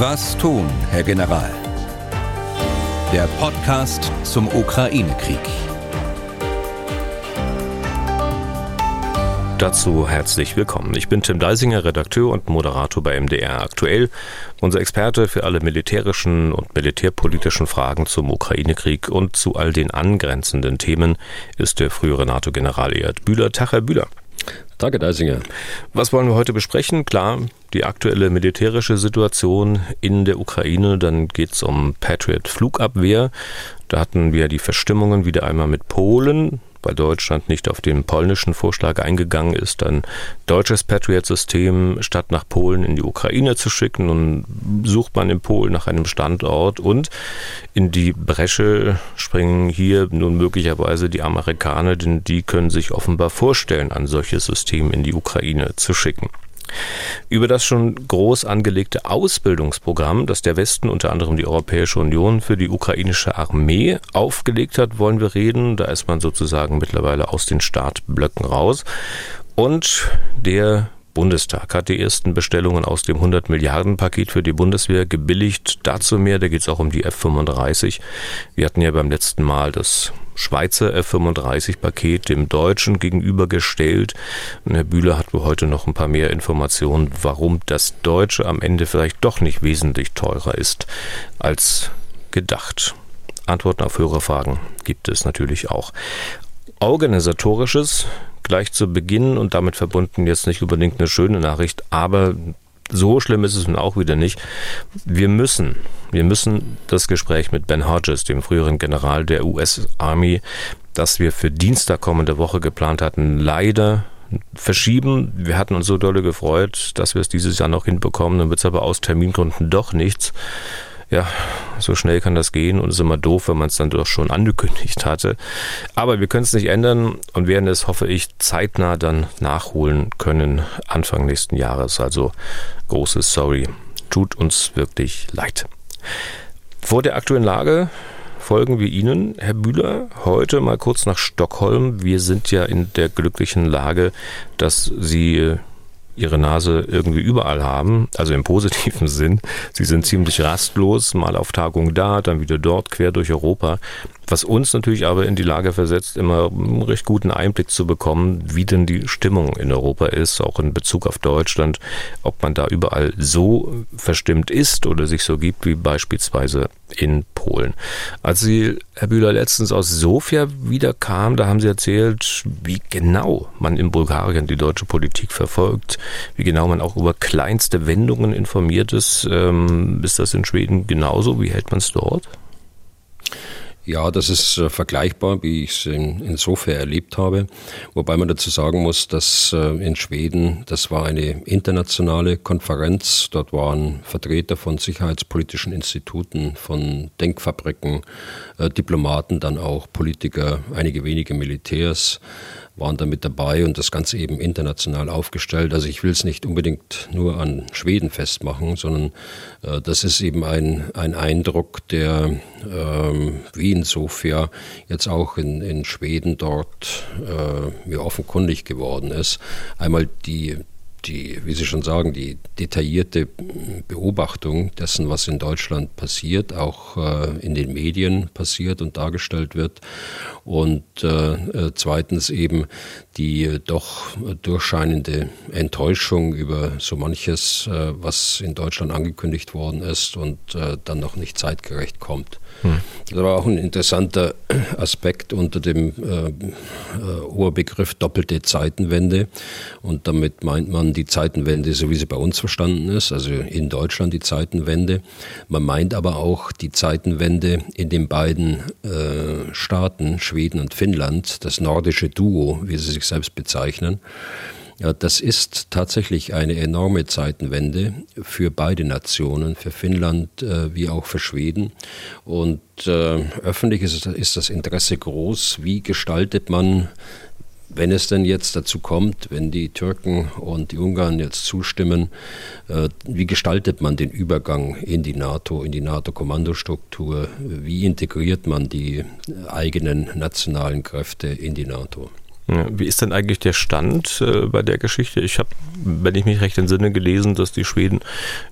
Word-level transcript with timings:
Was 0.00 0.38
tun, 0.38 0.70
Herr 0.92 1.02
General? 1.02 1.50
Der 3.12 3.26
Podcast 3.40 4.12
zum 4.22 4.46
Ukraine-Krieg. 4.46 5.40
Dazu 9.58 10.08
herzlich 10.08 10.56
willkommen. 10.56 10.94
Ich 10.94 11.08
bin 11.08 11.22
Tim 11.22 11.40
Deisinger, 11.40 11.82
Redakteur 11.82 12.30
und 12.30 12.48
Moderator 12.48 13.02
bei 13.02 13.20
MDR 13.20 13.60
aktuell. 13.60 14.08
Unser 14.60 14.80
Experte 14.80 15.26
für 15.26 15.42
alle 15.42 15.58
militärischen 15.58 16.52
und 16.52 16.72
militärpolitischen 16.76 17.66
Fragen 17.66 18.06
zum 18.06 18.30
Ukraine-Krieg 18.30 19.08
und 19.08 19.34
zu 19.34 19.56
all 19.56 19.72
den 19.72 19.90
angrenzenden 19.90 20.78
Themen 20.78 21.18
ist 21.56 21.80
der 21.80 21.90
frühere 21.90 22.24
NATO-General 22.24 22.96
Erd 22.96 23.24
Bühler. 23.24 23.50
Tag, 23.50 23.72
Herr 23.72 23.80
Bühler. 23.80 24.06
Danke, 24.78 25.00
Deisinger. 25.00 25.40
Was 25.92 26.12
wollen 26.12 26.28
wir 26.28 26.36
heute 26.36 26.52
besprechen? 26.52 27.04
Klar, 27.04 27.40
die 27.74 27.84
aktuelle 27.84 28.30
militärische 28.30 28.96
Situation 28.96 29.80
in 30.00 30.24
der 30.24 30.38
Ukraine. 30.38 30.98
Dann 30.98 31.28
geht 31.28 31.52
es 31.52 31.62
um 31.62 31.94
Patriot-Flugabwehr. 32.00 33.30
Da 33.88 34.00
hatten 34.00 34.32
wir 34.32 34.48
die 34.48 34.58
Verstimmungen 34.58 35.24
wieder 35.24 35.42
einmal 35.44 35.66
mit 35.66 35.88
Polen 35.88 36.60
weil 36.82 36.94
Deutschland 36.94 37.48
nicht 37.48 37.68
auf 37.68 37.80
den 37.80 38.04
polnischen 38.04 38.54
Vorschlag 38.54 39.00
eingegangen 39.00 39.54
ist, 39.54 39.82
ein 39.82 40.02
deutsches 40.46 40.84
Patriot-System 40.84 41.98
statt 42.00 42.30
nach 42.30 42.48
Polen 42.48 42.84
in 42.84 42.96
die 42.96 43.02
Ukraine 43.02 43.56
zu 43.56 43.70
schicken. 43.70 44.08
Und 44.08 44.44
sucht 44.84 45.16
man 45.16 45.30
in 45.30 45.40
Polen 45.40 45.72
nach 45.72 45.86
einem 45.86 46.06
Standort 46.06 46.80
und 46.80 47.10
in 47.74 47.90
die 47.90 48.12
Bresche 48.12 48.98
springen 49.16 49.68
hier 49.68 50.08
nun 50.10 50.36
möglicherweise 50.36 51.08
die 51.10 51.22
Amerikaner, 51.22 51.96
denn 51.96 52.24
die 52.24 52.42
können 52.42 52.70
sich 52.70 52.92
offenbar 52.92 53.30
vorstellen, 53.30 53.92
ein 53.92 54.06
solches 54.06 54.46
System 54.46 54.90
in 54.92 55.02
die 55.02 55.14
Ukraine 55.14 55.74
zu 55.76 55.94
schicken. 55.94 56.28
Über 57.28 57.48
das 57.48 57.64
schon 57.64 57.94
groß 58.08 58.44
angelegte 58.44 59.04
Ausbildungsprogramm, 59.04 60.26
das 60.26 60.42
der 60.42 60.56
Westen, 60.56 60.88
unter 60.88 61.12
anderem 61.12 61.36
die 61.36 61.46
Europäische 61.46 62.00
Union, 62.00 62.40
für 62.40 62.56
die 62.56 62.68
ukrainische 62.68 63.36
Armee 63.36 63.98
aufgelegt 64.12 64.78
hat, 64.78 64.98
wollen 64.98 65.20
wir 65.20 65.34
reden. 65.34 65.76
Da 65.76 65.86
ist 65.86 66.08
man 66.08 66.20
sozusagen 66.20 66.78
mittlerweile 66.78 67.28
aus 67.28 67.46
den 67.46 67.60
Startblöcken 67.60 68.46
raus. 68.46 68.84
Und 69.54 70.08
der 70.36 70.90
Bundestag 71.18 71.74
hat 71.74 71.88
die 71.88 72.00
ersten 72.00 72.32
Bestellungen 72.32 72.84
aus 72.84 73.02
dem 73.02 73.16
100 73.16 73.48
Milliarden 73.48 73.96
Paket 73.96 74.30
für 74.30 74.44
die 74.44 74.52
Bundeswehr 74.52 75.04
gebilligt. 75.04 75.80
Dazu 75.82 76.16
mehr, 76.16 76.38
da 76.38 76.46
geht 76.46 76.60
es 76.60 76.68
auch 76.68 76.78
um 76.78 76.92
die 76.92 77.02
F-35. 77.02 77.98
Wir 78.54 78.66
hatten 78.66 78.80
ja 78.82 78.92
beim 78.92 79.10
letzten 79.10 79.42
Mal 79.42 79.72
das 79.72 80.12
Schweizer 80.38 80.94
F-35-Paket 80.94 82.28
dem 82.28 82.48
deutschen 82.48 83.00
gegenübergestellt. 83.00 84.14
Herr 84.68 84.84
Bühler 84.84 85.18
hat 85.18 85.32
heute 85.32 85.66
noch 85.66 85.88
ein 85.88 85.94
paar 85.94 86.06
mehr 86.06 86.30
Informationen, 86.30 87.10
warum 87.22 87.58
das 87.66 88.00
deutsche 88.02 88.46
am 88.46 88.60
Ende 88.62 88.86
vielleicht 88.86 89.16
doch 89.22 89.40
nicht 89.40 89.62
wesentlich 89.62 90.12
teurer 90.12 90.56
ist 90.56 90.86
als 91.40 91.90
gedacht. 92.30 92.94
Antworten 93.46 93.82
auf 93.82 93.98
Hörerfragen 93.98 94.60
gibt 94.84 95.08
es 95.08 95.24
natürlich 95.24 95.70
auch. 95.70 95.92
Organisatorisches 96.78 98.06
gleich 98.44 98.72
zu 98.72 98.92
Beginn 98.92 99.38
und 99.38 99.54
damit 99.54 99.74
verbunden 99.74 100.26
jetzt 100.26 100.46
nicht 100.46 100.62
unbedingt 100.62 101.00
eine 101.00 101.08
schöne 101.08 101.40
Nachricht, 101.40 101.82
aber 101.90 102.34
so 102.90 103.20
schlimm 103.20 103.44
ist 103.44 103.56
es 103.56 103.66
nun 103.66 103.76
auch 103.76 103.96
wieder 103.96 104.16
nicht. 104.16 104.40
Wir 105.04 105.28
müssen, 105.28 105.76
wir 106.10 106.24
müssen 106.24 106.78
das 106.86 107.08
Gespräch 107.08 107.52
mit 107.52 107.66
Ben 107.66 107.88
Hodges, 107.88 108.24
dem 108.24 108.42
früheren 108.42 108.78
General 108.78 109.24
der 109.24 109.44
US 109.44 109.86
Army, 109.98 110.40
das 110.94 111.18
wir 111.18 111.32
für 111.32 111.50
Dienstag 111.50 112.00
kommende 112.00 112.38
Woche 112.38 112.60
geplant 112.60 113.02
hatten, 113.02 113.38
leider 113.38 114.04
verschieben. 114.54 115.32
Wir 115.36 115.56
hatten 115.56 115.74
uns 115.74 115.86
so 115.86 115.96
dolle 115.96 116.22
gefreut, 116.22 116.92
dass 116.94 117.14
wir 117.14 117.20
es 117.20 117.28
dieses 117.28 117.58
Jahr 117.58 117.68
noch 117.68 117.86
hinbekommen. 117.86 118.38
Dann 118.38 118.50
wird 118.50 118.58
es 118.58 118.66
aber 118.66 118.82
aus 118.82 119.00
Termingründen 119.00 119.70
doch 119.70 119.92
nichts 119.92 120.32
ja, 121.10 121.26
so 121.78 121.94
schnell 121.94 122.20
kann 122.20 122.34
das 122.34 122.52
gehen 122.52 122.80
und 122.80 122.90
ist 122.90 123.00
immer 123.00 123.16
doof, 123.16 123.48
wenn 123.48 123.56
man 123.56 123.68
es 123.68 123.76
dann 123.76 123.90
doch 123.90 124.06
schon 124.06 124.30
angekündigt 124.30 125.06
hatte. 125.06 125.36
Aber 125.94 126.20
wir 126.20 126.26
können 126.26 126.44
es 126.44 126.52
nicht 126.52 126.66
ändern 126.66 127.16
und 127.32 127.46
werden 127.46 127.68
es, 127.68 127.86
hoffe 127.86 128.06
ich, 128.06 128.28
zeitnah 128.38 128.96
dann 128.96 129.26
nachholen 129.40 130.10
können 130.18 130.62
Anfang 130.86 131.26
nächsten 131.26 131.56
Jahres. 131.56 132.00
Also 132.00 132.32
großes 132.88 133.32
Sorry. 133.32 133.68
Tut 134.10 134.34
uns 134.34 134.72
wirklich 134.74 135.28
leid. 135.32 135.66
Vor 136.80 137.02
der 137.02 137.16
aktuellen 137.16 137.44
Lage 137.44 137.90
folgen 138.38 138.78
wir 138.78 138.88
Ihnen, 138.88 139.34
Herr 139.38 139.52
Bühler, 139.52 140.08
heute 140.24 140.60
mal 140.60 140.78
kurz 140.78 141.04
nach 141.04 141.18
Stockholm. 141.18 142.02
Wir 142.02 142.20
sind 142.20 142.50
ja 142.50 142.64
in 142.64 142.90
der 142.94 143.10
glücklichen 143.10 143.66
Lage, 143.66 144.12
dass 144.56 144.90
Sie 144.98 145.58
ihre 146.18 146.38
Nase 146.38 146.84
irgendwie 146.88 147.20
überall 147.20 147.62
haben, 147.62 148.08
also 148.16 148.34
im 148.34 148.44
positiven 148.44 149.08
Sinn. 149.08 149.40
Sie 149.72 149.84
sind 149.84 150.06
ziemlich 150.06 150.40
rastlos, 150.40 151.14
mal 151.14 151.36
auf 151.36 151.52
Tagung 151.52 151.94
da, 151.94 152.20
dann 152.22 152.40
wieder 152.40 152.58
dort, 152.58 152.90
quer 152.90 153.12
durch 153.12 153.30
Europa. 153.30 153.78
Was 154.28 154.44
uns 154.44 154.74
natürlich 154.74 155.06
aber 155.06 155.26
in 155.26 155.36
die 155.36 155.42
Lage 155.42 155.72
versetzt, 155.72 156.16
immer 156.18 156.50
einen 156.50 156.82
recht 156.82 157.06
guten 157.06 157.30
Einblick 157.30 157.70
zu 157.70 157.86
bekommen, 157.86 158.42
wie 158.44 158.66
denn 158.66 158.84
die 158.84 159.08
Stimmung 159.08 159.56
in 159.56 159.72
Europa 159.72 160.06
ist, 160.06 160.42
auch 160.42 160.58
in 160.58 160.74
Bezug 160.74 161.06
auf 161.06 161.18
Deutschland, 161.18 161.78
ob 162.22 162.42
man 162.42 162.52
da 162.52 162.66
überall 162.66 163.14
so 163.16 163.84
verstimmt 163.96 164.50
ist 164.50 164.86
oder 164.86 165.06
sich 165.06 165.22
so 165.22 165.38
gibt 165.38 165.64
wie 165.64 165.74
beispielsweise 165.74 166.68
in 166.94 167.24
Polen. 167.34 167.72
Als 168.22 168.40
Sie, 168.40 168.78
Herr 168.94 169.08
Bühler, 169.08 169.32
letztens 169.32 169.72
aus 169.72 169.88
Sofia 169.88 170.48
wiederkam, 170.62 171.36
da 171.36 171.46
haben 171.46 171.60
Sie 171.60 171.68
erzählt, 171.68 172.44
wie 172.62 172.82
genau 172.90 173.48
man 173.58 173.78
in 173.78 173.90
Bulgarien 173.90 174.46
die 174.46 174.56
deutsche 174.56 174.84
Politik 174.84 175.32
verfolgt, 175.32 175.98
wie 176.36 176.44
genau 176.44 176.68
man 176.68 176.82
auch 176.82 176.96
über 176.96 177.14
kleinste 177.14 177.86
Wendungen 177.86 178.34
informiert 178.34 178.92
ist. 178.92 179.26
Ähm, 179.30 180.02
ist 180.02 180.18
das 180.18 180.34
in 180.34 180.44
Schweden 180.44 180.86
genauso? 180.86 181.40
Wie 181.40 181.50
hält 181.50 181.70
man 181.70 181.78
es 181.78 181.92
dort? 181.92 182.28
Ja, 183.88 184.10
das 184.10 184.28
ist 184.28 184.58
äh, 184.58 184.68
vergleichbar, 184.68 185.42
wie 185.42 185.64
ich 185.64 185.70
es 185.70 185.86
in, 185.86 186.20
insofern 186.20 186.74
erlebt 186.74 187.16
habe. 187.16 187.46
Wobei 187.94 188.18
man 188.18 188.28
dazu 188.28 188.50
sagen 188.50 188.82
muss, 188.82 189.08
dass 189.08 189.54
äh, 189.54 189.82
in 189.82 189.96
Schweden, 189.96 190.62
das 190.66 190.90
war 190.90 191.06
eine 191.06 191.42
internationale 191.46 192.36
Konferenz. 192.36 193.30
Dort 193.30 193.54
waren 193.54 194.00
Vertreter 194.02 194.58
von 194.58 194.76
sicherheitspolitischen 194.76 195.72
Instituten, 195.72 196.54
von 196.54 197.10
Denkfabriken, 197.18 198.02
äh, 198.58 198.68
Diplomaten, 198.68 199.40
dann 199.40 199.56
auch 199.56 199.86
Politiker, 199.90 200.60
einige 200.74 201.02
wenige 201.04 201.32
Militärs 201.32 202.20
waren 202.78 202.96
da 202.96 203.06
mit 203.06 203.24
dabei 203.24 203.64
und 203.64 203.78
das 203.78 203.90
Ganze 203.90 204.18
eben 204.18 204.40
international 204.40 205.08
aufgestellt. 205.08 205.74
Also 205.74 205.88
ich 205.88 206.02
will 206.02 206.10
es 206.10 206.24
nicht 206.24 206.46
unbedingt 206.46 207.08
nur 207.12 207.38
an 207.38 207.66
Schweden 207.72 208.10
festmachen, 208.10 208.76
sondern 208.76 209.12
äh, 209.62 209.80
das 209.80 210.04
ist 210.04 210.20
eben 210.20 210.44
ein, 210.44 210.90
ein 210.94 211.14
Eindruck, 211.14 211.86
der 211.88 212.40
ähm, 212.70 213.40
wie 213.54 213.72
in 213.72 213.84
Sofia 213.84 214.50
jetzt 214.88 215.08
auch 215.08 215.38
in, 215.38 215.60
in 215.62 215.84
Schweden 215.84 216.36
dort 216.36 217.04
äh, 217.18 217.88
mir 217.88 218.04
offenkundig 218.04 218.64
geworden 218.64 219.10
ist. 219.10 219.38
Einmal 219.78 220.08
die 220.26 220.58
die, 221.04 221.40
wie 221.44 221.54
Sie 221.54 221.64
schon 221.64 221.82
sagen, 221.82 222.12
die 222.12 222.38
detaillierte 222.58 223.26
Beobachtung 223.86 224.74
dessen, 224.74 225.08
was 225.08 225.28
in 225.28 225.38
Deutschland 225.38 225.94
passiert, 225.96 226.52
auch 226.52 226.96
äh, 226.96 227.38
in 227.38 227.54
den 227.54 227.72
Medien 227.72 228.30
passiert 228.34 228.82
und 228.82 228.96
dargestellt 228.96 229.54
wird. 229.54 229.80
Und 230.48 231.04
äh, 231.04 231.34
äh 231.34 231.72
zweitens 231.74 232.30
eben 232.30 232.64
die 233.18 233.58
doch 233.66 234.16
durchscheinende 234.40 235.28
Enttäuschung 235.52 236.32
über 236.32 236.72
so 236.78 236.96
manches, 236.96 237.66
äh, 237.66 237.92
was 238.00 238.40
in 238.40 238.54
Deutschland 238.54 238.90
angekündigt 238.90 239.52
worden 239.52 239.82
ist 239.82 240.16
und 240.16 240.38
äh, 240.54 240.78
dann 240.82 241.00
noch 241.00 241.16
nicht 241.16 241.36
zeitgerecht 241.36 242.00
kommt. 242.00 242.40
Hm. 242.62 242.78
Das 243.10 243.18
war 243.18 243.36
auch 243.36 243.46
ein 243.46 243.58
interessanter 243.58 244.34
Aspekt 244.78 245.34
unter 245.34 245.60
dem 245.60 245.92
äh, 246.02 246.28
äh, 246.28 247.20
Oberbegriff 247.28 247.94
doppelte 247.94 248.40
Zeitenwende. 248.40 249.28
Und 249.82 250.08
damit 250.08 250.44
meint 250.44 250.70
man 250.70 250.94
die 250.94 251.04
Zeitenwende, 251.04 251.74
so 251.74 251.90
wie 251.90 251.94
sie 251.94 252.06
bei 252.06 252.16
uns 252.16 252.40
verstanden 252.40 252.88
ist, 252.88 253.12
also 253.12 253.32
in 253.32 253.68
Deutschland 253.68 254.14
die 254.14 254.20
Zeitenwende. 254.20 255.02
Man 255.48 255.62
meint 255.62 255.92
aber 255.92 256.16
auch 256.16 256.52
die 256.52 256.70
Zeitenwende 256.70 257.64
in 257.74 257.90
den 257.90 258.08
beiden 258.08 258.60
äh, 258.82 259.52
Staaten, 259.52 260.18
Schweden 260.18 260.37
und 260.60 260.74
Finnland, 260.74 261.44
das 261.44 261.60
nordische 261.60 262.08
Duo, 262.08 262.60
wie 262.62 262.76
sie 262.76 262.92
sich 262.92 263.04
selbst 263.04 263.34
bezeichnen. 263.34 264.00
Das 265.00 265.18
ist 265.18 265.72
tatsächlich 265.72 266.34
eine 266.34 266.56
enorme 266.56 267.04
Zeitenwende 267.04 267.94
für 268.22 268.52
beide 268.52 268.84
Nationen, 268.84 269.56
für 269.56 269.72
Finnland 269.72 270.40
äh, 270.40 270.72
wie 270.72 270.88
auch 270.88 271.04
für 271.04 271.18
Schweden. 271.18 271.72
Und 272.24 272.60
äh, 272.86 273.24
öffentlich 273.42 273.82
ist, 273.82 274.06
ist 274.06 274.36
das 274.36 274.50
Interesse 274.50 274.96
groß. 274.96 275.64
Wie 275.64 275.80
gestaltet 275.80 276.48
man 276.48 276.88
wenn 277.68 277.92
es 277.92 278.06
denn 278.06 278.24
jetzt 278.24 278.56
dazu 278.56 278.78
kommt, 278.78 279.28
wenn 279.30 279.50
die 279.50 279.68
Türken 279.68 280.28
und 280.40 280.72
die 280.72 280.78
Ungarn 280.78 281.18
jetzt 281.18 281.44
zustimmen, 281.44 282.08
äh, 282.68 282.88
wie 283.04 283.26
gestaltet 283.26 283.80
man 283.80 283.96
den 283.96 284.10
Übergang 284.10 284.76
in 284.76 285.02
die 285.02 285.14
NATO, 285.14 285.62
in 285.62 285.72
die 285.72 285.80
NATO-Kommandostruktur? 285.80 287.28
Wie 287.38 287.84
integriert 287.84 288.46
man 288.46 288.68
die 288.68 289.04
eigenen 289.48 290.10
nationalen 290.14 290.82
Kräfte 290.82 291.28
in 291.28 291.54
die 291.54 291.66
NATO? 291.66 292.10
Wie 292.48 292.86
ist 292.86 293.02
denn 293.02 293.12
eigentlich 293.12 293.38
der 293.38 293.52
Stand 293.52 294.22
äh, 294.22 294.46
bei 294.46 294.62
der 294.62 294.78
Geschichte? 294.78 295.20
Ich 295.20 295.38
habe, 295.38 295.50
wenn 295.84 296.14
ich 296.14 296.24
mich 296.24 296.40
recht 296.40 296.56
entsinne, 296.56 296.90
gelesen, 296.90 297.34
dass 297.34 297.52
die 297.52 297.64
Schweden 297.64 298.00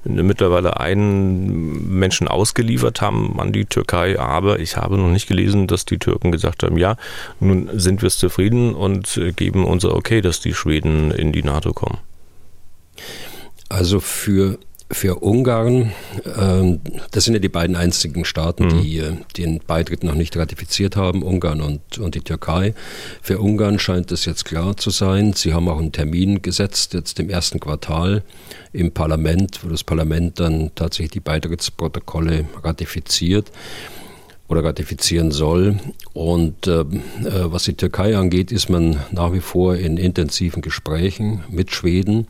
mittlerweile 0.05 0.79
einen 0.79 1.99
Menschen 1.99 2.29
ausgeliefert 2.29 3.01
haben 3.01 3.41
an 3.41 3.53
die 3.53 3.65
Türkei, 3.65 4.21
aber 4.21 4.61
ich 4.61 4.77
habe 4.77 4.99
noch 4.99 5.09
nicht 5.09 5.29
gelesen, 5.29 5.67
dass 5.67 5.87
die 5.87 5.97
Türken 5.97 6.31
gesagt 6.31 6.63
haben, 6.63 6.77
ja, 6.77 6.97
nun 7.41 7.71
sind 7.73 8.03
wir 8.03 8.11
zufrieden 8.11 8.75
und 8.75 9.17
äh, 9.17 9.33
geben 9.33 9.65
unser 9.65 9.95
Okay, 9.95 10.21
dass 10.21 10.41
die 10.41 10.53
Schweden 10.53 11.11
in 11.11 11.33
die 11.33 11.43
NATO 11.43 11.73
kommen. 11.73 11.99
Also 13.71 14.01
für 14.01 14.59
für 14.91 15.17
Ungarn, 15.17 15.93
äh, 16.25 16.79
das 17.11 17.25
sind 17.25 17.35
ja 17.35 17.41
die 17.41 17.49
beiden 17.49 17.75
einzigen 17.75 18.25
Staaten, 18.25 18.67
mhm. 18.67 18.83
die 18.83 18.99
äh, 18.99 19.17
den 19.37 19.59
Beitritt 19.59 20.05
noch 20.05 20.15
nicht 20.15 20.37
ratifiziert 20.37 20.97
haben, 20.97 21.23
Ungarn 21.23 21.61
und, 21.61 21.99
und 21.99 22.15
die 22.15 22.21
Türkei. 22.21 22.75
Für 23.21 23.41
Ungarn 23.41 23.79
scheint 23.79 24.13
es 24.13 24.25
jetzt 24.25 24.45
klar 24.45 24.77
zu 24.77 24.91
sein. 24.91 25.33
Sie 25.33 25.53
haben 25.53 25.69
auch 25.69 25.79
einen 25.79 25.93
Termin 25.93 26.41
gesetzt, 26.41 26.95
jetzt 26.95 27.19
im 27.19 27.31
ersten 27.31 27.59
Quartal 27.59 28.23
im 28.73 28.93
Parlament, 28.93 29.61
wo 29.65 29.69
das 29.69 29.83
Parlament 29.83 30.39
dann 30.39 30.71
tatsächlich 30.75 31.13
die 31.13 31.21
Beitrittsprotokolle 31.21 32.45
ratifiziert 32.63 33.51
oder 34.49 34.65
ratifizieren 34.65 35.31
soll. 35.31 35.77
Und 36.13 36.67
äh, 36.67 36.81
äh, 36.81 36.85
was 37.25 37.65
die 37.65 37.75
Türkei 37.75 38.17
angeht, 38.17 38.53
ist 38.53 38.69
man 38.69 39.01
nach 39.11 39.33
wie 39.33 39.41
vor 39.41 39.77
in 39.77 39.97
intensiven 39.97 40.63
Gesprächen 40.63 41.45
mit 41.51 41.73
Schweden, 41.73 42.27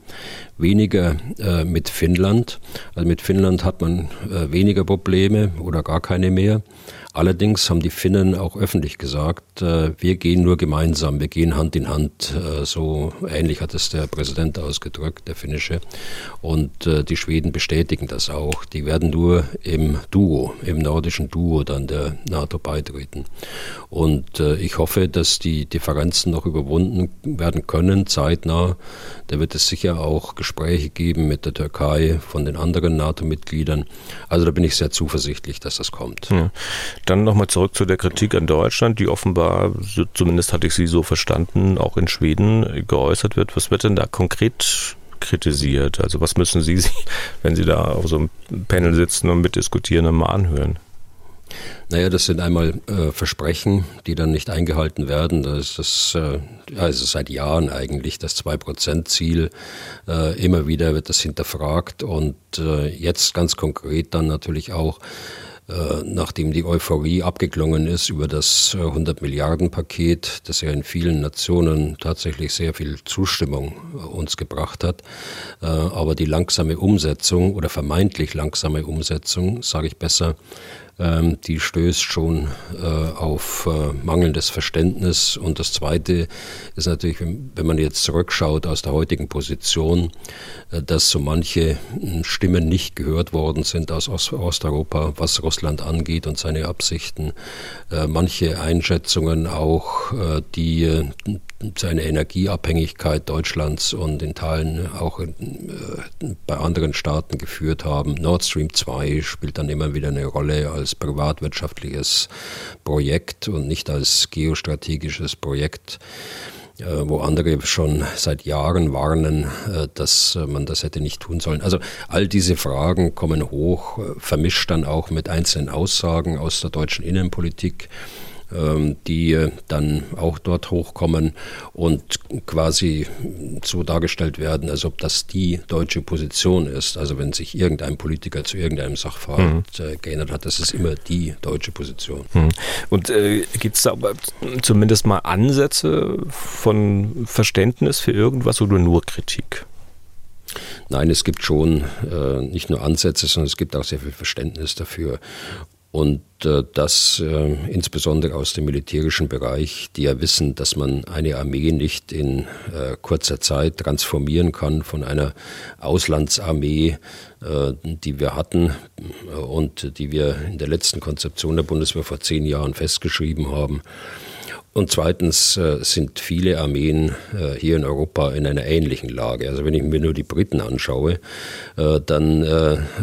weniger 0.58 1.16
äh, 1.38 1.64
mit 1.64 1.88
Finnland. 1.88 2.58
Also 2.94 3.06
mit 3.06 3.20
Finnland 3.20 3.64
hat 3.64 3.80
man 3.80 4.08
äh, 4.30 4.50
weniger 4.52 4.84
Probleme 4.84 5.52
oder 5.60 5.82
gar 5.82 6.00
keine 6.00 6.30
mehr. 6.30 6.62
Allerdings 7.16 7.70
haben 7.70 7.80
die 7.80 7.88
Finnen 7.88 8.34
auch 8.34 8.58
öffentlich 8.58 8.98
gesagt, 8.98 9.62
äh, 9.62 9.92
wir 9.96 10.16
gehen 10.16 10.42
nur 10.42 10.58
gemeinsam, 10.58 11.18
wir 11.18 11.28
gehen 11.28 11.56
Hand 11.56 11.74
in 11.74 11.88
Hand. 11.88 12.34
Äh, 12.36 12.66
so 12.66 13.10
ähnlich 13.26 13.62
hat 13.62 13.72
es 13.72 13.88
der 13.88 14.06
Präsident 14.06 14.58
ausgedrückt, 14.58 15.26
der 15.26 15.34
finnische. 15.34 15.80
Und 16.42 16.86
äh, 16.86 17.04
die 17.04 17.16
Schweden 17.16 17.52
bestätigen 17.52 18.06
das 18.06 18.28
auch. 18.28 18.66
Die 18.66 18.84
werden 18.84 19.08
nur 19.08 19.44
im 19.62 19.98
Duo, 20.10 20.52
im 20.60 20.78
nordischen 20.78 21.30
Duo 21.30 21.64
dann 21.64 21.86
der 21.86 22.18
NATO 22.28 22.58
beitreten. 22.58 23.24
Und 23.88 24.40
ich 24.40 24.76
hoffe, 24.76 25.08
dass 25.08 25.38
die 25.38 25.64
Differenzen 25.64 26.32
noch 26.32 26.44
überwunden 26.44 27.08
werden 27.22 27.66
können, 27.66 28.06
zeitnah. 28.06 28.76
Da 29.28 29.38
wird 29.38 29.54
es 29.54 29.68
sicher 29.68 30.00
auch 30.00 30.34
Gespräche 30.34 30.90
geben 30.90 31.28
mit 31.28 31.46
der 31.46 31.54
Türkei 31.54 32.18
von 32.20 32.44
den 32.44 32.56
anderen 32.56 32.96
NATO-Mitgliedern. 32.96 33.86
Also 34.28 34.44
da 34.44 34.50
bin 34.50 34.64
ich 34.64 34.76
sehr 34.76 34.90
zuversichtlich, 34.90 35.60
dass 35.60 35.76
das 35.76 35.92
kommt. 35.92 36.28
Ja. 36.30 36.50
Dann 37.06 37.22
nochmal 37.22 37.46
zurück 37.46 37.74
zu 37.74 37.84
der 37.84 37.96
Kritik 37.96 38.34
an 38.34 38.46
Deutschland, 38.46 38.98
die 38.98 39.08
offenbar, 39.08 39.72
zumindest 40.12 40.52
hatte 40.52 40.66
ich 40.66 40.74
sie 40.74 40.88
so 40.88 41.04
verstanden, 41.04 41.78
auch 41.78 41.96
in 41.96 42.08
Schweden 42.08 42.84
geäußert 42.86 43.36
wird. 43.36 43.56
Was 43.56 43.70
wird 43.70 43.84
denn 43.84 43.94
da 43.94 44.06
konkret 44.06 44.96
kritisiert? 45.20 46.00
Also 46.00 46.20
was 46.20 46.36
müssen 46.36 46.62
Sie 46.62 46.82
wenn 47.42 47.54
Sie 47.54 47.64
da 47.64 47.84
auf 47.84 48.08
so 48.08 48.16
einem 48.16 48.30
Panel 48.66 48.92
sitzen 48.94 49.30
und 49.30 49.40
mitdiskutieren, 49.40 50.12
mal 50.14 50.26
anhören? 50.26 50.80
Naja, 51.88 52.10
das 52.10 52.26
sind 52.26 52.40
einmal 52.40 52.80
äh, 52.88 53.12
Versprechen, 53.12 53.84
die 54.06 54.16
dann 54.16 54.32
nicht 54.32 54.50
eingehalten 54.50 55.08
werden. 55.08 55.44
Das 55.44 55.78
ist 55.78 56.16
äh, 56.16 56.40
also 56.76 57.04
seit 57.04 57.30
Jahren 57.30 57.70
eigentlich 57.70 58.18
das 58.18 58.36
2-Prozent-Ziel. 58.44 59.50
Äh, 60.08 60.44
immer 60.44 60.66
wieder 60.66 60.94
wird 60.94 61.08
das 61.08 61.20
hinterfragt 61.20 62.02
und 62.02 62.34
äh, 62.58 62.88
jetzt 62.88 63.32
ganz 63.34 63.54
konkret 63.54 64.14
dann 64.14 64.26
natürlich 64.26 64.72
auch 64.72 64.98
nachdem 66.04 66.52
die 66.52 66.64
Euphorie 66.64 67.24
abgeklungen 67.24 67.88
ist 67.88 68.08
über 68.08 68.28
das 68.28 68.76
100 68.78 69.18
äh, 69.18 69.22
Milliarden 69.22 69.70
Paket, 69.70 70.42
das 70.48 70.60
ja 70.60 70.70
in 70.70 70.84
vielen 70.84 71.20
Nationen 71.20 71.96
tatsächlich 71.98 72.54
sehr 72.54 72.72
viel 72.72 72.98
Zustimmung 73.04 73.74
äh, 73.94 73.98
uns 73.98 74.36
gebracht 74.36 74.84
hat. 74.84 75.02
Aber 75.60 76.14
die 76.14 76.26
langsame 76.26 76.78
Umsetzung 76.78 77.54
oder 77.54 77.68
vermeintlich 77.68 78.34
langsame 78.34 78.86
Umsetzung, 78.86 79.62
sage 79.62 79.88
ich 79.88 79.96
besser, 79.96 80.36
ähm, 80.98 81.38
die 81.42 81.60
stößt 81.60 82.02
schon 82.02 82.48
äh, 82.80 82.86
auf 82.86 83.68
äh, 83.70 83.92
mangelndes 84.02 84.48
Verständnis. 84.48 85.36
Und 85.36 85.58
das 85.58 85.72
Zweite 85.72 86.26
ist 86.74 86.86
natürlich, 86.86 87.20
wenn 87.20 87.66
man 87.66 87.76
jetzt 87.76 88.02
zurückschaut 88.02 88.66
aus 88.66 88.80
der 88.80 88.92
heutigen 88.92 89.28
Position, 89.28 90.10
äh, 90.70 90.82
dass 90.82 91.10
so 91.10 91.18
manche 91.18 91.76
hm, 92.00 92.24
Stimmen 92.24 92.68
nicht 92.68 92.96
gehört 92.96 93.34
worden 93.34 93.62
sind 93.62 93.92
aus 93.92 94.08
Osteuropa, 94.08 95.12
was 95.16 95.42
Russland 95.42 95.82
angeht 95.82 96.26
und 96.26 96.38
seine 96.38 96.66
Absichten. 96.66 97.32
Manche 98.08 98.60
Einschätzungen 98.60 99.46
auch, 99.46 100.12
die 100.54 101.04
seine 101.76 102.02
Energieabhängigkeit 102.02 103.28
Deutschlands 103.28 103.94
und 103.94 104.22
in 104.22 104.34
Teilen 104.34 104.92
auch 104.92 105.20
äh, 105.20 105.32
bei 106.46 106.56
anderen 106.56 106.92
Staaten 106.92 107.38
geführt 107.38 107.84
haben. 107.84 108.14
Nord 108.14 108.44
Stream 108.44 108.72
2 108.72 109.22
spielt 109.22 109.58
dann 109.58 109.68
immer 109.68 109.94
wieder 109.94 110.08
eine 110.08 110.26
Rolle 110.26 110.70
als 110.70 110.85
privatwirtschaftliches 110.94 112.28
Projekt 112.84 113.48
und 113.48 113.66
nicht 113.66 113.90
als 113.90 114.30
geostrategisches 114.30 115.36
Projekt 115.36 115.98
äh, 116.78 117.08
wo 117.08 117.20
andere 117.20 117.58
schon 117.62 118.04
seit 118.16 118.42
Jahren 118.42 118.92
warnen, 118.92 119.44
äh, 119.44 119.88
dass 119.94 120.38
man 120.46 120.66
das 120.66 120.82
hätte 120.82 121.00
nicht 121.00 121.20
tun 121.20 121.40
sollen. 121.40 121.62
Also 121.62 121.78
all 122.08 122.28
diese 122.28 122.56
Fragen 122.56 123.14
kommen 123.14 123.50
hoch, 123.50 123.98
vermischt 124.18 124.70
dann 124.70 124.84
auch 124.84 125.10
mit 125.10 125.30
einzelnen 125.30 125.70
Aussagen 125.70 126.38
aus 126.38 126.60
der 126.60 126.68
deutschen 126.68 127.02
Innenpolitik. 127.04 127.88
Ähm, 128.54 128.94
die 129.08 129.32
äh, 129.32 129.50
dann 129.66 130.04
auch 130.14 130.38
dort 130.38 130.70
hochkommen 130.70 131.32
und 131.72 132.20
quasi 132.46 133.08
so 133.64 133.82
dargestellt 133.82 134.38
werden, 134.38 134.70
als 134.70 134.84
ob 134.84 134.98
das 134.98 135.26
die 135.26 135.58
deutsche 135.66 136.00
Position 136.00 136.68
ist. 136.68 136.96
Also 136.96 137.18
wenn 137.18 137.32
sich 137.32 137.58
irgendein 137.58 137.96
Politiker 137.96 138.44
zu 138.44 138.56
irgendeinem 138.56 138.94
Sachverhalt 138.94 139.66
mhm. 139.80 139.84
Äh, 139.84 139.96
geändert 139.96 140.30
hat, 140.30 140.46
das 140.46 140.60
ist 140.60 140.74
immer 140.74 140.94
die 140.94 141.34
deutsche 141.40 141.72
Position. 141.72 142.24
Mhm. 142.34 142.50
Und 142.88 143.10
äh, 143.10 143.42
gibt 143.58 143.74
es 143.74 143.82
da 143.82 143.96
zumindest 144.62 145.06
mal 145.06 145.18
Ansätze 145.18 146.16
von 146.28 147.26
Verständnis 147.26 147.98
für 147.98 148.12
irgendwas 148.12 148.60
oder 148.60 148.78
nur 148.78 149.02
Kritik? 149.02 149.66
Nein, 150.88 151.10
es 151.10 151.24
gibt 151.24 151.42
schon 151.42 151.82
äh, 152.08 152.42
nicht 152.42 152.70
nur 152.70 152.80
Ansätze, 152.80 153.26
sondern 153.26 153.48
es 153.48 153.56
gibt 153.56 153.74
auch 153.74 153.82
sehr 153.82 153.98
viel 153.98 154.12
Verständnis 154.12 154.76
dafür. 154.76 155.18
Und 155.92 156.22
äh, 156.44 156.62
das 156.74 157.20
äh, 157.24 157.54
insbesondere 157.70 158.34
aus 158.34 158.52
dem 158.52 158.66
militärischen 158.66 159.28
Bereich, 159.28 159.88
die 159.96 160.02
ja 160.02 160.20
wissen, 160.20 160.54
dass 160.54 160.76
man 160.76 161.04
eine 161.04 161.36
Armee 161.36 161.72
nicht 161.72 162.12
in 162.12 162.40
äh, 162.40 162.96
kurzer 163.00 163.40
Zeit 163.40 163.78
transformieren 163.78 164.52
kann 164.52 164.82
von 164.82 165.02
einer 165.02 165.32
Auslandsarmee, 165.78 166.98
äh, 167.42 167.72
die 167.82 168.20
wir 168.20 168.36
hatten 168.36 168.72
äh, 169.30 169.36
und 169.36 169.98
die 169.98 170.12
wir 170.12 170.36
in 170.50 170.58
der 170.58 170.68
letzten 170.68 171.00
Konzeption 171.00 171.56
der 171.56 171.62
Bundeswehr 171.62 172.04
vor 172.04 172.20
zehn 172.20 172.44
Jahren 172.44 172.74
festgeschrieben 172.74 173.50
haben 173.50 173.80
und 174.76 174.90
zweitens 174.90 175.56
äh, 175.56 175.82
sind 175.82 176.18
viele 176.18 176.60
Armeen 176.60 177.14
äh, 177.32 177.58
hier 177.58 177.76
in 177.76 177.84
Europa 177.86 178.32
in 178.32 178.46
einer 178.46 178.66
ähnlichen 178.66 179.08
Lage. 179.08 179.48
Also 179.48 179.64
wenn 179.64 179.72
ich 179.72 179.82
mir 179.82 180.00
nur 180.00 180.12
die 180.12 180.22
Briten 180.22 180.60
anschaue, 180.60 181.18
äh, 181.78 181.98
dann 182.04 182.26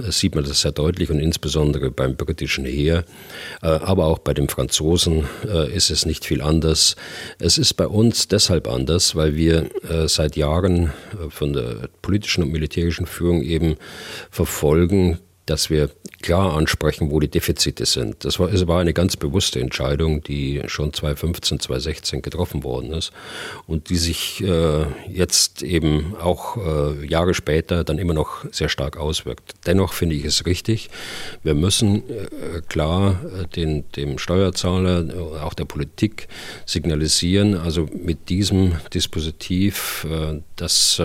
sieht 0.09 0.35
man 0.35 0.43
das 0.43 0.61
sehr 0.61 0.71
deutlich 0.71 1.09
und 1.09 1.19
insbesondere 1.19 1.89
beim 1.89 2.15
britischen 2.15 2.65
Heer, 2.65 3.05
aber 3.61 4.05
auch 4.05 4.19
bei 4.19 4.33
den 4.33 4.49
Franzosen 4.49 5.25
ist 5.73 5.89
es 5.89 6.05
nicht 6.05 6.25
viel 6.25 6.41
anders. 6.41 6.95
Es 7.39 7.57
ist 7.57 7.73
bei 7.73 7.87
uns 7.87 8.27
deshalb 8.27 8.67
anders, 8.67 9.15
weil 9.15 9.35
wir 9.35 9.69
seit 10.07 10.35
Jahren 10.35 10.91
von 11.29 11.53
der 11.53 11.89
politischen 12.01 12.43
und 12.43 12.51
militärischen 12.51 13.05
Führung 13.05 13.41
eben 13.41 13.75
verfolgen, 14.29 15.19
dass 15.45 15.69
wir 15.69 15.89
klar 16.21 16.55
ansprechen, 16.55 17.11
wo 17.11 17.19
die 17.19 17.27
Defizite 17.27 17.85
sind. 17.85 18.23
Das 18.23 18.39
war, 18.39 18.51
es 18.51 18.65
war 18.65 18.79
eine 18.79 18.93
ganz 18.93 19.17
bewusste 19.17 19.59
Entscheidung, 19.59 20.23
die 20.23 20.61
schon 20.67 20.93
2015, 20.93 21.59
2016 21.59 22.21
getroffen 22.21 22.63
worden 22.63 22.93
ist 22.93 23.11
und 23.67 23.89
die 23.89 23.97
sich 23.97 24.41
äh, 24.41 24.85
jetzt 25.09 25.61
eben 25.63 26.15
auch 26.15 26.57
äh, 26.57 27.05
Jahre 27.05 27.33
später 27.33 27.83
dann 27.83 27.97
immer 27.97 28.13
noch 28.13 28.45
sehr 28.51 28.69
stark 28.69 28.95
auswirkt. 28.97 29.53
Dennoch 29.65 29.93
finde 29.93 30.15
ich 30.15 30.23
es 30.23 30.45
richtig. 30.45 30.89
Wir 31.43 31.55
müssen 31.55 32.09
äh, 32.09 32.61
klar 32.67 33.19
äh, 33.25 33.47
den, 33.47 33.89
dem 33.91 34.17
Steuerzahler, 34.17 35.07
äh, 35.09 35.39
auch 35.39 35.53
der 35.53 35.65
Politik 35.65 36.27
signalisieren, 36.65 37.55
also 37.55 37.87
mit 37.93 38.29
diesem 38.29 38.77
Dispositiv, 38.93 40.07
äh, 40.09 40.41
das 40.55 41.01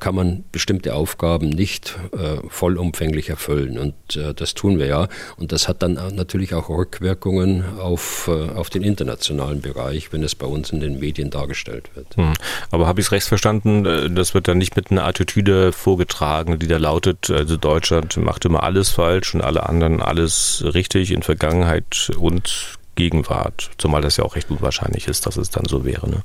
kann 0.00 0.14
man 0.14 0.44
bestimmte 0.50 0.94
Aufgaben 0.94 1.50
nicht 1.50 1.96
vollumfänglich 2.48 3.19
erfüllen. 3.28 3.78
Und 3.78 4.16
äh, 4.16 4.32
das 4.34 4.54
tun 4.54 4.78
wir 4.78 4.86
ja. 4.86 5.08
Und 5.36 5.52
das 5.52 5.68
hat 5.68 5.82
dann 5.82 5.94
natürlich 6.14 6.54
auch 6.54 6.68
Rückwirkungen 6.68 7.64
auf, 7.78 8.28
äh, 8.28 8.50
auf 8.50 8.70
den 8.70 8.82
internationalen 8.82 9.60
Bereich, 9.60 10.12
wenn 10.12 10.22
es 10.22 10.34
bei 10.34 10.46
uns 10.46 10.70
in 10.70 10.80
den 10.80 10.98
Medien 10.98 11.30
dargestellt 11.30 11.90
wird. 11.94 12.16
Hm. 12.16 12.34
Aber 12.70 12.86
habe 12.86 13.00
ich 13.00 13.06
es 13.06 13.12
recht 13.12 13.26
verstanden? 13.26 13.84
Äh, 13.84 14.10
das 14.10 14.34
wird 14.34 14.48
dann 14.48 14.58
nicht 14.58 14.76
mit 14.76 14.90
einer 14.90 15.04
Attitüde 15.04 15.72
vorgetragen, 15.72 16.58
die 16.58 16.66
da 16.66 16.78
lautet, 16.78 17.30
also 17.30 17.56
Deutschland 17.56 18.16
macht 18.16 18.44
immer 18.44 18.62
alles 18.62 18.88
falsch 18.90 19.34
und 19.34 19.42
alle 19.42 19.68
anderen 19.68 20.00
alles 20.00 20.64
richtig 20.64 21.10
in 21.10 21.22
Vergangenheit 21.22 22.10
und 22.18 22.78
Gegenwart. 22.94 23.70
Zumal 23.78 24.02
das 24.02 24.16
ja 24.16 24.24
auch 24.24 24.36
recht 24.36 24.50
unwahrscheinlich 24.50 25.08
ist, 25.08 25.26
dass 25.26 25.36
es 25.36 25.50
dann 25.50 25.66
so 25.66 25.84
wäre. 25.84 26.08
Ne? 26.08 26.22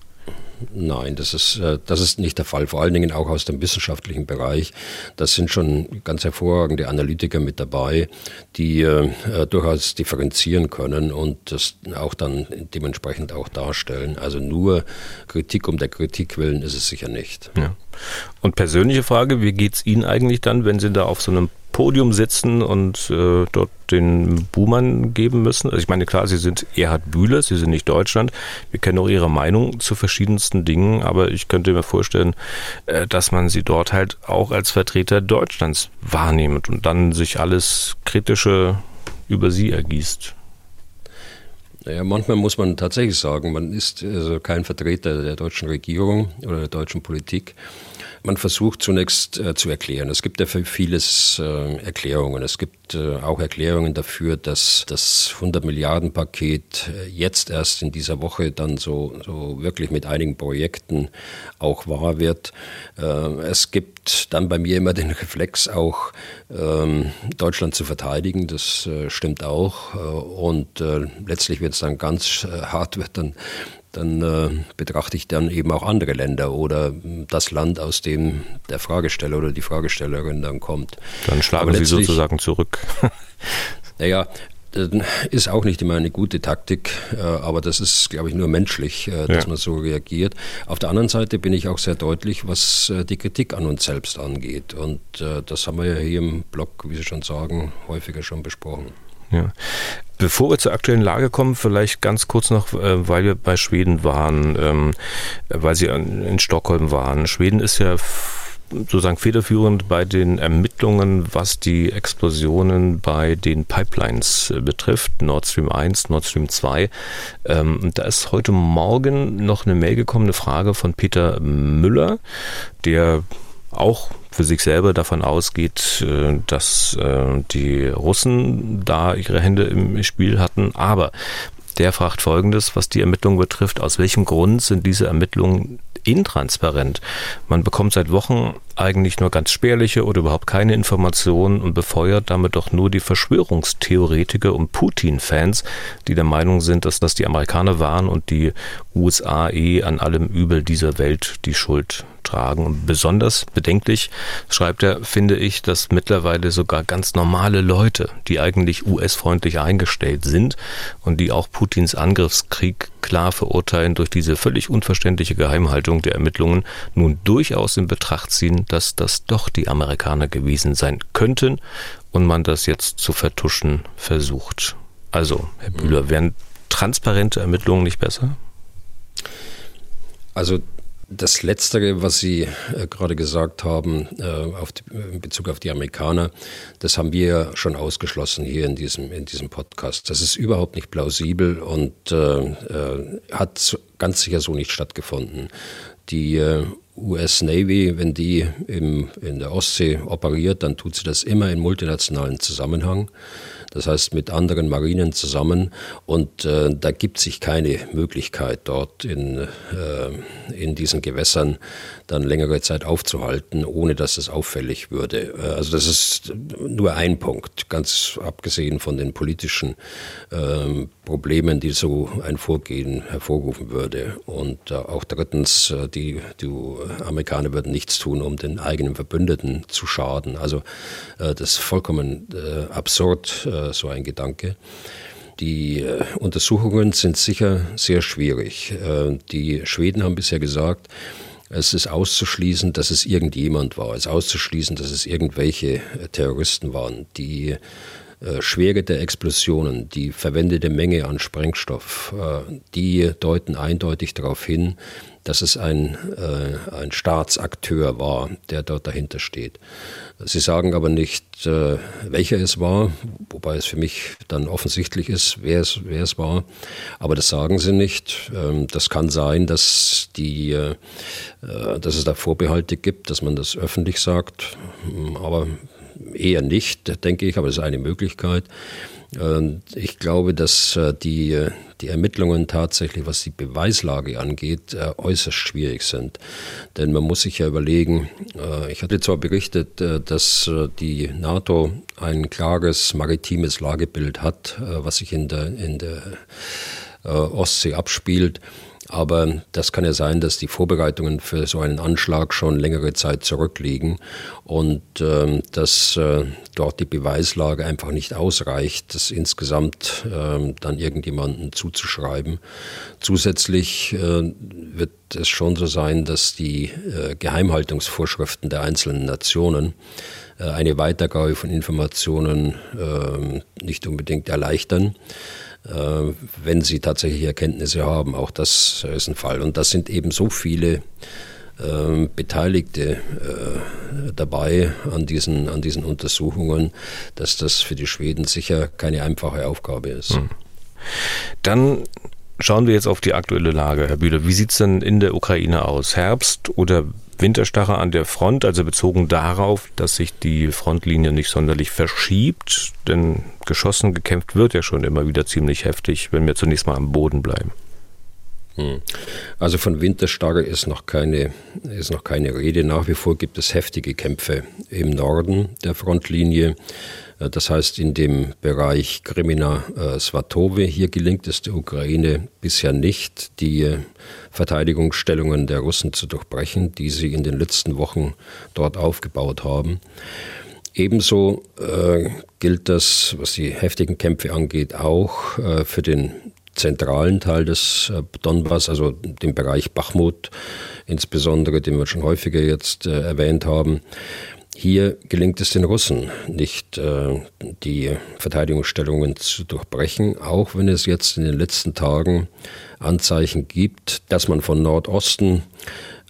Nein, 0.74 1.16
das 1.16 1.34
ist, 1.34 1.58
äh, 1.60 1.80
das 1.86 2.00
ist 2.00 2.20
nicht 2.20 2.38
der 2.38 2.46
Fall. 2.46 2.68
Vor 2.68 2.82
allen 2.82 2.94
Dingen 2.94 3.12
auch 3.12 3.30
aus 3.30 3.46
dem 3.46 3.62
wissenschaftlichen 3.62 4.26
Bereich. 4.26 4.72
Das 5.16 5.34
sind 5.36 5.50
schon 5.50 6.02
ganz 6.04 6.24
hervorragende 6.24 6.88
Analytiker 6.88 7.40
mit 7.40 7.60
dabei, 7.60 8.08
die 8.56 8.82
äh, 8.82 9.10
durchaus 9.50 9.96
differenzieren 9.96 10.70
können 10.70 11.12
und 11.12 11.52
das 11.52 11.76
auch 11.96 12.14
dann 12.14 12.48
dementsprechend 12.74 13.34
auch 13.34 13.50
darstellen. 13.50 14.18
Also 14.18 14.40
nur 14.40 14.86
Kritik 15.28 15.68
um 15.68 15.78
der 15.78 15.90
Kritik 15.90 16.38
willen 16.38 16.62
ist 16.62 16.76
es 16.76 16.88
sicher 16.88 17.08
nicht. 17.08 17.52
Ja. 17.58 17.76
Und 18.42 18.56
persönliche 18.56 19.04
Frage, 19.04 19.42
wie 19.42 19.54
geht 19.54 19.76
es 19.76 19.86
Ihnen 19.86 20.04
eigentlich 20.04 20.42
dann, 20.42 20.66
wenn 20.66 20.80
Sie 20.80 20.92
da 20.92 21.04
auf 21.04 21.22
so 21.22 21.32
einem 21.32 21.50
Podium 21.76 22.14
sitzen 22.14 22.62
und 22.62 23.10
äh, 23.10 23.44
dort 23.52 23.70
den 23.92 24.46
Buhmann 24.54 25.14
geben 25.14 25.42
müssen? 25.42 25.68
Also 25.68 25.80
ich 25.80 25.90
meine, 25.90 26.06
klar, 26.06 26.26
Sie 26.26 26.38
sind 26.38 26.66
Erhard 26.78 27.12
Bühler, 27.12 27.42
Sie 27.42 27.58
sind 27.58 27.70
nicht 27.70 27.90
Deutschland. 27.90 28.32
Wir 28.72 28.80
kennen 28.80 28.98
auch 28.98 29.10
Ihre 29.10 29.30
Meinung 29.30 29.82
zu 29.82 29.94
verschiedensten 29.94 30.64
Dingen, 30.64 31.04
aber 31.04 31.32
ich 31.32 31.50
könnte 31.50 31.74
mir 31.74 31.84
vorstellen, 31.84 32.34
äh, 32.86 33.08
dass 33.08 33.34
man 33.34 33.50
Sie 33.50 33.62
dort 33.62 33.92
halt 33.92 34.18
auch 34.26 34.52
als 34.52 34.72
Vertreter 34.72 35.20
Deutschlands 35.20 35.90
wahrnimmt 36.02 36.70
und 36.70 36.86
dann 36.86 37.12
sich 37.12 37.42
alles 37.42 37.98
Kritische 38.06 38.78
über 39.28 39.52
Sie 39.52 39.72
ergießt. 39.72 40.35
Naja, 41.86 42.04
manchmal 42.04 42.38
muss 42.38 42.58
man 42.58 42.78
tatsächlich 42.78 43.18
sagen, 43.18 43.52
man 43.52 43.72
ist 43.72 44.04
also 44.04 44.40
kein 44.40 44.64
Vertreter 44.64 45.22
der 45.22 45.36
deutschen 45.36 45.70
Regierung 45.70 46.30
oder 46.44 46.60
der 46.60 46.68
deutschen 46.68 47.02
Politik. 47.02 47.54
Man 48.24 48.38
versucht 48.38 48.82
zunächst 48.82 49.40
äh, 49.40 49.54
zu 49.54 49.70
erklären. 49.70 50.10
Es 50.10 50.24
gibt 50.24 50.40
ja 50.40 50.48
für 50.48 50.66
vieles 50.66 51.40
äh, 51.40 51.78
Erklärungen. 51.78 52.42
Es 52.42 52.58
gibt 52.58 52.85
äh, 52.94 53.16
auch 53.16 53.40
Erklärungen 53.40 53.94
dafür, 53.94 54.38
dass 54.38 54.86
das 54.88 55.32
100 55.36 55.66
Milliarden 55.66 56.12
Paket 56.12 56.90
äh, 56.90 57.08
jetzt 57.08 57.50
erst 57.50 57.82
in 57.82 57.92
dieser 57.92 58.22
Woche 58.22 58.52
dann 58.52 58.78
so, 58.78 59.14
so 59.26 59.64
wirklich 59.64 59.90
mit 59.90 60.06
einigen 60.06 60.36
Projekten 60.36 61.10
auch 61.58 61.88
wahr 61.88 62.20
wird. 62.20 62.54
Äh, 62.98 63.02
es 63.02 63.72
gibt 63.72 64.34
dann 64.34 64.50
bei 64.50 64.60
mir 64.60 64.78
immer 64.78 64.94
den 64.94 65.10
Reflex 65.10 65.68
auch 65.68 66.12
ähm, 66.52 67.12
Deutschland 67.38 67.74
zu 67.74 67.86
verteidigen. 67.86 68.46
Das 68.46 68.88
stimmt 69.08 69.44
auch. 69.44 69.96
und 69.96 70.80
letztlich, 71.26 71.62
wenn 71.62 71.72
es 71.72 71.80
dann 71.80 71.98
ganz 71.98 72.46
hart 72.46 72.98
wird, 72.98 73.18
dann 73.18 73.34
dann 73.96 74.22
äh, 74.22 74.50
betrachte 74.78 75.16
ich 75.18 75.28
dann 75.28 75.50
eben 75.50 75.72
auch 75.72 75.84
andere 75.84 76.14
Länder 76.14 76.52
oder 76.52 76.94
das 77.30 77.52
Land, 77.52 77.80
aus 77.80 78.02
dem 78.02 78.44
der 78.70 78.80
Fragesteller 78.80 79.38
oder 79.38 79.52
die 79.52 79.62
Fragestellerin 79.62 80.42
dann 80.42 80.60
kommt. 80.60 80.98
Dann 81.28 81.42
schlagen 81.42 81.74
Sie 81.74 81.86
sozusagen 81.86 82.40
zurück. 82.40 82.80
naja, 84.00 84.28
ist 85.32 85.48
auch 85.48 85.64
nicht 85.64 85.82
immer 85.82 85.96
eine 85.96 86.12
gute 86.12 86.42
Taktik, 86.42 86.92
äh, 87.16 87.22
aber 87.22 87.62
das 87.62 87.80
ist, 87.80 88.10
glaube 88.10 88.30
ich, 88.30 88.36
nur 88.36 88.50
menschlich, 88.50 89.08
äh, 89.08 89.28
dass 89.28 89.44
ja. 89.44 89.48
man 89.48 89.58
so 89.58 89.76
reagiert. 89.78 90.36
Auf 90.66 90.80
der 90.80 90.90
anderen 90.90 91.08
Seite 91.08 91.40
bin 91.40 91.54
ich 91.54 91.70
auch 91.70 91.78
sehr 91.78 91.96
deutlich, 91.96 92.46
was 92.48 92.90
äh, 92.90 93.06
die 93.06 93.16
Kritik 93.16 93.54
an 93.54 93.66
uns 93.66 93.86
selbst 93.86 94.20
angeht. 94.20 94.74
Und 94.74 95.00
das 95.46 95.68
haben 95.68 95.78
wir 95.78 95.86
ja 95.86 96.00
hier 96.00 96.20
im 96.20 96.44
Blog, 96.44 96.84
wie 96.88 96.96
Sie 96.96 97.04
schon 97.04 97.22
sagen, 97.22 97.72
häufiger 97.88 98.22
schon 98.22 98.44
besprochen. 98.44 98.88
Ja. 99.32 99.52
Bevor 100.18 100.50
wir 100.50 100.58
zur 100.58 100.72
aktuellen 100.72 101.02
Lage 101.02 101.30
kommen, 101.30 101.56
vielleicht 101.56 102.02
ganz 102.02 102.28
kurz 102.28 102.50
noch, 102.50 102.74
äh, 102.74 103.08
weil 103.08 103.26
wir 103.26 103.36
bei 103.36 103.58
Schweden 103.58 104.04
waren, 104.04 104.58
ähm, 104.58 104.94
weil 105.50 105.76
Sie 105.76 105.88
in 105.88 106.40
Stockholm 106.40 106.92
waren. 106.92 107.28
Schweden 107.28 107.60
ist 107.60 107.80
ja 107.80 107.98
sozusagen 108.72 109.18
federführend 109.18 109.88
bei 109.88 110.06
den 110.06 110.40
Ermittlungen, 110.40 111.28
was 111.34 111.60
die 111.60 111.92
Explosionen 111.92 113.00
bei 113.00 113.36
den 113.36 113.66
Pipelines 113.66 114.52
äh, 114.52 114.62
betrifft, 114.62 115.22
Nord 115.22 115.46
Stream 115.46 115.70
1, 115.70 116.10
Nord 116.10 116.26
Stream 116.26 116.50
2. 116.50 116.90
Ähm, 117.46 117.92
da 117.94 118.04
ist 118.04 118.32
heute 118.32 118.52
Morgen 118.52 119.46
noch 119.46 119.66
eine 119.66 119.76
Mail 119.76 119.96
gekommen, 119.96 120.26
eine 120.26 120.34
Frage 120.34 120.74
von 120.74 120.94
Peter 120.94 121.40
Müller, 121.40 122.20
der 122.86 123.24
auch 123.76 124.10
für 124.32 124.44
sich 124.44 124.62
selber 124.62 124.94
davon 124.94 125.22
ausgeht, 125.22 126.04
äh, 126.06 126.40
dass 126.48 126.96
äh, 126.96 127.44
die 127.52 127.88
Russen 127.88 128.84
da 128.84 129.14
ihre 129.14 129.40
Hände 129.40 129.64
im 129.64 130.04
Spiel 130.04 130.40
hatten. 130.40 130.76
Aber 130.76 131.12
der 131.78 131.92
fragt 131.92 132.22
Folgendes, 132.22 132.76
was 132.76 132.90
die 132.90 133.02
Ermittlungen 133.02 133.38
betrifft. 133.38 133.82
Aus 133.82 134.00
welchem 134.00 134.26
Grund 134.26 134.62
sind 134.62 134.86
diese 134.86 135.08
Ermittlungen 135.08 135.80
intransparent? 136.06 137.02
Man 137.48 137.64
bekommt 137.64 137.94
seit 137.94 138.12
Wochen 138.12 138.56
eigentlich 138.76 139.20
nur 139.20 139.30
ganz 139.30 139.52
spärliche 139.52 140.06
oder 140.06 140.20
überhaupt 140.20 140.48
keine 140.48 140.74
Informationen 140.74 141.62
und 141.62 141.74
befeuert 141.74 142.30
damit 142.30 142.56
doch 142.56 142.72
nur 142.72 142.90
die 142.90 143.02
Verschwörungstheoretiker 143.02 144.54
und 144.54 144.72
Putin-Fans, 144.72 145.64
die 146.08 146.16
der 146.16 146.24
Meinung 146.24 146.62
sind, 146.62 146.86
dass 146.86 147.00
das 147.00 147.16
die 147.16 147.26
Amerikaner 147.26 147.80
waren 147.80 148.08
und 148.08 148.30
die 148.30 148.54
USA 148.94 149.50
eh 149.50 149.84
an 149.84 150.00
allem 150.00 150.28
Übel 150.28 150.64
dieser 150.64 150.98
Welt 150.98 151.46
die 151.46 151.54
Schuld 151.54 152.06
tragen. 152.26 152.66
Und 152.66 152.86
besonders 152.86 153.46
bedenklich, 153.54 154.10
schreibt 154.50 154.84
er, 154.84 155.04
finde 155.04 155.38
ich, 155.38 155.62
dass 155.62 155.90
mittlerweile 155.92 156.52
sogar 156.52 156.84
ganz 156.84 157.16
normale 157.16 157.62
Leute, 157.62 158.10
die 158.28 158.40
eigentlich 158.42 158.86
US-freundlich 158.86 159.60
eingestellt 159.60 160.26
sind 160.26 160.58
und 161.02 161.22
die 161.22 161.32
auch 161.32 161.50
Putins 161.50 161.96
Angriffskrieg 161.96 162.92
klar 163.02 163.32
verurteilen, 163.32 163.96
durch 163.96 164.10
diese 164.10 164.36
völlig 164.36 164.70
unverständliche 164.70 165.36
Geheimhaltung 165.36 166.02
der 166.02 166.14
Ermittlungen 166.14 166.66
nun 166.96 167.20
durchaus 167.24 167.78
in 167.78 167.88
Betracht 167.88 168.32
ziehen, 168.32 168.66
dass 168.68 168.96
das 168.96 169.26
doch 169.26 169.48
die 169.48 169.68
Amerikaner 169.68 170.28
gewesen 170.28 170.76
sein 170.76 171.00
könnten 171.14 171.62
und 172.12 172.26
man 172.26 172.44
das 172.44 172.66
jetzt 172.66 173.00
zu 173.00 173.14
vertuschen 173.14 173.84
versucht. 173.96 174.76
Also, 175.12 175.48
Herr 175.60 175.72
Bühler, 175.72 176.10
wären 176.10 176.36
transparente 176.70 177.40
Ermittlungen 177.40 177.84
nicht 177.84 178.00
besser? 178.00 178.36
Also 180.34 180.60
das 181.08 181.44
Letztere, 181.44 182.02
was 182.02 182.20
Sie 182.20 182.44
äh, 182.44 182.88
gerade 182.90 183.16
gesagt 183.16 183.64
haben, 183.64 184.08
äh, 184.18 184.24
auf 184.24 184.72
die, 184.72 184.84
in 184.92 185.22
Bezug 185.22 185.50
auf 185.50 185.60
die 185.60 185.72
Amerikaner, 185.72 186.32
das 186.80 186.98
haben 186.98 187.14
wir 187.14 187.52
schon 187.54 187.76
ausgeschlossen 187.76 188.46
hier 188.46 188.66
in 188.66 188.76
diesem, 188.76 189.12
in 189.12 189.26
diesem 189.26 189.50
Podcast. 189.50 190.10
Das 190.10 190.22
ist 190.22 190.36
überhaupt 190.36 190.76
nicht 190.76 190.92
plausibel 190.92 191.60
und 191.60 192.12
äh, 192.12 192.16
äh 192.16 193.22
hat 193.32 193.78
ganz 193.98 194.22
sicher 194.22 194.40
so 194.40 194.54
nicht 194.54 194.72
stattgefunden. 194.72 195.50
Die 196.10 196.38
äh, 196.38 196.66
US 196.98 197.42
Navy, 197.42 197.98
wenn 197.98 198.14
die 198.14 198.48
im, 198.68 199.10
in 199.22 199.40
der 199.40 199.52
Ostsee 199.52 200.00
operiert, 200.06 200.64
dann 200.64 200.78
tut 200.78 200.96
sie 200.96 201.04
das 201.04 201.24
immer 201.24 201.52
in 201.52 201.60
multinationalen 201.60 202.40
Zusammenhang 202.40 203.12
das 203.76 203.88
heißt 203.88 204.14
mit 204.14 204.32
anderen 204.32 204.70
Marinen 204.70 205.12
zusammen. 205.12 205.72
Und 206.06 206.46
äh, 206.46 206.70
da 206.74 206.92
gibt 206.92 207.20
sich 207.20 207.42
keine 207.42 207.78
Möglichkeit, 207.92 208.62
dort 208.64 209.04
in, 209.04 209.38
äh, 209.38 210.54
in 210.56 210.76
diesen 210.76 211.02
Gewässern 211.02 211.58
dann 212.08 212.24
längere 212.24 212.62
Zeit 212.62 212.86
aufzuhalten, 212.86 213.66
ohne 213.66 213.96
dass 213.96 214.18
es 214.18 214.30
auffällig 214.30 214.92
würde. 214.92 215.34
Äh, 215.38 215.56
also 215.56 215.72
das 215.72 215.88
ist 215.88 216.34
nur 216.60 216.94
ein 216.94 217.20
Punkt, 217.20 217.70
ganz 217.70 218.20
abgesehen 218.24 218.80
von 218.80 218.98
den 218.98 219.14
politischen 219.14 219.76
äh, 220.32 220.88
Problemen, 221.04 221.60
die 221.60 221.72
so 221.72 222.10
ein 222.24 222.38
Vorgehen 222.38 223.04
hervorrufen 223.10 223.70
würde. 223.70 224.18
Und 224.26 224.72
äh, 224.72 224.76
auch 224.76 225.04
drittens, 225.04 225.72
äh, 225.72 225.88
die, 225.88 226.22
die 226.42 226.52
Amerikaner 227.06 227.54
würden 227.54 227.72
nichts 227.72 228.00
tun, 228.00 228.22
um 228.22 228.38
den 228.38 228.60
eigenen 228.60 228.96
Verbündeten 228.96 229.64
zu 229.68 229.88
schaden. 229.88 230.38
Also 230.38 230.64
das 231.18 231.40
ist 231.42 231.58
vollkommen 231.58 232.28
absurd 232.72 233.48
so 233.72 233.90
ein 233.90 234.04
Gedanke. 234.04 234.56
Die 235.40 235.82
äh, 235.82 236.04
Untersuchungen 236.18 236.94
sind 236.94 237.18
sicher 237.18 237.62
sehr 237.76 238.02
schwierig. 238.02 238.72
Äh, 238.72 239.18
die 239.32 239.66
Schweden 239.66 240.04
haben 240.04 240.16
bisher 240.16 240.40
gesagt, 240.40 240.88
es 241.50 241.74
ist 241.74 241.88
auszuschließen, 241.88 242.74
dass 242.74 242.92
es 242.92 243.06
irgendjemand 243.06 243.78
war. 243.78 243.92
Es 243.92 244.06
ist 244.06 244.08
auszuschließen, 244.08 244.76
dass 244.76 244.92
es 244.92 245.06
irgendwelche 245.06 245.76
äh, 245.76 246.08
Terroristen 246.12 246.74
waren. 246.74 247.06
Die 247.18 247.56
Schwere 248.40 248.82
der 248.82 249.02
Explosionen, 249.02 249.90
die 249.90 250.12
verwendete 250.12 250.70
Menge 250.70 251.06
an 251.06 251.20
Sprengstoff, 251.20 252.16
die 252.74 253.12
deuten 253.20 253.56
eindeutig 253.56 254.14
darauf 254.14 254.44
hin, 254.46 254.78
dass 255.26 255.42
es 255.42 255.58
ein, 255.58 255.98
äh, 256.18 256.74
ein 256.74 256.92
Staatsakteur 256.92 258.00
war, 258.00 258.30
der 258.52 258.64
dort 258.64 258.88
dahinter 258.88 259.20
steht. 259.20 259.60
Sie 260.20 260.40
sagen 260.40 260.76
aber 260.76 260.88
nicht, 260.88 261.46
äh, 261.48 261.78
welcher 262.08 262.38
es 262.38 262.60
war, 262.60 262.92
wobei 263.32 263.58
es 263.58 263.66
für 263.66 263.76
mich 263.76 264.16
dann 264.28 264.48
offensichtlich 264.48 265.10
ist, 265.10 265.40
wer 265.42 265.62
es, 265.62 265.82
wer 265.84 266.04
es 266.04 266.18
war. 266.20 266.46
Aber 267.00 267.16
das 267.16 267.28
sagen 267.28 267.58
sie 267.58 267.74
nicht. 267.74 268.32
Ähm, 268.34 268.68
das 268.68 268.90
kann 268.90 269.10
sein, 269.10 269.48
dass, 269.48 270.10
die, 270.16 270.52
äh, 270.52 270.76
dass 271.42 271.96
es 271.96 272.04
da 272.04 272.14
Vorbehalte 272.14 272.78
gibt, 272.78 273.10
dass 273.10 273.24
man 273.24 273.36
das 273.36 273.58
öffentlich 273.58 274.00
sagt. 274.00 274.58
Aber 275.16 275.48
eher 276.14 276.44
nicht, 276.44 277.04
denke 277.04 277.26
ich, 277.26 277.38
aber 277.40 277.48
das 277.48 277.58
ist 277.58 277.64
eine 277.64 277.80
Möglichkeit. 277.80 278.44
Ich 279.76 280.00
glaube, 280.00 280.34
dass 280.34 280.76
äh, 280.76 280.94
die, 280.94 281.34
äh, 281.34 281.52
die 281.82 281.88
Ermittlungen 281.88 282.48
tatsächlich, 282.48 283.06
was 283.06 283.24
die 283.24 283.30
Beweislage 283.30 284.20
angeht, 284.20 284.74
äh, 284.74 284.94
äußerst 284.98 285.38
schwierig 285.38 285.84
sind. 285.84 286.20
Denn 286.78 286.92
man 286.92 287.04
muss 287.04 287.22
sich 287.22 287.40
ja 287.40 287.48
überlegen, 287.48 288.10
ich 288.70 288.84
hatte 288.84 289.00
zwar 289.00 289.18
berichtet, 289.18 289.82
dass 289.82 290.50
die 290.80 291.08
NATO 291.08 291.72
ein 291.98 292.30
klares 292.30 292.94
maritimes 292.94 293.60
Lagebild 293.60 294.22
hat, 294.22 294.56
was 294.60 294.98
sich 294.98 295.14
in 295.14 295.28
der, 295.28 295.48
in 295.48 295.78
der 295.78 296.02
Ostsee 297.04 297.74
abspielt. 297.74 298.40
Aber 298.90 299.42
das 299.52 299.72
kann 299.72 299.84
ja 299.84 299.94
sein, 299.94 300.22
dass 300.22 300.38
die 300.38 300.48
Vorbereitungen 300.48 301.20
für 301.20 301.48
so 301.48 301.60
einen 301.60 301.80
Anschlag 301.80 302.34
schon 302.34 302.60
längere 302.60 302.94
Zeit 302.94 303.24
zurückliegen 303.24 303.98
und 304.44 304.84
ähm, 305.02 305.42
dass 305.52 305.98
äh, 305.98 306.26
dort 306.54 306.80
die 306.80 306.86
Beweislage 306.86 307.66
einfach 307.66 307.92
nicht 307.92 308.14
ausreicht, 308.14 308.94
das 308.94 309.10
insgesamt 309.10 310.06
äh, 310.06 310.54
dann 310.60 310.78
irgendjemanden 310.78 311.52
zuzuschreiben. 311.52 312.40
Zusätzlich 313.00 313.94
äh, 313.94 314.34
wird 314.40 314.92
es 315.16 315.28
schon 315.28 315.56
so 315.56 315.66
sein, 315.66 316.06
dass 316.06 316.36
die 316.36 316.66
äh, 316.66 317.16
Geheimhaltungsvorschriften 317.18 318.52
der 318.52 318.62
einzelnen 318.62 319.06
Nationen 319.06 319.74
äh, 320.38 320.44
eine 320.44 320.78
Weitergabe 320.78 321.36
von 321.36 321.50
Informationen 321.50 322.54
ähm, 322.80 323.42
nicht 323.62 323.88
unbedingt 323.88 324.30
erleichtern. 324.30 324.96
Äh, 325.68 326.14
wenn 326.44 326.62
sie 326.62 326.80
tatsächlich 326.80 327.24
Erkenntnisse 327.24 327.86
haben. 327.86 328.14
Auch 328.14 328.32
das 328.32 328.86
ist 328.94 329.08
ein 329.08 329.16
Fall. 329.16 329.42
Und 329.42 329.58
das 329.58 329.72
sind 329.72 329.90
eben 329.90 330.12
so 330.12 330.30
viele 330.30 330.84
äh, 331.58 332.08
Beteiligte 332.16 332.92
äh, 332.92 334.12
dabei 334.16 334.74
an 334.92 335.06
diesen, 335.06 335.50
an 335.50 335.62
diesen 335.62 335.84
Untersuchungen, 335.84 336.72
dass 337.16 337.38
das 337.38 337.62
für 337.62 337.76
die 337.76 337.88
Schweden 337.88 338.26
sicher 338.26 338.68
keine 338.68 339.04
einfache 339.04 339.48
Aufgabe 339.48 339.90
ist. 339.90 340.16
Hm. 340.16 340.30
Dann 341.42 341.84
schauen 342.40 342.68
wir 342.68 342.74
jetzt 342.74 342.88
auf 342.88 343.02
die 343.02 343.14
aktuelle 343.14 343.52
Lage, 343.52 343.88
Herr 343.88 343.98
Bühler. 343.98 344.26
Wie 344.26 344.34
sieht 344.34 344.52
es 344.52 344.58
denn 344.58 344.82
in 344.82 345.00
der 345.00 345.14
Ukraine 345.14 345.66
aus? 345.66 345.96
Herbst 345.96 346.58
oder 346.58 346.86
Winterstarre 347.18 347.78
an 347.78 347.92
der 347.92 348.06
Front, 348.06 348.44
also 348.44 348.64
bezogen 348.66 349.08
darauf, 349.08 349.70
dass 349.76 349.96
sich 349.96 350.18
die 350.20 350.52
Frontlinie 350.52 351.12
nicht 351.12 351.30
sonderlich 351.30 351.72
verschiebt, 351.72 352.74
denn 352.88 353.24
geschossen, 353.46 353.94
gekämpft 353.94 354.36
wird 354.36 354.54
ja 354.54 354.62
schon 354.62 354.84
immer 354.84 355.08
wieder 355.08 355.26
ziemlich 355.26 355.66
heftig, 355.66 356.12
wenn 356.12 356.28
wir 356.28 356.36
zunächst 356.36 356.68
mal 356.68 356.76
am 356.76 356.92
Boden 356.92 357.22
bleiben. 357.22 357.52
Hm. 358.56 358.82
Also 359.38 359.58
von 359.58 359.82
Winterstarre 359.82 360.42
ist 360.42 360.68
noch, 360.68 360.86
keine, 360.86 361.34
ist 361.64 361.92
noch 361.92 362.04
keine 362.04 362.36
Rede. 362.36 362.64
Nach 362.64 362.88
wie 362.88 362.94
vor 362.94 363.18
gibt 363.18 363.38
es 363.38 363.54
heftige 363.54 363.94
Kämpfe 363.94 364.44
im 364.70 364.92
Norden 364.92 365.50
der 365.64 365.76
Frontlinie. 365.76 366.56
Äh, 367.20 367.30
das 367.30 367.50
heißt, 367.50 367.80
in 367.80 367.94
dem 367.94 368.34
Bereich 368.42 369.04
Krimina 369.04 369.64
äh, 369.76 370.68
hier 370.68 370.88
gelingt 370.90 371.28
es 371.28 371.42
der 371.42 371.56
Ukraine 371.56 372.28
bisher 372.42 372.74
nicht, 372.74 373.40
die 373.40 373.62
äh, 373.62 373.80
Verteidigungsstellungen 374.32 375.48
der 375.48 375.60
Russen 375.60 375.94
zu 375.94 376.08
durchbrechen, 376.08 376.74
die 376.74 376.90
sie 376.90 377.14
in 377.14 377.24
den 377.24 377.40
letzten 377.40 377.78
Wochen 377.78 378.14
dort 378.54 378.78
aufgebaut 378.78 379.44
haben. 379.44 379.80
Ebenso 380.74 381.44
äh, 381.58 382.10
gilt 382.40 382.68
das, 382.68 383.16
was 383.18 383.34
die 383.34 383.50
heftigen 383.50 383.98
Kämpfe 383.98 384.34
angeht, 384.34 384.76
auch 384.76 385.40
äh, 385.40 385.64
für 385.64 385.82
den 385.82 386.12
zentralen 386.54 387.22
Teil 387.22 387.46
des 387.46 387.92
äh, 387.96 388.04
Donbass, 388.22 388.68
also 388.68 388.92
den 388.92 389.34
Bereich 389.34 389.72
Bachmut 389.72 390.32
insbesondere, 390.86 391.62
den 391.62 391.78
wir 391.78 391.88
schon 391.88 392.04
häufiger 392.04 392.42
jetzt 392.42 392.86
erwähnt 392.86 393.46
haben. 393.46 393.82
Hier 394.58 394.98
gelingt 395.10 395.42
es 395.42 395.50
den 395.50 395.66
Russen 395.66 396.10
nicht, 396.30 396.78
äh, 396.78 397.20
die 397.64 397.92
Verteidigungsstellungen 398.18 399.18
zu 399.18 399.44
durchbrechen, 399.44 400.18
auch 400.18 400.56
wenn 400.56 400.70
es 400.70 400.86
jetzt 400.86 401.18
in 401.18 401.26
den 401.26 401.38
letzten 401.38 401.74
Tagen 401.74 402.30
Anzeichen 402.80 403.50
gibt, 403.50 404.10
dass 404.10 404.30
man 404.30 404.40
von 404.40 404.62
Nordosten 404.62 405.44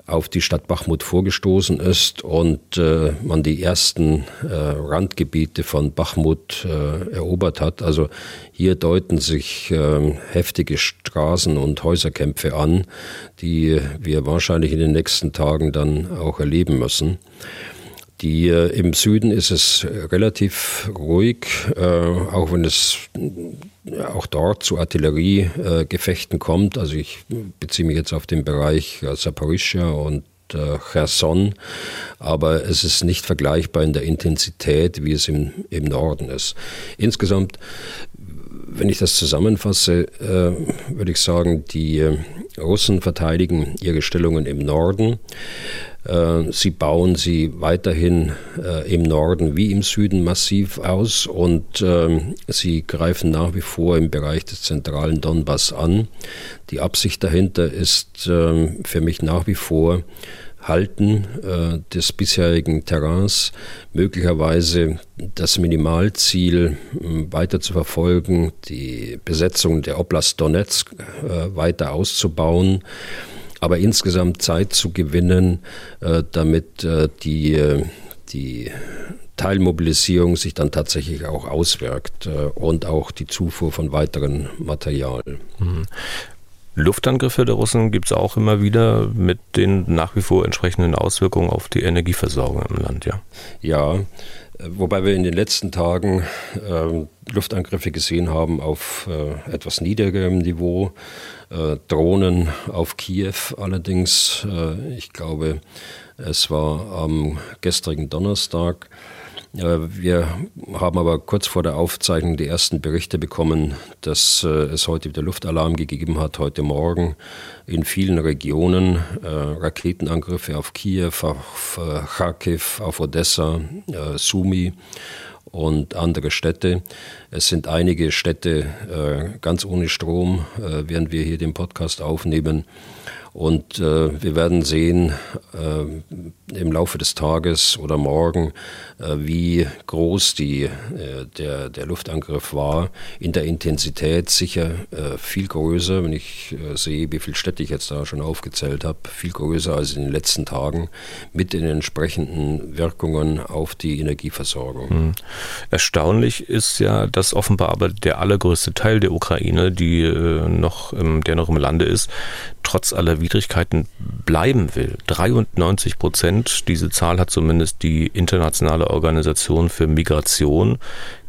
auf 0.06 0.30
die 0.30 0.42
Stadt 0.42 0.68
Bachmut 0.68 1.02
vorgestoßen 1.02 1.80
ist 1.80 2.24
und 2.24 2.78
äh, 2.78 3.14
man 3.24 3.42
die 3.42 3.64
ersten 3.64 4.25
äh, 4.44 4.54
Randgebiete 4.54 5.64
von 5.64 5.94
Bachmut 5.94 6.66
äh, 6.66 7.14
erobert 7.14 7.60
hat. 7.60 7.82
Also 7.82 8.10
hier 8.52 8.75
deuten 8.75 9.18
sich 9.18 9.72
äh, 9.72 10.14
heftige 10.32 10.78
Straßen- 10.78 11.58
und 11.58 11.84
Häuserkämpfe 11.84 12.54
an, 12.54 12.86
die 13.42 13.82
wir 14.00 14.28
wahrscheinlich 14.28 14.72
in 14.72 14.80
den 14.80 14.92
nächsten 14.92 15.34
Tagen 15.34 15.72
dann 15.72 16.16
auch 16.16 16.40
erleben 16.40 16.78
müssen. 16.78 17.18
Die, 18.25 18.48
Im 18.48 18.94
Süden 18.94 19.29
ist 19.29 19.51
es 19.51 19.86
relativ 20.12 20.89
ruhig, 20.98 21.46
äh, 21.75 21.79
auch 21.79 22.51
wenn 22.51 22.65
es 22.65 22.98
auch 24.16 24.25
dort 24.25 24.64
zu 24.64 24.79
Artilleriegefechten 24.79 26.40
kommt. 26.40 26.79
Also 26.79 26.96
ich 26.96 27.20
beziehe 27.59 27.88
mich 27.88 27.96
jetzt 27.96 28.14
auf 28.14 28.25
den 28.25 28.44
Bereich 28.44 29.03
Saporischia 29.14 29.90
und 29.90 30.24
äh, 30.55 30.79
Cherson, 30.92 31.53
aber 32.18 32.68
es 32.68 32.83
ist 32.83 33.03
nicht 33.03 33.24
vergleichbar 33.24 33.83
in 33.83 33.94
der 33.94 34.01
Intensität, 34.01 35.05
wie 35.05 35.11
es 35.11 35.27
im, 35.27 35.51
im 35.70 35.83
Norden 35.83 36.29
ist. 36.29 36.55
Insgesamt, 36.98 37.59
wenn 38.14 38.90
ich 38.90 38.98
das 38.98 39.18
zusammenfasse, 39.18 40.07
äh, 40.20 40.98
würde 40.98 41.11
ich 41.11 41.20
sagen, 41.20 41.64
die 41.66 42.03
Russen 42.57 43.01
verteidigen 43.01 43.75
ihre 43.81 44.01
Stellungen 44.01 44.48
im 44.48 44.57
Norden. 44.57 45.20
Äh, 46.05 46.51
sie 46.51 46.70
bauen 46.70 47.15
sie 47.15 47.51
weiterhin 47.55 48.33
äh, 48.61 48.94
im 48.94 49.03
Norden 49.03 49.57
wie 49.57 49.72
im 49.72 49.81
Süden 49.81 50.24
massiv 50.24 50.77
aus 50.77 51.25
und 51.25 51.81
ähm, 51.81 52.35
sie 52.48 52.85
greifen 52.85 53.31
nach 53.31 53.55
wie 53.55 53.61
vor 53.61 53.98
im 53.98 54.11
Bereich 54.11 54.46
des 54.46 54.61
zentralen 54.61 55.20
Donbass 55.20 55.74
an. 55.74 56.07
Die 56.70 56.79
Absicht 56.79 57.24
dahinter 57.24 57.72
ist 57.72 58.27
ähm, 58.29 58.83
für 58.85 59.01
mich 59.01 59.22
nach 59.22 59.48
wie 59.48 59.55
vor, 59.55 60.03
Halten 60.61 61.27
äh, 61.44 61.79
des 61.94 62.11
bisherigen 62.11 62.85
Terrains, 62.85 63.51
möglicherweise 63.94 65.00
das 65.35 65.59
Minimalziel 65.59 66.77
weiter 67.29 67.59
zu 67.59 67.74
verfolgen, 67.74 68.51
die 68.68 69.20
Besetzung 69.24 69.83
der 69.83 70.00
Oblast 70.00 70.41
Donetsk 70.41 70.89
weiter 71.53 71.91
auszubauen 71.91 72.81
aber 73.61 73.77
insgesamt 73.77 74.41
Zeit 74.41 74.74
zu 74.74 74.91
gewinnen, 74.91 75.59
äh, 76.01 76.24
damit 76.31 76.83
äh, 76.83 77.09
die, 77.24 77.53
äh, 77.53 77.83
die 78.29 78.72
Teilmobilisierung 79.37 80.37
sich 80.37 80.53
dann 80.53 80.72
tatsächlich 80.72 81.25
auch 81.25 81.46
auswirkt 81.46 82.27
und 82.55 82.85
auch 82.85 83.11
die 83.11 83.27
Zufuhr 83.27 83.72
von 83.74 83.91
weiteren 83.91 84.48
Material. 84.59 85.24
Mhm. 85.59 85.83
Luftangriffe 86.75 87.46
der 87.46 87.55
Russen 87.55 87.91
gibt 87.91 88.05
es 88.05 88.11
auch 88.11 88.37
immer 88.37 88.61
wieder 88.61 89.07
mit 89.13 89.39
den 89.55 89.83
nach 89.87 90.15
wie 90.15 90.22
vor 90.22 90.46
entsprechenden 90.46 90.96
Auswirkungen 90.96 91.50
auf 91.50 91.70
die 91.70 91.81
Energieversorgung 91.81 92.63
im 92.70 92.77
Land, 92.77 93.05
ja? 93.05 93.22
Ja, 93.61 94.00
wobei 94.59 95.03
wir 95.03 95.15
in 95.15 95.24
den 95.24 95.33
letzten 95.33 95.72
Tagen 95.72 96.24
äh, 96.55 97.05
Luftangriffe 97.31 97.91
gesehen 97.91 98.29
haben 98.29 98.61
auf 98.61 99.09
äh, 99.09 99.51
etwas 99.51 99.81
niedrigerem 99.81 100.39
Niveau. 100.39 100.91
Äh, 101.50 101.77
Drohnen 101.87 102.50
auf 102.68 102.98
Kiew 102.98 103.33
allerdings. 103.57 104.46
Äh, 104.50 104.96
ich 104.96 105.13
glaube, 105.13 105.61
es 106.18 106.50
war 106.50 106.91
am 107.03 107.39
gestrigen 107.61 108.09
Donnerstag. 108.09 108.89
Wir 109.57 110.27
haben 110.74 110.98
aber 110.98 111.18
kurz 111.20 111.48
vor 111.48 111.63
der 111.63 111.77
Aufzeichnung 111.77 112.35
die 112.35 112.46
ersten 112.46 112.81
Berichte 112.81 113.18
bekommen, 113.18 113.75
dass 114.01 114.44
äh, 114.44 114.48
es 114.48 114.89
heute 114.89 115.07
wieder 115.07 115.22
Luftalarm 115.22 115.77
gegeben 115.77 116.20
hat, 116.20 116.39
heute 116.39 116.61
Morgen 116.61 117.15
in 117.65 117.85
vielen 117.85 118.20
Regionen 118.20 119.00
Raketenangriffe 119.24 120.57
auf 120.57 120.74
Kiew, 120.74 121.11
auf 121.22 121.79
Kharkiv, 122.18 122.81
auf 122.81 123.00
Odessa, 123.00 123.61
Sumi 124.18 124.74
und 125.55 125.96
andere 125.96 126.31
Städte. 126.31 126.83
Es 127.31 127.48
sind 127.48 127.68
einige 127.68 128.11
Städte 128.11 128.65
äh, 128.91 129.37
ganz 129.39 129.63
ohne 129.63 129.87
Strom, 129.87 130.46
äh, 130.57 130.83
während 130.87 131.13
wir 131.13 131.24
hier 131.24 131.37
den 131.37 131.53
Podcast 131.53 132.01
aufnehmen. 132.01 132.65
Und 133.35 133.79
äh, 133.79 134.24
wir 134.24 134.33
werden 134.37 134.61
sehen 134.61 135.11
äh, 135.53 136.57
im 136.57 136.71
Laufe 136.71 136.98
des 136.98 137.15
Tages 137.15 137.77
oder 137.77 137.98
morgen, 137.98 138.53
äh, 138.98 139.17
wie 139.17 139.67
groß 139.87 140.35
die, 140.35 140.63
äh, 140.63 140.69
der, 141.37 141.67
der 141.67 141.85
Luftangriff 141.85 142.53
war. 142.53 142.91
In 143.19 143.33
der 143.33 143.43
Intensität 143.43 144.29
sicher 144.29 144.71
äh, 144.91 145.17
viel 145.17 145.48
größer, 145.48 146.01
wenn 146.05 146.13
ich 146.13 146.53
äh, 146.53 146.77
sehe, 146.77 147.11
wie 147.11 147.19
viele 147.19 147.35
Städte 147.35 147.61
ich 147.61 147.69
jetzt 147.71 147.91
da 147.91 148.05
schon 148.05 148.21
aufgezählt 148.21 148.85
habe, 148.85 149.00
viel 149.09 149.31
größer 149.31 149.75
als 149.75 149.91
in 149.95 150.03
den 150.03 150.13
letzten 150.13 150.45
Tagen 150.45 150.87
mit 151.33 151.51
den 151.51 151.65
entsprechenden 151.65 152.77
Wirkungen 152.77 153.41
auf 153.41 153.75
die 153.75 154.00
Energieversorgung. 154.00 155.07
Mhm. 155.07 155.11
Erstaunlich 155.71 156.48
ist 156.48 156.79
ja, 156.79 157.05
dass 157.05 157.33
offenbar 157.33 157.67
aber 157.67 157.89
der 157.89 158.19
allergrößte 158.19 158.74
Teil 158.74 159.01
der 159.01 159.11
Ukraine, 159.11 159.74
die 159.74 160.09
noch, 160.09 160.93
der 160.93 161.35
noch 161.35 161.50
im 161.50 161.57
Lande 161.57 161.83
ist, 161.83 162.09
trotz 162.63 162.93
aller 162.93 163.21
Widrigkeiten 163.25 163.88
bleiben 164.25 164.75
will. 164.75 164.98
93 165.07 165.98
Prozent, 165.98 166.68
diese 166.68 166.92
Zahl 166.92 167.20
hat 167.20 167.31
zumindest 167.31 167.81
die 167.81 168.05
internationale 168.05 168.92
Organisation 168.92 169.70
für 169.70 169.88
Migration 169.88 170.77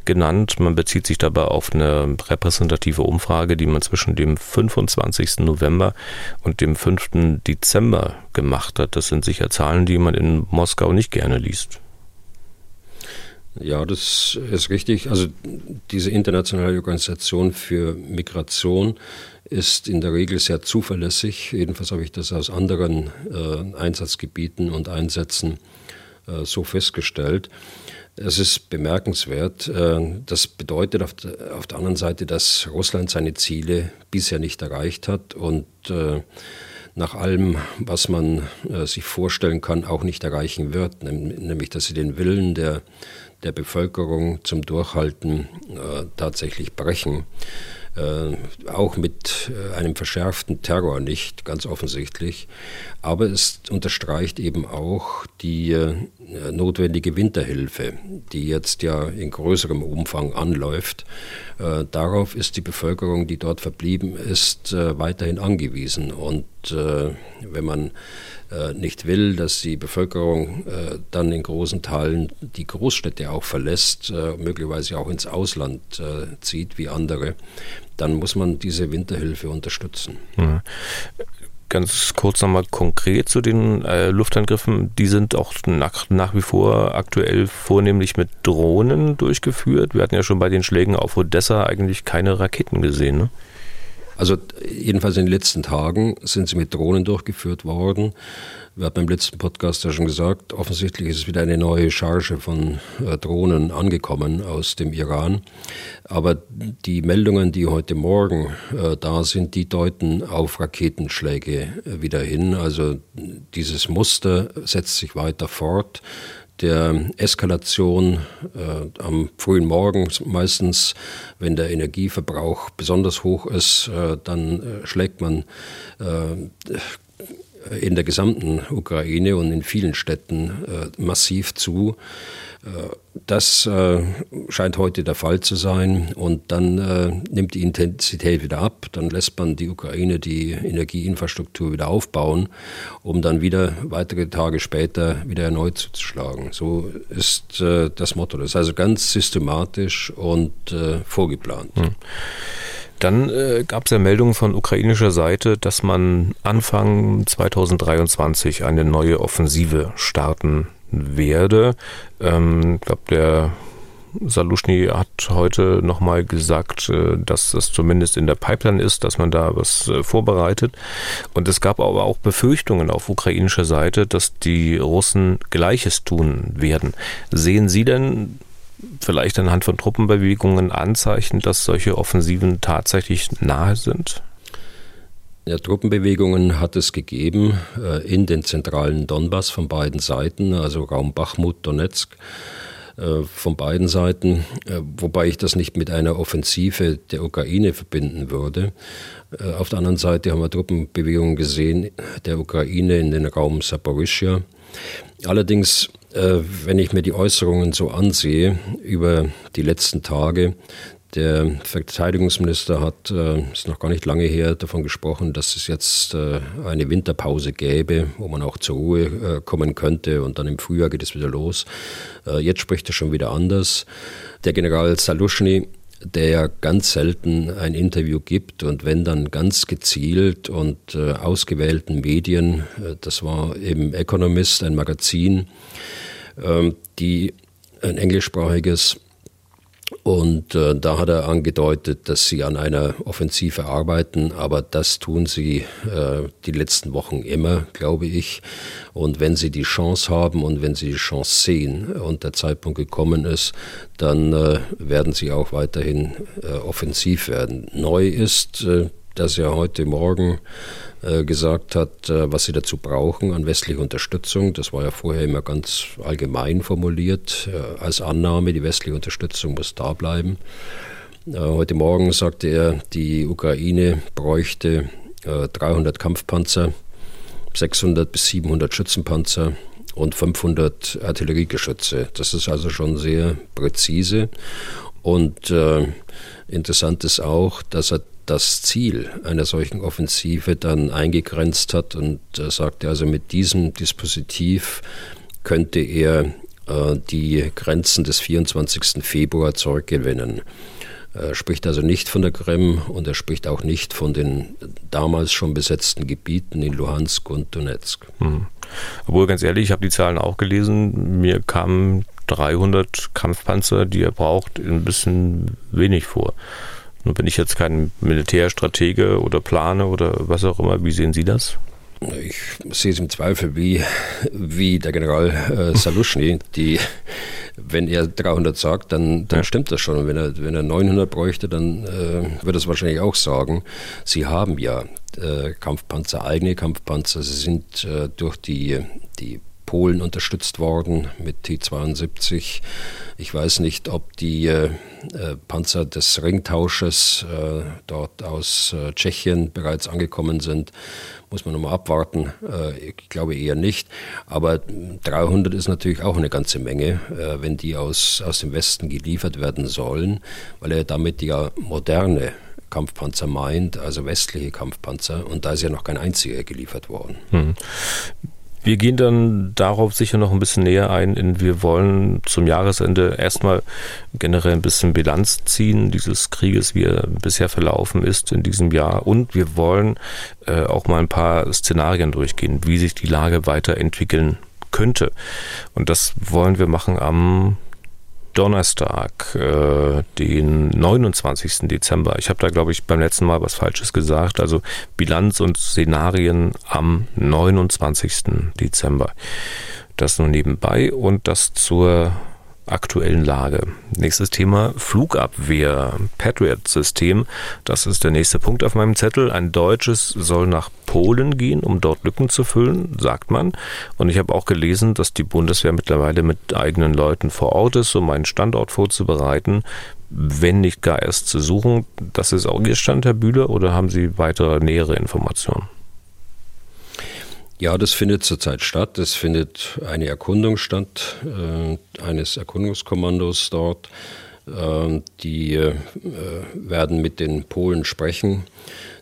genannt. 0.05 0.61
Man 0.61 0.75
bezieht 0.75 1.07
sich 1.07 1.17
dabei 1.17 1.45
auf 1.45 1.73
eine 1.73 2.17
repräsentative 2.29 3.03
Umfrage, 3.03 3.57
die 3.57 3.67
man 3.67 3.81
zwischen 3.81 4.15
dem 4.15 4.37
25. 4.37 5.39
November 5.39 5.95
und 6.43 6.61
dem 6.61 6.77
5. 6.77 7.41
Dezember 7.47 8.15
gemacht 8.35 8.79
hat. 8.79 8.95
Das 8.95 9.09
sind 9.09 9.25
sicher 9.25 9.49
Zahlen, 9.49 9.87
die 9.87 9.99
man 9.99 10.15
in 10.15 10.47
Moskau 10.51 10.93
nicht 10.93 11.11
gerne 11.11 11.39
liest. 11.39 11.81
Ja, 13.61 13.85
das 13.85 14.39
ist 14.51 14.71
richtig. 14.71 15.09
Also 15.09 15.29
diese 15.91 16.11
internationale 16.11 16.77
Organisation 16.77 17.53
für 17.53 17.95
Migration 17.95 18.99
ist 19.45 19.89
in 19.89 20.01
der 20.01 20.13
Regel 20.13 20.39
sehr 20.39 20.63
zuverlässig. 20.63 21.53
Jedenfalls 21.53 21.91
habe 21.91 22.03
ich 22.03 22.13
das 22.13 22.33
aus 22.33 22.51
anderen 22.51 23.11
äh, 23.31 23.77
Einsatzgebieten 23.77 24.71
und 24.71 24.89
Einsätzen 24.89 25.59
äh, 26.27 26.45
so 26.45 26.65
festgestellt. 26.65 27.49
Es 28.17 28.39
ist 28.39 28.71
bemerkenswert. 28.71 29.69
Äh, 29.69 30.21
das 30.27 30.47
bedeutet 30.47 31.03
auf 31.03 31.15
der, 31.15 31.57
auf 31.57 31.67
der, 31.67 31.79
anderen 31.79 31.97
Seite, 31.97 32.27
dass 32.27 32.69
Russland 32.71 33.11
seine 33.11 33.35
Ziele 33.35 33.91
bisher 34.11 34.39
nicht 34.39 34.63
erreicht 34.63 35.09
hat 35.09 35.35
und 35.35 35.67
äh, 35.89 36.23
nach 36.95 37.15
allem, 37.15 37.59
was 37.79 38.09
man 38.09 38.49
äh, 38.71 38.87
sich 38.87 39.05
vorstellen 39.05 39.61
kann, 39.61 39.85
auch 39.85 40.03
nicht 40.03 40.25
erreichen 40.25 40.73
wird, 40.73 41.03
nämlich 41.03 41.69
dass 41.69 41.85
sie 41.85 41.95
den 41.95 42.17
Willen 42.17 42.55
der, 42.55 42.81
der 43.43 43.53
Bevölkerung 43.53 44.41
zum 44.45 44.63
Durchhalten 44.63 45.49
tatsächlich 46.17 46.75
brechen. 46.75 47.25
Äh, 47.97 48.37
auch 48.69 48.99
mit 48.99 49.51
äh, 49.51 49.75
einem 49.75 49.97
verschärften 49.97 50.61
Terror 50.61 51.01
nicht, 51.01 51.47
ganz 51.47 51.65
offensichtlich. 51.65 52.47
Aber 53.01 53.25
es 53.25 53.61
unterstreicht 53.71 54.39
eben 54.39 54.67
auch 54.67 55.25
die 55.41 55.73
äh, 55.73 55.95
notwendige 56.53 57.17
Winterhilfe, 57.17 57.95
die 58.33 58.49
jetzt 58.49 58.83
ja 58.83 59.09
in 59.09 59.31
größerem 59.31 59.83
Umfang 59.83 60.33
anläuft. 60.35 61.05
darauf 61.59 62.35
ist 62.35 62.57
die 62.57 62.61
Bevölkerung, 62.61 63.27
die 63.27 63.39
dort 63.39 63.61
verblieben 63.61 64.17
ist, 64.17 64.75
weiterhin 64.75 65.39
angewiesen. 65.39 66.13
Und 66.13 66.45
wenn 66.73 67.65
man 67.65 67.91
äh, 68.51 68.75
nicht 68.75 69.07
will, 69.07 69.35
dass 69.35 69.61
die 69.61 69.77
Bevölkerung 69.77 70.65
äh, 70.67 70.99
dann 71.11 71.33
in 71.33 71.43
großen 71.43 71.83
Teilen 71.83 72.33
die 72.41 72.67
Großstädte 72.67 73.31
auch 73.31 73.43
verlässt, 73.43 74.11
äh, 74.11 74.37
möglicherweise 74.37 74.99
auch 74.99 75.09
ins 75.09 75.27
Ausland 75.27 76.01
zieht 76.41 76.79
wie 76.79 76.89
andere, 76.89 77.35
dann 77.97 78.15
muss 78.15 78.37
man 78.37 78.59
diese 78.59 78.93
Winterhilfe 78.93 79.49
unterstützen. 79.49 80.19
Ja. 80.37 80.63
Ganz 81.69 82.15
kurz 82.15 82.43
nochmal 82.43 82.65
konkret 82.71 83.29
zu 83.29 83.41
den 83.41 83.85
äh, 83.85 84.11
Luftangriffen. 84.11 84.95
Die 84.97 85.07
sind 85.07 85.35
auch 85.35 85.53
nach, 85.67 86.09
nach 86.11 86.33
wie 86.35 86.43
vor 86.43 86.95
aktuell 86.95 87.49
vornehmlich 87.49 88.17
mit 88.17 88.29
Drohnen 88.45 89.17
durchgeführt. 89.17 89.95
Wir 89.95 90.03
hatten 90.03 90.15
ja 90.15 90.23
schon 90.23 90.39
bei 90.39 90.49
den 90.49 90.63
Schlägen 90.63 90.95
auf 90.95 91.17
Odessa 91.17 91.65
eigentlich 91.65 92.05
keine 92.05 92.39
Raketen 92.39 92.83
gesehen. 92.83 93.19
Ne? 93.19 93.31
Also 94.17 94.37
jedenfalls 94.67 95.17
in 95.17 95.27
den 95.27 95.33
letzten 95.33 95.63
Tagen 95.63 96.15
sind 96.23 96.49
sie 96.49 96.57
mit 96.57 96.73
Drohnen 96.73 97.05
durchgeführt 97.05 97.65
worden. 97.65 98.13
Wir 98.75 98.87
hatten 98.87 99.07
beim 99.07 99.09
letzten 99.09 99.39
Podcast 99.39 99.85
ja 99.85 99.93
schon 99.93 100.05
gesagt, 100.05 100.53
offensichtlich 100.53 101.09
ist 101.09 101.27
wieder 101.27 101.41
eine 101.41 101.57
neue 101.57 101.91
Charge 101.91 102.37
von 102.39 102.79
äh, 103.05 103.17
Drohnen 103.17 103.71
angekommen 103.71 104.43
aus 104.43 104.77
dem 104.77 104.93
Iran. 104.93 105.41
Aber 106.05 106.37
die 106.85 107.01
Meldungen, 107.01 107.53
die 107.53 107.67
heute 107.67 107.95
Morgen 107.95 108.55
äh, 108.77 108.97
da 108.99 109.25
sind, 109.25 109.55
die 109.55 109.69
deuten 109.69 110.23
auf 110.23 110.61
Raketenschläge 110.61 111.61
äh, 111.61 112.03
wieder 112.03 112.21
hin. 112.21 112.55
Also 112.55 112.99
dieses 113.55 113.89
Muster 113.89 114.51
setzt 114.67 114.99
sich 114.99 115.17
weiter 115.17 115.49
fort 115.49 116.03
der 116.61 117.11
Eskalation 117.17 118.19
äh, 118.55 119.03
am 119.03 119.31
frühen 119.37 119.67
Morgen, 119.67 120.09
meistens, 120.25 120.95
wenn 121.39 121.57
der 121.57 121.71
Energieverbrauch 121.71 122.71
besonders 122.71 123.25
hoch 123.25 123.47
ist, 123.47 123.89
äh, 123.89 124.17
dann 124.23 124.63
äh, 124.63 124.87
schlägt 124.87 125.21
man 125.21 125.45
äh, 126.01 126.49
in 127.81 127.95
der 127.95 128.05
gesamten 128.05 128.61
Ukraine 128.71 129.37
und 129.37 129.53
in 129.53 129.63
vielen 129.63 129.95
Städten 129.95 130.51
äh, 130.67 131.03
massiv 131.03 131.55
zu. 131.55 131.97
Äh, 132.65 132.69
das 133.27 133.67
äh, 133.67 134.03
scheint 134.49 134.79
heute 134.79 135.03
der 135.03 135.15
Fall 135.15 135.41
zu 135.41 135.57
sein 135.57 136.13
und 136.15 136.53
dann 136.53 137.23
nimmt 137.31 137.55
die 137.55 137.63
Intensität 137.63 138.43
wieder 138.43 138.59
ab. 138.59 138.87
Dann 138.93 139.09
lässt 139.09 139.39
man 139.39 139.57
die 139.57 139.69
Ukraine 139.69 140.19
die 140.19 140.53
Energieinfrastruktur 140.53 141.73
wieder 141.73 141.89
aufbauen, 141.89 142.49
um 143.03 143.23
dann 143.23 143.41
wieder 143.41 143.73
weitere 143.83 144.27
Tage 144.29 144.61
später 144.61 145.23
wieder 145.27 145.45
erneut 145.45 145.79
zuzuschlagen. 145.79 146.53
So 146.53 146.91
ist 147.09 147.61
das 147.61 148.15
Motto. 148.15 148.37
Das 148.37 148.51
ist 148.51 148.57
also 148.57 148.75
ganz 148.75 149.13
systematisch 149.13 150.11
und 150.11 150.53
vorgeplant. 151.07 151.71
Hm. 151.75 151.95
Dann 152.99 153.29
äh, 153.29 153.65
gab 153.67 153.87
es 153.87 153.91
ja 153.91 153.99
Meldungen 153.99 154.35
von 154.35 154.55
ukrainischer 154.55 155.11
Seite, 155.11 155.59
dass 155.59 155.83
man 155.83 156.35
Anfang 156.43 157.27
2023 157.27 158.65
eine 158.65 158.85
neue 158.85 159.21
Offensive 159.21 159.93
starten 159.97 160.69
werde. 160.91 161.75
Ähm, 162.21 162.77
ich 162.77 162.81
glaube, 162.81 163.03
der 163.11 163.53
Saluschny 164.25 164.89
hat 164.91 165.09
heute 165.29 165.81
nochmal 165.83 166.25
gesagt, 166.25 166.89
äh, 166.89 167.17
dass 167.19 167.53
das 167.53 167.73
zumindest 167.73 168.17
in 168.17 168.27
der 168.27 168.35
Pipeline 168.35 168.83
ist, 168.83 169.05
dass 169.05 169.19
man 169.19 169.31
da 169.31 169.55
was 169.55 169.89
äh, 169.89 170.03
vorbereitet. 170.03 170.73
Und 171.35 171.49
es 171.49 171.61
gab 171.61 171.81
aber 171.81 172.05
auch 172.05 172.19
Befürchtungen 172.19 172.91
auf 172.91 173.09
ukrainischer 173.09 173.65
Seite, 173.65 174.07
dass 174.07 174.39
die 174.39 174.77
Russen 174.79 175.39
Gleiches 175.51 176.05
tun 176.05 176.53
werden. 176.55 176.95
Sehen 177.31 177.69
Sie 177.69 177.85
denn 177.85 178.39
vielleicht 179.01 179.39
anhand 179.39 179.65
von 179.65 179.77
Truppenbewegungen 179.77 180.73
Anzeichen, 180.73 181.41
dass 181.41 181.65
solche 181.65 181.97
Offensiven 181.97 182.61
tatsächlich 182.61 183.41
nahe 183.41 183.77
sind? 183.77 184.23
Ja, 185.49 185.59
Truppenbewegungen 185.59 186.59
hat 186.59 186.75
es 186.75 186.93
gegeben 186.93 187.57
äh, 187.79 188.05
in 188.07 188.27
den 188.27 188.43
zentralen 188.43 189.07
Donbass 189.07 189.49
von 189.49 189.69
beiden 189.69 190.01
Seiten, 190.01 190.55
also 190.55 190.83
Raum 190.83 191.15
Bachmut, 191.15 191.59
Donetsk 191.63 192.17
äh, 192.97 193.23
von 193.23 193.57
beiden 193.57 193.89
Seiten, 193.89 194.45
äh, 194.67 194.81
wobei 194.97 195.29
ich 195.29 195.37
das 195.37 195.55
nicht 195.55 195.77
mit 195.77 195.91
einer 195.91 196.19
Offensive 196.19 196.99
der 197.11 197.23
Ukraine 197.23 197.75
verbinden 197.75 198.31
würde. 198.31 198.73
Äh, 199.39 199.53
auf 199.53 199.69
der 199.69 199.79
anderen 199.79 199.99
Seite 199.99 200.33
haben 200.33 200.41
wir 200.41 200.51
Truppenbewegungen 200.51 201.37
gesehen 201.37 201.91
der 202.25 202.41
Ukraine 202.41 202.99
in 202.99 203.11
den 203.11 203.27
Raum 203.27 203.61
Saporischia. 203.61 204.41
Allerdings 205.27 205.91
wenn 206.17 206.79
ich 206.79 206.93
mir 206.93 207.03
die 207.03 207.13
Äußerungen 207.13 207.73
so 207.73 207.91
ansehe 207.91 208.59
über 208.83 209.27
die 209.55 209.63
letzten 209.63 210.03
Tage, 210.03 210.55
der 211.17 211.59
Verteidigungsminister 211.65 212.81
hat, 212.81 213.11
äh, 213.11 213.41
ist 213.53 213.69
noch 213.69 213.79
gar 213.79 213.89
nicht 213.89 214.05
lange 214.05 214.25
her, 214.25 214.55
davon 214.55 214.83
gesprochen, 214.83 215.33
dass 215.33 215.57
es 215.57 215.67
jetzt 215.67 216.15
äh, 216.15 216.41
eine 216.65 216.91
Winterpause 216.91 217.53
gäbe, 217.53 218.09
wo 218.19 218.29
man 218.29 218.43
auch 218.43 218.59
zur 218.59 218.77
Ruhe 218.77 219.05
äh, 219.05 219.41
kommen 219.43 219.75
könnte 219.75 220.23
und 220.23 220.39
dann 220.39 220.47
im 220.47 220.59
Frühjahr 220.59 220.91
geht 220.91 221.03
es 221.03 221.15
wieder 221.15 221.29
los. 221.29 221.65
Äh, 222.27 222.39
jetzt 222.41 222.61
spricht 222.61 222.89
er 222.91 222.93
schon 222.93 223.13
wieder 223.13 223.31
anders. 223.31 223.87
Der 224.45 224.53
General 224.53 224.99
Saluschny 224.99 225.69
der 226.15 226.29
ja 226.29 226.47
ganz 226.47 226.93
selten 226.93 227.51
ein 227.51 227.75
Interview 227.75 228.21
gibt 228.21 228.63
und 228.63 228.85
wenn 228.85 229.05
dann 229.05 229.31
ganz 229.31 229.67
gezielt 229.67 230.49
und 230.49 230.95
äh, 230.95 231.13
ausgewählten 231.13 232.01
Medien, 232.01 232.65
äh, 232.79 232.97
das 233.01 233.23
war 233.23 233.57
eben 233.57 233.95
Economist, 233.95 234.63
ein 234.63 234.75
Magazin, 234.75 235.49
äh, 236.37 236.73
die 236.99 237.35
ein 237.83 237.99
englischsprachiges 237.99 239.01
und 240.03 240.55
äh, 240.57 240.75
da 240.75 240.99
hat 240.99 241.09
er 241.09 241.29
angedeutet, 241.29 242.09
dass 242.09 242.29
sie 242.29 242.43
an 242.43 242.57
einer 242.57 242.95
Offensive 243.05 243.67
arbeiten, 243.67 244.33
aber 244.33 244.61
das 244.61 244.99
tun 244.99 245.27
sie 245.27 245.59
äh, 245.85 246.29
die 246.45 246.51
letzten 246.51 246.93
Wochen 246.93 247.23
immer, 247.23 247.69
glaube 247.73 248.07
ich. 248.07 248.43
Und 248.95 249.21
wenn 249.21 249.37
sie 249.37 249.51
die 249.51 249.63
Chance 249.63 250.13
haben 250.13 250.43
und 250.43 250.61
wenn 250.61 250.75
sie 250.75 250.91
die 250.91 250.97
Chance 250.97 251.45
sehen 251.45 251.93
und 251.93 252.25
der 252.25 252.33
Zeitpunkt 252.33 252.79
gekommen 252.79 253.25
ist, 253.25 253.53
dann 253.97 254.33
äh, 254.33 254.59
werden 254.79 255.13
sie 255.13 255.31
auch 255.31 255.53
weiterhin 255.53 256.17
äh, 256.43 256.55
offensiv 256.55 257.29
werden. 257.29 257.69
Neu 257.73 258.09
ist, 258.09 258.65
äh, 258.65 258.91
dass 259.15 259.39
er 259.39 259.55
heute 259.55 259.85
Morgen 259.87 260.41
gesagt 261.25 261.77
hat, 261.77 262.09
äh, 262.09 262.31
was 262.33 262.45
sie 262.45 262.53
dazu 262.53 262.77
brauchen 262.77 263.33
an 263.33 263.47
westlicher 263.47 263.81
Unterstützung. 263.81 264.53
Das 264.53 264.73
war 264.73 264.83
ja 264.83 264.91
vorher 264.91 265.25
immer 265.25 265.43
ganz 265.43 265.87
allgemein 266.03 266.63
formuliert 266.63 267.49
äh, 267.53 267.81
als 267.81 268.01
Annahme, 268.01 268.53
die 268.53 268.63
westliche 268.63 268.95
Unterstützung 268.95 269.55
muss 269.55 269.75
da 269.75 269.93
bleiben. 269.93 270.39
Heute 271.35 271.75
Morgen 271.75 272.13
sagte 272.13 272.47
er, 272.47 272.79
die 272.93 273.27
Ukraine 273.27 274.01
bräuchte 274.15 274.91
300 275.25 275.99
Kampfpanzer, 275.99 276.73
600 277.53 278.13
bis 278.13 278.29
700 278.29 278.73
Schützenpanzer 278.73 279.55
und 279.97 280.15
500 280.15 281.01
Artilleriegeschütze. 281.03 282.11
Das 282.15 282.33
ist 282.33 282.49
also 282.49 282.71
schon 282.71 282.97
sehr 282.97 283.37
präzise. 283.57 284.29
Und 285.03 285.51
äh, 285.51 285.89
interessant 286.49 287.03
ist 287.05 287.21
auch, 287.21 287.63
dass 287.63 287.93
er 287.93 288.03
das 288.27 288.63
Ziel 288.63 289.11
einer 289.25 289.45
solchen 289.45 289.81
Offensive 289.81 290.57
dann 290.57 290.91
eingegrenzt 290.91 291.75
hat 291.75 291.95
und 291.95 292.21
äh, 292.39 292.51
sagte 292.51 292.89
also, 292.89 293.07
mit 293.07 293.33
diesem 293.33 293.73
Dispositiv 293.73 294.83
könnte 295.45 295.81
er 295.81 296.27
äh, 296.67 296.97
die 297.11 297.51
Grenzen 297.55 298.05
des 298.05 298.21
24. 298.21 299.05
Februar 299.05 299.55
zurückgewinnen. 299.55 300.43
Er 301.15 301.35
spricht 301.35 301.67
also 301.67 301.81
nicht 301.81 302.11
von 302.11 302.21
der 302.21 302.31
Krim 302.31 302.83
und 302.89 303.07
er 303.07 303.15
spricht 303.15 303.47
auch 303.47 303.63
nicht 303.63 303.95
von 303.95 304.13
den 304.13 304.57
damals 304.91 305.33
schon 305.33 305.55
besetzten 305.55 306.07
Gebieten 306.07 306.61
in 306.61 306.75
Luhansk 306.75 307.31
und 307.31 307.55
Donetsk. 307.55 308.07
Mhm. 308.19 308.49
Obwohl, 309.07 309.27
ganz 309.27 309.43
ehrlich, 309.43 309.65
ich 309.65 309.73
habe 309.73 309.87
die 309.87 309.91
Zahlen 309.91 310.19
auch 310.19 310.37
gelesen. 310.37 311.21
Mir 311.21 311.41
kamen 311.41 312.05
300 312.27 313.15
Kampfpanzer, 313.15 313.87
die 313.87 314.03
er 314.03 314.13
braucht, 314.13 314.59
ein 314.59 314.85
bisschen 314.85 315.57
wenig 315.71 316.05
vor. 316.05 316.35
Nun 317.07 317.15
bin 317.15 317.29
ich 317.29 317.37
jetzt 317.37 317.55
kein 317.55 317.93
Militärstratege 318.01 319.21
oder 319.21 319.41
Plane 319.41 319.87
oder 319.87 320.13
was 320.19 320.43
auch 320.43 320.59
immer. 320.59 320.83
Wie 320.83 320.91
sehen 320.91 321.13
Sie 321.13 321.23
das? 321.23 321.57
Ich 322.01 322.35
sehe 322.73 322.91
es 322.91 322.99
im 322.99 323.09
Zweifel 323.09 323.55
wie, 323.55 323.81
wie 324.33 324.81
der 324.81 324.91
General 324.91 325.31
äh, 325.31 325.79
Saluschny, 325.79 326.41
die, 326.57 326.81
wenn 327.57 327.87
er 327.87 328.09
300 328.09 328.57
sagt, 328.57 328.91
dann, 328.91 329.29
dann 329.29 329.39
ja. 329.39 329.45
stimmt 329.45 329.71
das 329.71 329.81
schon. 329.81 329.99
Und 329.99 330.09
wenn 330.09 330.17
er, 330.17 330.37
wenn 330.39 330.57
er 330.57 330.65
900 330.65 331.09
bräuchte, 331.09 331.49
dann 331.49 331.85
äh, 331.85 332.45
würde 332.45 332.57
er 332.57 332.57
es 332.57 332.67
wahrscheinlich 332.67 332.99
auch 332.99 333.15
sagen. 333.15 333.63
Sie 334.05 334.27
haben 334.27 334.59
ja 334.59 334.83
äh, 335.17 335.53
Kampfpanzer, 335.61 336.25
eigene 336.25 336.57
Kampfpanzer. 336.57 337.23
Sie 337.23 337.41
sind 337.41 337.85
äh, 337.85 338.09
durch 338.17 338.37
die, 338.37 338.81
die 339.21 339.41
Polen 339.67 340.01
unterstützt 340.01 340.59
worden 340.61 341.09
mit 341.19 341.43
T-72. 341.43 342.63
Ich 343.19 343.35
weiß 343.35 343.61
nicht, 343.61 343.89
ob 343.89 344.17
die 344.17 344.47
äh, 344.47 344.67
äh, 345.13 345.37
Panzer 345.49 345.85
des 345.85 346.23
Ringtausches 346.23 347.27
äh, 347.31 347.63
dort 347.87 348.23
aus 348.23 348.73
äh, 348.73 348.93
Tschechien 348.93 349.53
bereits 349.53 349.89
angekommen 349.89 350.41
sind. 350.41 350.71
Muss 351.31 351.45
man 351.45 351.55
nochmal 351.55 351.75
abwarten. 351.75 352.33
Äh, 352.49 352.79
ich 352.79 353.09
glaube 353.09 353.35
eher 353.35 353.57
nicht. 353.57 353.89
Aber 354.27 354.59
300 354.59 355.53
ist 355.53 355.69
natürlich 355.69 356.03
auch 356.03 356.17
eine 356.17 356.31
ganze 356.31 356.61
Menge, 356.61 357.01
äh, 357.11 357.43
wenn 357.43 357.57
die 357.57 357.77
aus, 357.77 358.23
aus 358.23 358.39
dem 358.39 358.53
Westen 358.53 358.89
geliefert 358.89 359.41
werden 359.41 359.67
sollen, 359.67 360.21
weil 360.61 360.73
er 360.73 360.85
damit 360.85 361.21
ja 361.23 361.51
moderne 361.57 362.33
Kampfpanzer 362.71 363.27
meint, 363.27 363.79
also 363.79 364.05
westliche 364.05 364.51
Kampfpanzer. 364.51 365.27
Und 365.27 365.45
da 365.45 365.53
ist 365.53 365.63
ja 365.63 365.71
noch 365.71 365.85
kein 365.85 365.97
einziger 365.97 366.45
geliefert 366.45 366.89
worden. 366.89 367.17
Hm. 367.31 367.55
Wir 368.67 368.79
gehen 368.79 368.97
dann 368.97 369.55
darauf 369.55 369.95
sicher 369.95 370.19
noch 370.19 370.33
ein 370.33 370.41
bisschen 370.41 370.65
näher 370.65 370.91
ein. 370.91 371.15
In, 371.15 371.41
wir 371.41 371.63
wollen 371.63 372.21
zum 372.27 372.49
Jahresende 372.49 373.15
erstmal 373.17 373.63
generell 374.19 374.55
ein 374.55 374.61
bisschen 374.61 374.93
Bilanz 374.93 375.45
ziehen 375.45 375.93
dieses 375.93 376.31
Krieges, 376.31 376.75
wie 376.75 376.83
er 376.83 377.07
bisher 377.07 377.49
verlaufen 377.49 378.03
ist 378.03 378.33
in 378.33 378.43
diesem 378.43 378.73
Jahr. 378.73 379.07
Und 379.07 379.37
wir 379.37 379.57
wollen 379.57 380.01
äh, 380.49 380.65
auch 380.65 380.89
mal 380.89 380.99
ein 380.99 381.07
paar 381.07 381.53
Szenarien 381.53 382.11
durchgehen, 382.11 382.59
wie 382.67 382.79
sich 382.79 382.97
die 382.97 383.07
Lage 383.07 383.47
weiterentwickeln 383.47 384.37
könnte. 384.73 385.13
Und 385.77 385.89
das 385.89 386.15
wollen 386.19 386.59
wir 386.59 386.67
machen 386.67 386.99
am 386.99 387.59
Donnerstag, 388.37 389.35
äh, 389.35 390.03
den 390.19 390.69
29. 390.69 391.69
Dezember. 391.69 392.19
Ich 392.19 392.29
habe 392.29 392.39
da, 392.39 392.49
glaube 392.49 392.71
ich, 392.71 392.85
beim 392.85 393.01
letzten 393.01 393.25
Mal 393.25 393.41
was 393.41 393.55
Falsches 393.55 393.93
gesagt. 393.93 394.41
Also 394.41 394.63
Bilanz 394.97 395.41
und 395.41 395.57
Szenarien 395.57 396.53
am 396.69 397.09
29. 397.17 398.53
Dezember. 398.61 399.13
Das 399.97 400.19
nur 400.19 400.29
nebenbei 400.29 400.93
und 400.93 401.27
das 401.27 401.55
zur 401.55 402.13
aktuellen 402.67 403.25
Lage. 403.25 403.63
Nächstes 403.97 404.31
Thema 404.31 404.75
Flugabwehr, 404.77 405.95
Patriot-System. 406.19 407.27
Das 407.65 407.87
ist 407.87 408.05
der 408.05 408.11
nächste 408.11 408.39
Punkt 408.39 408.65
auf 408.65 408.75
meinem 408.75 408.97
Zettel. 408.97 409.31
Ein 409.31 409.53
deutsches 409.53 410.09
soll 410.09 410.47
nach 410.47 410.71
Polen 410.87 411.37
gehen, 411.37 411.61
um 411.61 411.81
dort 411.81 412.05
Lücken 412.05 412.29
zu 412.29 412.45
füllen, 412.45 412.97
sagt 412.99 413.31
man. 413.31 413.53
Und 413.97 414.09
ich 414.09 414.19
habe 414.19 414.35
auch 414.35 414.45
gelesen, 414.45 414.95
dass 414.95 415.13
die 415.13 415.25
Bundeswehr 415.25 415.73
mittlerweile 415.73 416.23
mit 416.23 416.55
eigenen 416.55 416.95
Leuten 416.95 417.31
vor 417.31 417.53
Ort 417.53 417.77
ist, 417.77 417.95
um 417.95 418.11
einen 418.11 418.25
Standort 418.25 418.73
vorzubereiten. 418.73 419.63
Wenn 420.11 420.61
nicht 420.61 420.83
gar 420.83 421.03
erst 421.03 421.29
zu 421.29 421.41
suchen. 421.41 421.85
Das 422.13 422.33
ist 422.33 422.47
auch 422.47 422.61
Ihr 422.61 422.77
Stand, 422.77 423.05
Herr 423.05 423.15
Bühler, 423.15 423.51
oder 423.51 423.73
haben 423.73 423.89
Sie 423.89 424.19
weitere 424.19 424.61
nähere 424.61 424.95
Informationen? 424.95 425.69
Ja, 427.59 427.79
das 427.79 427.93
findet 427.93 428.23
zurzeit 428.23 428.61
statt. 428.61 428.99
Es 428.99 429.15
findet 429.15 429.81
eine 429.87 430.07
Erkundung 430.07 430.59
statt, 430.59 431.17
äh, 431.25 432.03
eines 432.03 432.37
Erkundungskommandos 432.37 433.49
dort. 433.49 433.89
Äh, 434.47 435.01
die 435.21 435.55
äh, 435.55 435.75
werden 436.55 437.01
mit 437.01 437.19
den 437.19 437.45
Polen 437.45 437.85
sprechen. 437.85 438.45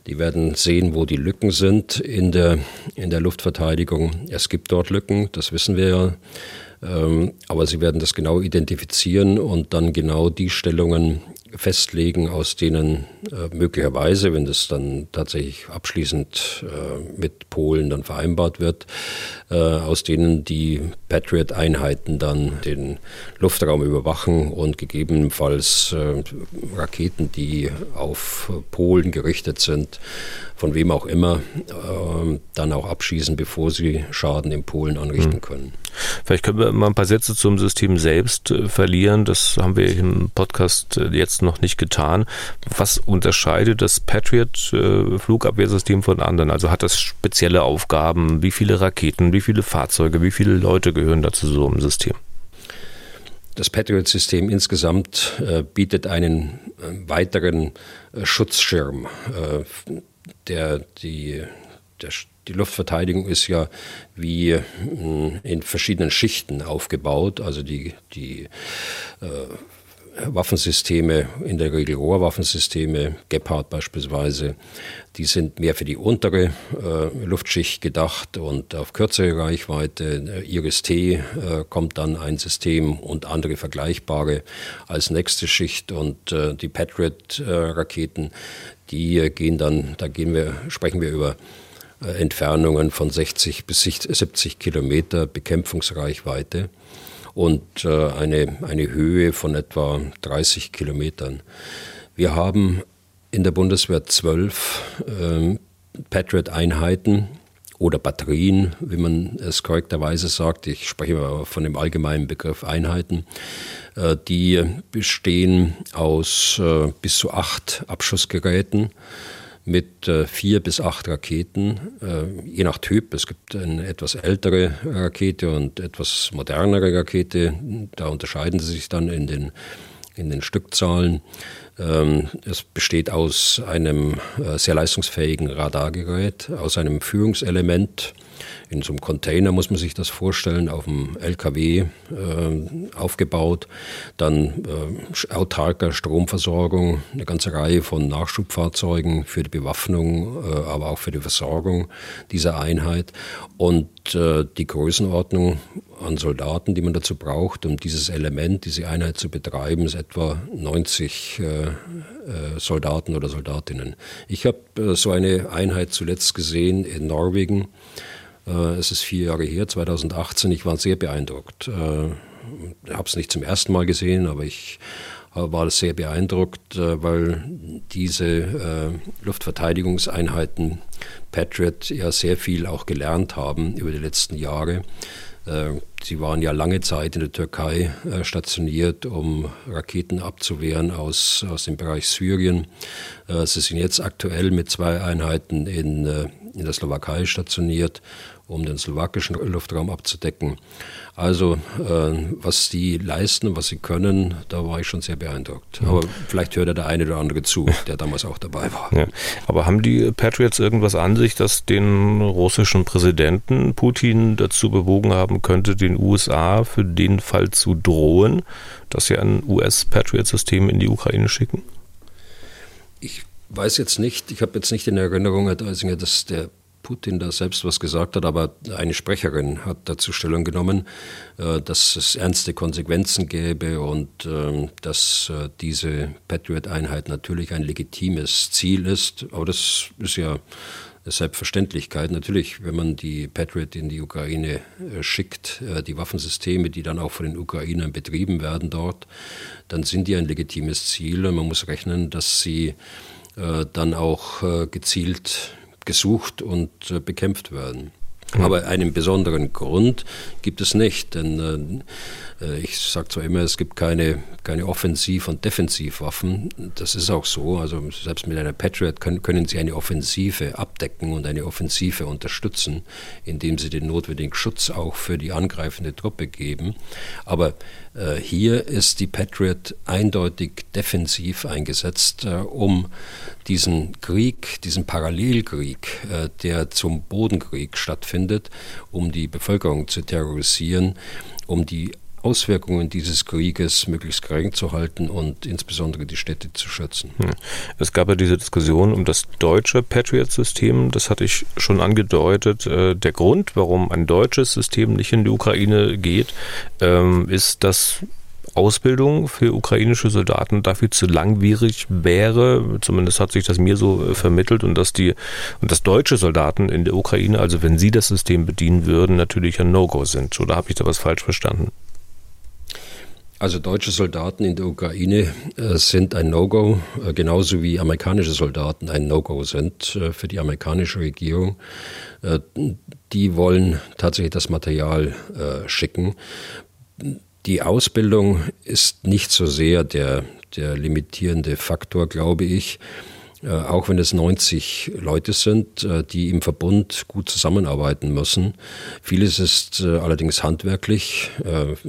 Die 0.07 0.19
werden 0.19 0.55
sehen, 0.55 0.95
wo 0.95 1.05
die 1.05 1.17
Lücken 1.17 1.51
sind 1.51 1.99
in 1.99 2.31
der, 2.31 2.59
in 2.95 3.11
der 3.11 3.21
Luftverteidigung. 3.21 4.13
Es 4.29 4.49
gibt 4.49 4.71
dort 4.71 4.91
Lücken, 4.91 5.31
das 5.33 5.51
wissen 5.51 5.77
wir 5.77 5.89
ja. 5.89 6.15
Ähm, 6.83 7.33
aber 7.49 7.67
sie 7.67 7.81
werden 7.81 7.99
das 7.99 8.15
genau 8.15 8.41
identifizieren 8.41 9.39
und 9.39 9.75
dann 9.75 9.93
genau 9.93 10.31
die 10.31 10.51
Stellungen 10.51 11.23
festlegen, 11.57 12.29
aus 12.29 12.57
denen 12.57 13.07
äh, 13.31 13.55
möglicherweise, 13.55 14.33
wenn 14.33 14.45
das 14.45 14.69
dann 14.69 15.09
tatsächlich 15.13 15.69
abschließend 15.69 16.65
äh, 16.65 17.21
mit 17.21 17.51
Polen 17.51 17.91
dann 17.91 18.03
vereinbart 18.03 18.61
wird, 18.61 18.87
äh, 19.51 19.55
aus 19.55 20.03
denen 20.03 20.45
die 20.45 20.81
Patriot-Einheiten 21.09 22.19
dann 22.19 22.61
den 22.65 22.99
Luftraum 23.39 23.83
überwachen 23.83 24.51
und 24.51 24.79
gegebenenfalls 24.79 25.93
äh, 25.93 26.23
Raketen, 26.77 27.31
die 27.33 27.71
auf 27.95 28.51
Polen 28.71 29.11
gerichtet 29.11 29.61
sind, 29.61 30.01
von 30.57 30.75
wem 30.75 30.91
auch 30.91 31.07
immer, 31.07 31.41
äh, 31.57 32.39
dann 32.55 32.73
auch 32.73 32.87
abschießen, 32.87 33.37
bevor 33.37 33.71
sie 33.71 34.05
Schaden 34.11 34.53
in 34.53 34.65
Polen 34.65 34.99
anrichten 34.99 35.35
hm. 35.35 35.41
können. 35.41 35.73
Vielleicht 36.25 36.43
können 36.43 36.59
wir 36.59 36.73
mal 36.73 36.89
ein 36.89 36.95
paar 36.95 37.05
Sätze 37.05 37.37
zum 37.37 37.59
System 37.59 37.99
selbst 37.99 38.51
äh, 38.51 38.69
verlieren. 38.69 39.25
Das 39.25 39.57
haben 39.61 39.77
wir 39.77 39.97
im 39.97 40.31
Podcast 40.35 41.01
jetzt 41.13 41.43
noch 41.45 41.61
nicht 41.61 41.79
getan. 41.79 42.27
Was 42.77 42.99
unterscheidet 42.99 43.83
das 43.83 44.01
Patriot-Flugabwehrsystem 44.01 46.03
von 46.03 46.21
anderen? 46.21 46.51
Also 46.51 46.71
hat 46.71 46.83
das 46.83 47.01
spezielle 47.01 47.63
Aufgaben? 47.63 48.43
Wie 48.43 48.51
viele 48.51 48.81
Raketen, 48.81 49.33
wie 49.33 49.41
viele 49.41 49.63
Fahrzeuge, 49.63 50.23
wie 50.23 50.31
viele 50.31 50.55
Leute 50.55 50.93
gehören 50.93 51.23
da 51.23 51.33
zu 51.33 51.47
so 51.47 51.69
einem 51.69 51.81
System? 51.81 52.15
Das 53.55 53.71
Patriot-System 53.71 54.51
insgesamt 54.51 55.41
äh, 55.47 55.63
bietet 55.63 56.07
einen 56.07 56.59
äh, 56.79 57.09
weiteren 57.09 57.73
äh, 58.13 58.27
Schutzschirm, 58.27 59.07
äh, 59.29 60.01
der 60.49 60.81
die, 60.99 61.45
der, 62.03 62.11
die 62.49 62.53
Luftverteidigung 62.53 63.27
ist 63.27 63.47
ja 63.47 63.69
wie 64.17 64.51
äh, 64.51 64.63
in 65.45 65.63
verschiedenen 65.63 66.11
Schichten 66.11 66.63
aufgebaut. 66.63 67.41
Also 67.41 67.63
die, 67.63 67.95
die 68.15 68.49
äh, 69.21 69.27
Waffensysteme, 70.17 71.29
in 71.45 71.59
der 71.59 71.73
Regel 71.73 71.97
Rohrwaffensysteme, 71.97 73.17
Gepard 73.29 73.69
beispielsweise, 73.69 74.55
die 75.17 75.25
sind 75.25 75.59
mehr 75.59 75.75
für 75.75 75.85
die 75.85 75.97
untere 75.97 76.45
äh, 76.45 77.25
Luftschicht 77.25 77.81
gedacht 77.81 78.37
und 78.37 78.75
auf 78.75 78.93
kürzere 78.93 79.37
Reichweite. 79.37 80.23
Äh, 80.27 80.43
Iris-T 80.43 81.15
äh, 81.15 81.21
kommt 81.69 81.99
dann 81.99 82.17
ein 82.17 82.39
System 82.39 82.95
und 82.99 83.27
andere 83.27 83.57
vergleichbare 83.57 84.43
als 84.87 85.11
nächste 85.11 85.49
Schicht 85.49 85.91
und 85.91 86.33
äh, 86.33 86.55
die 86.55 86.69
Patriot-Raketen, 86.69 88.31
die 88.91 89.19
äh, 89.19 89.31
gehen 89.31 89.59
dann, 89.59 89.95
da 89.99 90.09
gehen 90.09 90.33
wir, 90.33 90.55
sprechen 90.69 91.01
wir 91.01 91.11
über 91.11 91.37
äh, 92.05 92.21
Entfernungen 92.21 92.91
von 92.91 93.11
60 93.11 93.67
bis 93.67 93.81
70 93.83 94.59
Kilometer 94.59 95.27
Bekämpfungsreichweite 95.27 96.71
und 97.35 97.85
äh, 97.85 98.09
eine, 98.11 98.59
eine 98.63 98.91
Höhe 98.91 99.33
von 99.33 99.55
etwa 99.55 100.01
30 100.23 100.73
Kilometern. 100.73 101.43
Wir 102.15 102.35
haben 102.35 102.83
in 103.31 103.43
der 103.43 103.51
Bundeswehr 103.51 104.05
zwölf 104.05 104.83
äh, 105.07 105.59
Patriot-Einheiten 106.11 107.29
oder 107.79 107.99
Batterien, 107.99 108.77
wie 108.79 108.97
man 108.97 109.37
es 109.41 109.65
korrekterweise 109.65 110.29
sagt. 110.29 110.69
Ich 110.69 110.89
spreche 110.89 111.19
aber 111.19 111.45
von 111.45 111.65
dem 111.65 111.77
allgemeinen 111.77 112.29
Begriff 112.29 112.63
Einheiten. 112.63 113.27
Äh, 113.97 114.17
die 114.29 114.65
bestehen 114.93 115.75
aus 115.93 116.61
äh, 116.61 116.93
bis 117.03 117.19
zu 117.19 117.33
acht 117.33 117.85
Abschussgeräten 117.89 118.91
mit 119.65 120.09
äh, 120.09 120.27
vier 120.27 120.61
bis 120.61 120.81
acht 120.81 121.09
Raketen, 121.09 121.81
äh, 122.03 122.49
je 122.49 122.65
nach 122.65 122.79
Typ. 122.79 123.15
Es 123.15 123.27
gibt 123.27 123.57
eine 123.57 123.87
etwas 123.87 124.15
ältere 124.15 124.75
Rakete 124.85 125.51
und 125.51 125.81
etwas 125.81 126.31
modernere 126.35 126.95
Rakete. 126.95 127.55
Da 127.97 128.09
unterscheiden 128.09 128.61
sie 128.61 128.73
sich 128.73 128.89
dann 128.89 129.09
in 129.09 129.27
den, 129.27 129.53
in 130.17 130.31
den 130.31 130.43
Stückzahlen. 130.43 131.23
Ähm, 131.79 132.29
es 132.45 132.63
besteht 132.63 133.11
aus 133.11 133.63
einem 133.67 134.21
äh, 134.39 134.59
sehr 134.59 134.75
leistungsfähigen 134.75 135.49
Radargerät, 135.51 136.51
aus 136.51 136.77
einem 136.77 137.01
Führungselement, 137.01 138.15
in 138.69 138.83
so 138.83 138.93
einem 138.93 139.01
Container 139.01 139.53
muss 139.53 139.71
man 139.71 139.79
sich 139.79 139.95
das 139.95 140.09
vorstellen, 140.09 140.69
auf 140.69 140.85
dem 140.85 141.17
LKW 141.21 141.79
äh, 141.79 141.87
aufgebaut. 142.97 143.69
Dann 144.17 144.65
äh, 144.65 145.33
autarker 145.33 145.93
Stromversorgung, 145.93 147.03
eine 147.13 147.25
ganze 147.25 147.53
Reihe 147.53 147.83
von 147.83 148.09
Nachschubfahrzeugen 148.09 149.25
für 149.25 149.43
die 149.43 149.51
Bewaffnung, 149.51 150.45
äh, 150.45 150.57
aber 150.69 150.91
auch 150.91 150.99
für 150.99 151.11
die 151.11 151.21
Versorgung 151.21 151.89
dieser 152.31 152.59
Einheit. 152.59 153.13
Und 153.57 154.15
äh, 154.15 154.45
die 154.57 154.67
Größenordnung 154.67 155.59
an 156.01 156.17
Soldaten, 156.17 156.75
die 156.75 156.83
man 156.83 156.93
dazu 156.93 157.17
braucht, 157.17 157.67
um 157.67 157.77
dieses 157.77 158.09
Element, 158.09 158.65
diese 158.65 158.89
Einheit 158.89 159.17
zu 159.17 159.29
betreiben, 159.29 159.87
ist 159.87 159.95
etwa 159.95 160.41
90 160.55 161.41
äh, 161.41 161.45
äh, 161.45 161.71
Soldaten 162.59 163.15
oder 163.15 163.29
Soldatinnen. 163.29 163.97
Ich 164.29 164.47
habe 164.47 164.97
so 164.97 165.11
eine 165.11 165.51
Einheit 165.51 165.93
zuletzt 165.93 166.35
gesehen 166.35 166.85
in 166.85 167.07
Norwegen. 167.07 167.69
Äh, 168.47 168.75
es 168.79 168.91
ist 168.93 169.03
vier 169.03 169.27
Jahre 169.27 169.45
her, 169.45 169.69
2018. 169.69 170.53
Ich 170.53 170.67
war 170.67 170.77
sehr 170.77 170.97
beeindruckt. 170.97 171.69
Äh, 171.69 172.93
habe 172.93 173.07
es 173.07 173.17
nicht 173.17 173.33
zum 173.33 173.43
ersten 173.43 173.73
Mal 173.73 173.87
gesehen, 173.87 174.27
aber 174.27 174.45
ich 174.45 174.79
war 175.35 175.69
sehr 175.71 175.95
beeindruckt, 175.95 176.79
weil 176.79 177.43
diese 177.91 179.01
Luftverteidigungseinheiten 179.23 180.79
Patriot 181.33 181.89
ja 181.91 182.13
sehr 182.13 182.37
viel 182.37 182.67
auch 182.67 182.87
gelernt 182.87 183.35
haben 183.35 183.77
über 183.77 183.91
die 183.91 183.99
letzten 183.99 184.37
Jahre. 184.37 184.85
Äh, 185.47 185.81
sie 186.03 186.21
waren 186.21 186.41
ja 186.41 186.53
lange 186.53 186.81
Zeit 186.81 187.17
in 187.17 187.21
der 187.21 187.33
Türkei 187.33 187.91
äh, 188.11 188.25
stationiert, 188.25 189.05
um 189.07 189.51
Raketen 189.69 190.21
abzuwehren 190.21 190.91
aus, 190.91 191.45
aus 191.49 191.65
dem 191.65 191.77
Bereich 191.77 192.09
Syrien. 192.09 192.67
Äh, 193.29 193.47
sie 193.47 193.61
sind 193.61 193.77
jetzt 193.77 194.01
aktuell 194.01 194.51
mit 194.51 194.71
zwei 194.71 195.03
Einheiten 195.03 195.67
in, 195.67 196.07
in 196.07 196.65
der 196.65 196.73
Slowakei 196.73 197.27
stationiert, 197.27 198.01
um 198.47 198.65
den 198.67 198.77
slowakischen 198.77 199.37
Luftraum 199.37 199.89
abzudecken. 199.91 200.59
Also 201.17 201.55
äh, 201.79 202.13
was 202.41 202.69
die 202.69 202.99
leisten 202.99 203.49
und 203.49 203.57
was 203.57 203.69
sie 203.69 203.77
können, 203.77 204.35
da 204.49 204.67
war 204.67 204.81
ich 204.81 204.87
schon 204.87 205.01
sehr 205.01 205.17
beeindruckt. 205.17 205.81
Aber 205.83 206.03
vielleicht 206.29 206.55
hört 206.57 206.77
der 206.77 206.87
eine 206.87 207.05
oder 207.05 207.17
andere 207.17 207.43
zu, 207.43 207.67
der 207.87 207.97
damals 207.97 208.25
auch 208.25 208.37
dabei 208.37 208.71
war. 208.73 208.91
Ja. 208.93 209.07
Aber 209.47 209.65
haben 209.65 209.81
die 209.81 210.11
Patriots 210.13 210.59
irgendwas 210.59 210.95
an 210.95 211.17
sich, 211.17 211.35
das 211.35 211.65
den 211.65 212.21
russischen 212.21 212.85
Präsidenten 212.85 213.75
Putin 213.75 214.37
dazu 214.37 214.71
bewogen 214.71 215.13
haben 215.13 215.41
könnte, 215.41 215.77
den 215.77 215.99
USA 215.99 216.65
für 216.65 216.85
den 216.85 217.21
Fall 217.21 217.51
zu 217.51 217.75
drohen, 217.75 218.43
dass 218.91 219.07
sie 219.07 219.17
ein 219.17 219.43
US-Patriot-System 219.47 220.69
in 220.69 220.81
die 220.81 220.89
Ukraine 220.89 221.29
schicken? 221.29 221.63
Ich 223.01 223.23
weiß 223.49 223.79
jetzt 223.79 223.99
nicht, 223.99 224.31
ich 224.33 224.43
habe 224.43 224.53
jetzt 224.57 224.71
nicht 224.71 224.87
in 224.87 224.97
Erinnerung, 224.97 225.47
Herr 225.47 225.57
Deisinger, 225.57 225.97
dass 225.97 226.25
der 226.25 226.51
Putin 226.85 227.19
da 227.19 227.33
selbst 227.33 227.65
was 227.65 227.81
gesagt 227.81 228.15
hat, 228.15 228.25
aber 228.25 228.55
eine 228.77 228.95
Sprecherin 228.95 229.65
hat 229.65 229.79
dazu 229.87 230.13
Stellung 230.13 230.45
genommen, 230.45 230.87
äh, 231.39 231.61
dass 231.61 231.97
es 231.97 232.15
ernste 232.15 232.55
Konsequenzen 232.55 233.27
gäbe 233.27 233.81
und 233.81 234.27
ähm, 234.27 234.69
dass 234.83 235.33
äh, 235.35 235.49
diese 235.61 236.15
Patriot-Einheit 236.29 237.09
natürlich 237.09 237.53
ein 237.53 237.63
legitimes 237.63 238.53
Ziel 238.53 238.87
ist. 238.87 239.27
Aber 239.33 239.47
das 239.47 239.87
ist 239.99 240.17
ja 240.17 240.33
eine 241.05 241.13
Selbstverständlichkeit. 241.13 242.11
Natürlich, 242.11 242.63
wenn 242.63 242.77
man 242.77 242.97
die 242.97 243.29
Patriot 243.29 243.75
in 243.75 243.89
die 243.89 244.03
Ukraine 244.03 244.61
äh, 244.79 245.03
schickt, 245.03 245.63
die 245.87 245.97
Waffensysteme, 245.97 246.69
die 246.69 246.83
dann 246.83 246.99
auch 246.99 247.13
von 247.13 247.27
den 247.27 247.39
Ukrainern 247.39 247.93
betrieben 247.93 248.43
werden 248.43 248.69
dort, 248.69 249.07
dann 249.69 249.85
sind 249.85 250.07
die 250.07 250.17
ein 250.17 250.27
legitimes 250.27 250.87
Ziel 250.87 251.23
man 251.33 251.49
muss 251.49 251.67
rechnen, 251.67 252.11
dass 252.11 252.43
sie 252.43 252.75
dann 253.37 253.95
auch 253.95 254.45
gezielt 254.71 255.57
gesucht 255.85 256.43
und 256.43 256.91
äh, 256.91 257.01
bekämpft 257.01 257.53
werden. 257.53 257.91
Aber 258.39 258.67
einen 258.67 258.93
besonderen 258.93 259.53
Grund 259.53 260.05
gibt 260.43 260.61
es 260.61 260.75
nicht, 260.75 261.15
denn 261.15 261.83
äh, 262.41 262.45
äh 262.45 262.59
ich 262.59 262.79
sage 262.79 263.09
zwar 263.09 263.23
immer, 263.23 263.41
es 263.41 263.57
gibt 263.57 263.77
keine, 263.77 264.23
keine 264.43 264.67
Offensiv- 264.67 265.29
und 265.29 265.45
Defensivwaffen. 265.45 266.49
Das 266.75 266.97
ist 266.97 267.11
auch 267.11 267.27
so. 267.27 267.59
Also 267.59 267.81
selbst 267.91 268.27
mit 268.27 268.37
einer 268.37 268.53
Patriot 268.53 269.01
können, 269.01 269.23
können 269.23 269.47
Sie 269.47 269.59
eine 269.59 269.77
Offensive 269.77 270.59
abdecken 270.59 271.13
und 271.13 271.27
eine 271.27 271.45
Offensive 271.45 272.07
unterstützen, 272.07 272.83
indem 273.25 273.59
Sie 273.59 273.71
den 273.71 273.87
notwendigen 273.87 274.35
Schutz 274.35 274.71
auch 274.71 274.97
für 274.97 275.17
die 275.17 275.31
angreifende 275.31 275.95
Truppe 275.95 276.27
geben. 276.27 276.75
Aber 277.25 277.55
hier 278.19 278.67
ist 278.67 278.99
die 278.99 279.07
Patriot 279.07 279.77
eindeutig 279.85 280.67
defensiv 280.75 281.47
eingesetzt, 281.47 282.25
äh, 282.25 282.35
um 282.35 282.87
diesen 283.47 284.01
Krieg, 284.01 284.61
diesen 284.63 284.85
Parallelkrieg, 284.85 286.01
äh, 286.11 286.29
der 286.43 286.71
zum 286.71 287.03
Bodenkrieg 287.03 287.77
stattfindet, 287.77 288.51
um 288.91 289.13
die 289.13 289.29
Bevölkerung 289.29 289.87
zu 289.87 290.03
terrorisieren, 290.03 290.97
um 291.47 291.67
die 291.67 291.93
Auswirkungen 292.25 292.89
dieses 292.89 293.25
Krieges 293.25 293.87
möglichst 293.87 294.27
gering 294.27 294.53
zu 294.53 294.73
halten 294.73 295.11
und 295.11 295.47
insbesondere 295.47 296.07
die 296.07 296.17
Städte 296.17 296.53
zu 296.53 296.69
schützen. 296.69 297.11
Es 297.79 297.93
gab 297.93 298.09
ja 298.09 298.15
diese 298.15 298.39
Diskussion 298.39 298.93
um 298.93 299.05
das 299.05 299.25
deutsche 299.39 299.83
Patriot-System, 299.83 300.91
das 300.91 301.11
hatte 301.11 301.25
ich 301.25 301.45
schon 301.57 301.81
angedeutet. 301.81 302.67
Äh, 302.67 302.95
der 302.95 303.13
Grund, 303.13 303.57
warum 303.57 303.91
ein 303.91 304.07
deutsches 304.07 304.53
System 304.53 304.95
nicht 304.95 305.13
in 305.13 305.25
die 305.25 305.31
Ukraine 305.31 305.99
geht, 305.99 306.33
ähm, 306.81 307.29
ist, 307.29 307.63
dass 307.63 308.01
Ausbildung 308.55 309.29
für 309.29 309.53
ukrainische 309.53 310.11
Soldaten 310.11 310.63
dafür 310.63 310.91
zu 310.91 311.07
langwierig 311.07 311.87
wäre. 311.89 312.79
Zumindest 312.81 313.21
hat 313.21 313.33
sich 313.33 313.45
das 313.45 313.59
mir 313.59 313.77
so 313.77 314.11
äh, 314.11 314.15
vermittelt 314.15 314.65
und 314.65 314.77
dass 314.77 314.93
die 314.93 315.15
und 315.61 315.71
dass 315.71 315.83
deutsche 315.83 316.17
Soldaten 316.17 316.69
in 316.69 316.85
der 316.85 316.95
Ukraine, 316.95 317.39
also 317.39 317.63
wenn 317.63 317.79
sie 317.79 317.91
das 317.91 318.09
System 318.09 318.47
bedienen 318.47 318.87
würden, 318.87 319.17
natürlich 319.17 319.61
ein 319.61 319.73
No-Go 319.73 320.05
sind. 320.05 320.39
Oder 320.41 320.57
habe 320.57 320.69
ich 320.71 320.77
da 320.77 320.87
was 320.87 320.99
falsch 320.99 321.25
verstanden? 321.25 321.73
Also 323.41 323.59
deutsche 323.59 323.91
Soldaten 323.91 324.45
in 324.45 324.55
der 324.55 324.67
Ukraine 324.67 325.35
äh, 325.57 325.77
sind 325.77 326.15
ein 326.15 326.31
No-Go, 326.31 326.79
äh, 327.05 327.13
genauso 327.13 327.63
wie 327.63 327.81
amerikanische 327.81 328.31
Soldaten 328.31 328.89
ein 328.89 329.09
No-Go 329.09 329.43
sind 329.43 329.97
äh, 329.97 330.13
für 330.13 330.29
die 330.29 330.39
amerikanische 330.39 331.01
Regierung. 331.01 331.57
Die 333.13 333.37
wollen 333.37 333.81
tatsächlich 333.99 334.31
das 334.31 334.49
Material 334.49 335.15
schicken. 335.67 336.15
Die 337.45 337.61
Ausbildung 337.61 338.41
ist 338.65 339.07
nicht 339.07 339.31
so 339.31 339.45
sehr 339.45 339.85
der, 339.85 340.25
der 340.57 340.75
limitierende 340.75 341.59
Faktor, 341.59 342.09
glaube 342.09 342.45
ich. 342.45 342.79
Auch 343.47 343.91
wenn 343.91 343.99
es 343.99 344.15
90 344.15 344.93
Leute 344.99 345.35
sind, 345.35 345.87
die 346.15 346.31
im 346.31 346.41
Verbund 346.41 347.05
gut 347.09 347.29
zusammenarbeiten 347.29 348.15
müssen. 348.15 348.55
Vieles 349.03 349.39
ist 349.39 349.83
allerdings 349.83 350.43
handwerklich. 350.43 351.31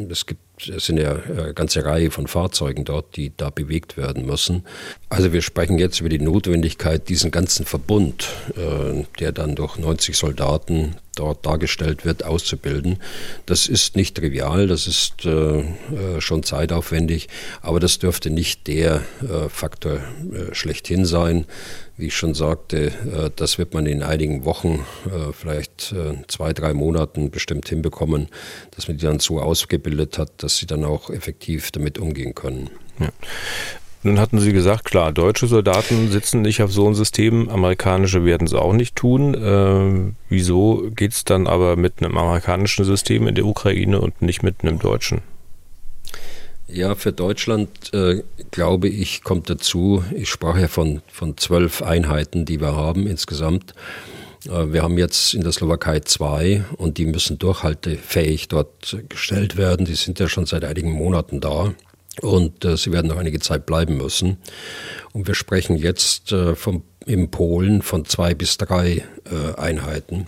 Es 0.10 0.26
gibt 0.26 0.42
es 0.60 0.86
sind 0.86 0.98
ja 0.98 1.15
eine 1.15 1.54
ganze 1.54 1.84
Reihe 1.86 2.12
von 2.12 2.28
Fahrzeugen 2.28 2.86
dort, 2.86 3.15
die 3.15 3.32
da 3.36 3.50
bewegt 3.50 3.98
werden 3.98 4.26
müssen. 4.26 4.63
Also 5.10 5.34
wir 5.34 5.41
sprechen 5.41 5.78
jetzt 5.78 6.00
über 6.00 6.10
die 6.10 6.20
Notwendigkeit, 6.20 7.10
diesen 7.10 7.32
ganzen 7.32 7.65
Verbund, 7.65 8.28
äh, 8.56 9.04
der 9.20 9.32
dann 9.32 9.56
durch 9.56 9.78
90 9.78 10.18
Soldaten 10.18 10.96
dort 11.15 11.45
dargestellt 11.45 12.06
wird, 12.06 12.23
auszubilden. 12.23 12.97
Das 13.45 13.67
ist 13.67 13.95
nicht 13.95 14.15
trivial, 14.15 14.67
das 14.67 14.88
ist 14.88 15.25
äh, 15.25 15.60
äh, 15.60 15.63
schon 16.19 16.43
zeitaufwendig, 16.43 17.28
aber 17.62 17.80
das 17.80 17.99
dürfte 17.99 18.30
nicht 18.30 18.67
der 18.67 19.01
äh, 19.21 19.49
Faktor 19.49 19.93
äh, 19.93 20.54
schlechthin 20.54 21.06
sein. 21.06 21.45
Wie 21.97 22.08
ich 22.08 22.15
schon 22.15 22.34
sagte, 22.34 22.88
äh, 22.88 23.30
das 23.36 23.58
wird 23.58 23.73
man 23.73 23.86
in 23.86 24.04
einigen 24.04 24.45
Wochen, 24.45 24.86
äh, 25.06 25.32
vielleicht 25.34 25.95
zwei, 26.28 26.54
drei 26.54 26.73
Monaten 26.73 27.32
bestimmt 27.32 27.67
hinbekommen, 27.69 28.28
dass 28.75 28.88
man 28.88 28.97
die 28.97 29.06
dann 29.06 29.19
so 29.19 29.39
ausgebildet 29.39 30.17
hat, 30.17 30.32
dass 30.43 30.58
sie 30.58 30.65
dann 30.65 30.84
auch 30.84 31.10
effektiv 31.10 31.71
damit 31.71 31.97
umgehen 31.97 32.36
können. 32.36 32.69
Ja. 32.99 33.10
Nun 34.06 34.20
hatten 34.20 34.39
Sie 34.39 34.54
gesagt, 34.54 34.86
klar, 34.86 35.12
deutsche 35.12 35.48
Soldaten 35.48 36.12
sitzen 36.12 36.44
nicht 36.44 36.62
auf 36.62 36.72
so 36.72 36.86
einem 36.86 36.94
System, 36.94 37.50
amerikanische 37.50 38.24
werden 38.24 38.46
es 38.46 38.54
auch 38.54 38.74
nicht 38.74 38.96
tun. 38.96 39.34
Äh, 39.34 40.13
wieso 40.30 40.91
geht 40.96 41.13
es 41.13 41.24
dann 41.24 41.48
aber 41.48 41.76
mit 41.76 41.94
einem 42.04 42.15
amerikanischen 42.15 42.86
System 42.86 43.28
in 43.28 43.34
der 43.34 43.46
Ukraine 43.46 44.00
und 44.00 44.22
nicht 44.22 44.44
mit 44.44 44.58
einem 44.62 44.78
deutschen? 44.78 45.22
Ja, 46.68 46.94
für 46.94 47.13
Deutschland 47.13 47.96
äh, 47.96 48.22
glaube 48.52 48.89
ich, 48.89 49.24
kommt 49.24 49.50
dazu, 49.50 50.04
ich 50.13 50.30
sprach 50.30 50.60
ja 50.60 50.68
von, 50.68 51.02
von 51.12 51.36
zwölf 51.38 51.82
Einheiten, 51.82 52.46
die 52.46 52.62
wir 52.62 52.76
haben 52.76 53.08
insgesamt. 53.08 53.74
Äh, 54.46 54.72
wir 54.72 54.84
haben 54.84 55.00
jetzt 55.00 55.34
in 55.34 55.41
der 55.41 55.52
Slowakei 55.52 56.02
zwei 56.02 56.63
und 56.78 57.00
die 57.00 57.08
müssen 57.08 57.39
durchhaltefähig 57.39 58.50
dort 58.50 58.98
gestellt 59.10 59.58
werden. 59.58 59.88
Die 59.88 59.96
sind 59.96 60.20
ja 60.20 60.28
schon 60.28 60.46
seit 60.46 60.63
einigen 60.63 60.91
Monaten 60.91 61.41
da 61.41 61.74
und 62.21 62.65
äh, 62.65 62.78
sie 62.78 62.91
werden 62.91 63.08
noch 63.08 63.17
einige 63.17 63.39
Zeit 63.39 63.65
bleiben 63.65 63.97
müssen. 63.97 64.38
Und 65.13 65.28
wir 65.28 65.36
sprechen 65.36 65.78
jetzt 65.78 66.32
äh, 66.32 66.56
vom, 66.56 66.84
in 67.06 67.30
Polen 67.30 67.82
von 67.82 68.06
zwei 68.06 68.34
bis 68.34 68.58
drei 68.58 69.04
äh, 69.25 69.60
Einheiten. 69.60 70.25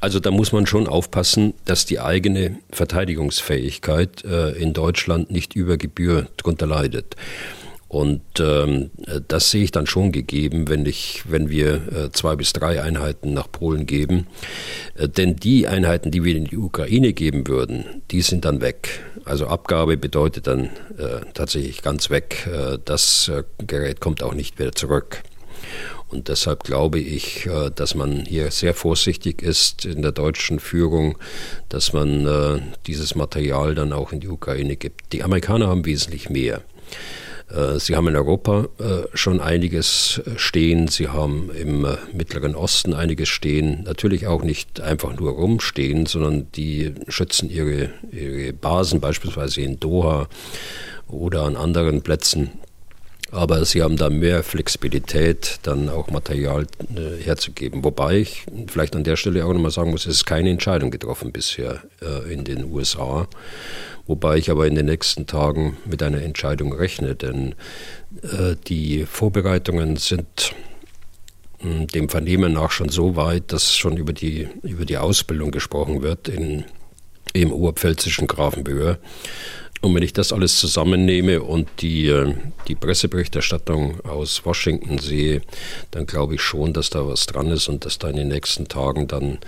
Also 0.00 0.20
da 0.20 0.30
muss 0.30 0.52
man 0.52 0.66
schon 0.66 0.86
aufpassen, 0.86 1.54
dass 1.64 1.86
die 1.86 2.00
eigene 2.00 2.58
Verteidigungsfähigkeit 2.70 4.24
äh, 4.24 4.50
in 4.52 4.72
Deutschland 4.72 5.30
nicht 5.30 5.54
über 5.54 5.76
Gebühr 5.76 6.28
drunter 6.36 6.66
leidet. 6.66 7.16
Und 7.90 8.22
ähm, 8.38 8.92
das 9.26 9.50
sehe 9.50 9.64
ich 9.64 9.72
dann 9.72 9.88
schon 9.88 10.12
gegeben, 10.12 10.68
wenn, 10.68 10.86
ich, 10.86 11.24
wenn 11.28 11.48
wir 11.50 11.74
äh, 11.74 12.12
zwei 12.12 12.36
bis 12.36 12.52
drei 12.52 12.80
Einheiten 12.80 13.34
nach 13.34 13.50
Polen 13.50 13.84
geben. 13.84 14.28
Äh, 14.94 15.08
denn 15.08 15.34
die 15.34 15.66
Einheiten, 15.66 16.12
die 16.12 16.22
wir 16.22 16.36
in 16.36 16.44
die 16.44 16.56
Ukraine 16.56 17.12
geben 17.12 17.48
würden, 17.48 17.84
die 18.12 18.22
sind 18.22 18.44
dann 18.44 18.60
weg. 18.60 19.00
Also 19.24 19.48
Abgabe 19.48 19.96
bedeutet 19.96 20.46
dann 20.46 20.66
äh, 20.98 21.22
tatsächlich 21.34 21.82
ganz 21.82 22.10
weg. 22.10 22.46
Äh, 22.46 22.78
das 22.84 23.26
äh, 23.26 23.42
Gerät 23.58 24.00
kommt 24.00 24.22
auch 24.22 24.34
nicht 24.34 24.60
wieder 24.60 24.70
zurück. 24.70 25.24
Und 26.10 26.28
deshalb 26.28 26.62
glaube 26.62 27.00
ich, 27.00 27.46
äh, 27.46 27.72
dass 27.74 27.96
man 27.96 28.24
hier 28.24 28.52
sehr 28.52 28.74
vorsichtig 28.74 29.42
ist 29.42 29.84
in 29.84 30.02
der 30.02 30.12
deutschen 30.12 30.60
Führung, 30.60 31.18
dass 31.68 31.92
man 31.92 32.62
dieses 32.86 33.16
Material 33.16 33.74
dann 33.74 33.92
auch 33.92 34.12
in 34.12 34.20
die 34.20 34.28
Ukraine 34.28 34.76
gibt. 34.76 35.12
Die 35.12 35.24
Amerikaner 35.24 35.66
haben 35.66 35.84
wesentlich 35.84 36.30
mehr. 36.30 36.62
Äh, 37.54 37.78
sie 37.78 37.96
haben 37.96 38.08
in 38.08 38.16
Europa 38.16 38.68
äh, 38.78 39.06
schon 39.14 39.40
einiges 39.40 40.20
stehen, 40.36 40.88
sie 40.88 41.08
haben 41.08 41.50
im 41.50 41.86
Mittleren 42.12 42.54
Osten 42.54 42.94
einiges 42.94 43.28
stehen, 43.28 43.84
natürlich 43.84 44.26
auch 44.26 44.42
nicht 44.42 44.80
einfach 44.80 45.18
nur 45.18 45.32
rumstehen, 45.32 46.06
sondern 46.06 46.50
die 46.52 46.94
schützen 47.08 47.50
ihre, 47.50 47.90
ihre 48.12 48.52
Basen 48.52 49.00
beispielsweise 49.00 49.60
in 49.60 49.80
Doha 49.80 50.28
oder 51.08 51.42
an 51.42 51.56
anderen 51.56 52.02
Plätzen 52.02 52.50
aber 53.32 53.64
sie 53.64 53.82
haben 53.82 53.96
da 53.96 54.10
mehr 54.10 54.42
Flexibilität, 54.42 55.60
dann 55.62 55.88
auch 55.88 56.10
Material 56.10 56.66
äh, 56.96 57.22
herzugeben. 57.22 57.84
Wobei 57.84 58.18
ich 58.18 58.46
vielleicht 58.66 58.96
an 58.96 59.04
der 59.04 59.16
Stelle 59.16 59.44
auch 59.44 59.52
nochmal 59.52 59.70
sagen 59.70 59.90
muss, 59.90 60.06
es 60.06 60.16
ist 60.16 60.26
keine 60.26 60.50
Entscheidung 60.50 60.90
getroffen 60.90 61.30
bisher 61.30 61.82
äh, 62.02 62.32
in 62.32 62.44
den 62.44 62.64
USA. 62.64 63.28
Wobei 64.10 64.38
ich 64.38 64.50
aber 64.50 64.66
in 64.66 64.74
den 64.74 64.86
nächsten 64.86 65.28
Tagen 65.28 65.76
mit 65.84 66.02
einer 66.02 66.20
Entscheidung 66.20 66.72
rechne, 66.72 67.14
denn 67.14 67.54
äh, 68.22 68.56
die 68.66 69.06
Vorbereitungen 69.06 69.98
sind 69.98 70.52
hm, 71.60 71.86
dem 71.86 72.08
Vernehmen 72.08 72.54
nach 72.54 72.72
schon 72.72 72.88
so 72.88 73.14
weit, 73.14 73.52
dass 73.52 73.76
schon 73.76 73.96
über 73.96 74.12
die, 74.12 74.48
über 74.64 74.84
die 74.84 74.98
Ausbildung 74.98 75.52
gesprochen 75.52 76.02
wird 76.02 76.26
in, 76.26 76.64
im 77.34 77.52
oberpfälzischen 77.52 78.26
Grafenböhr. 78.26 78.98
Und 79.80 79.94
wenn 79.94 80.02
ich 80.02 80.12
das 80.12 80.32
alles 80.32 80.58
zusammennehme 80.58 81.40
und 81.40 81.68
die, 81.78 82.08
äh, 82.08 82.34
die 82.66 82.74
Presseberichterstattung 82.74 84.00
aus 84.00 84.44
Washington 84.44 84.98
sehe, 84.98 85.40
dann 85.92 86.06
glaube 86.06 86.34
ich 86.34 86.40
schon, 86.40 86.72
dass 86.72 86.90
da 86.90 87.06
was 87.06 87.26
dran 87.26 87.46
ist 87.52 87.68
und 87.68 87.84
dass 87.84 88.00
da 88.00 88.08
in 88.08 88.16
den 88.16 88.28
nächsten 88.28 88.66
Tagen 88.66 89.06
dann 89.06 89.38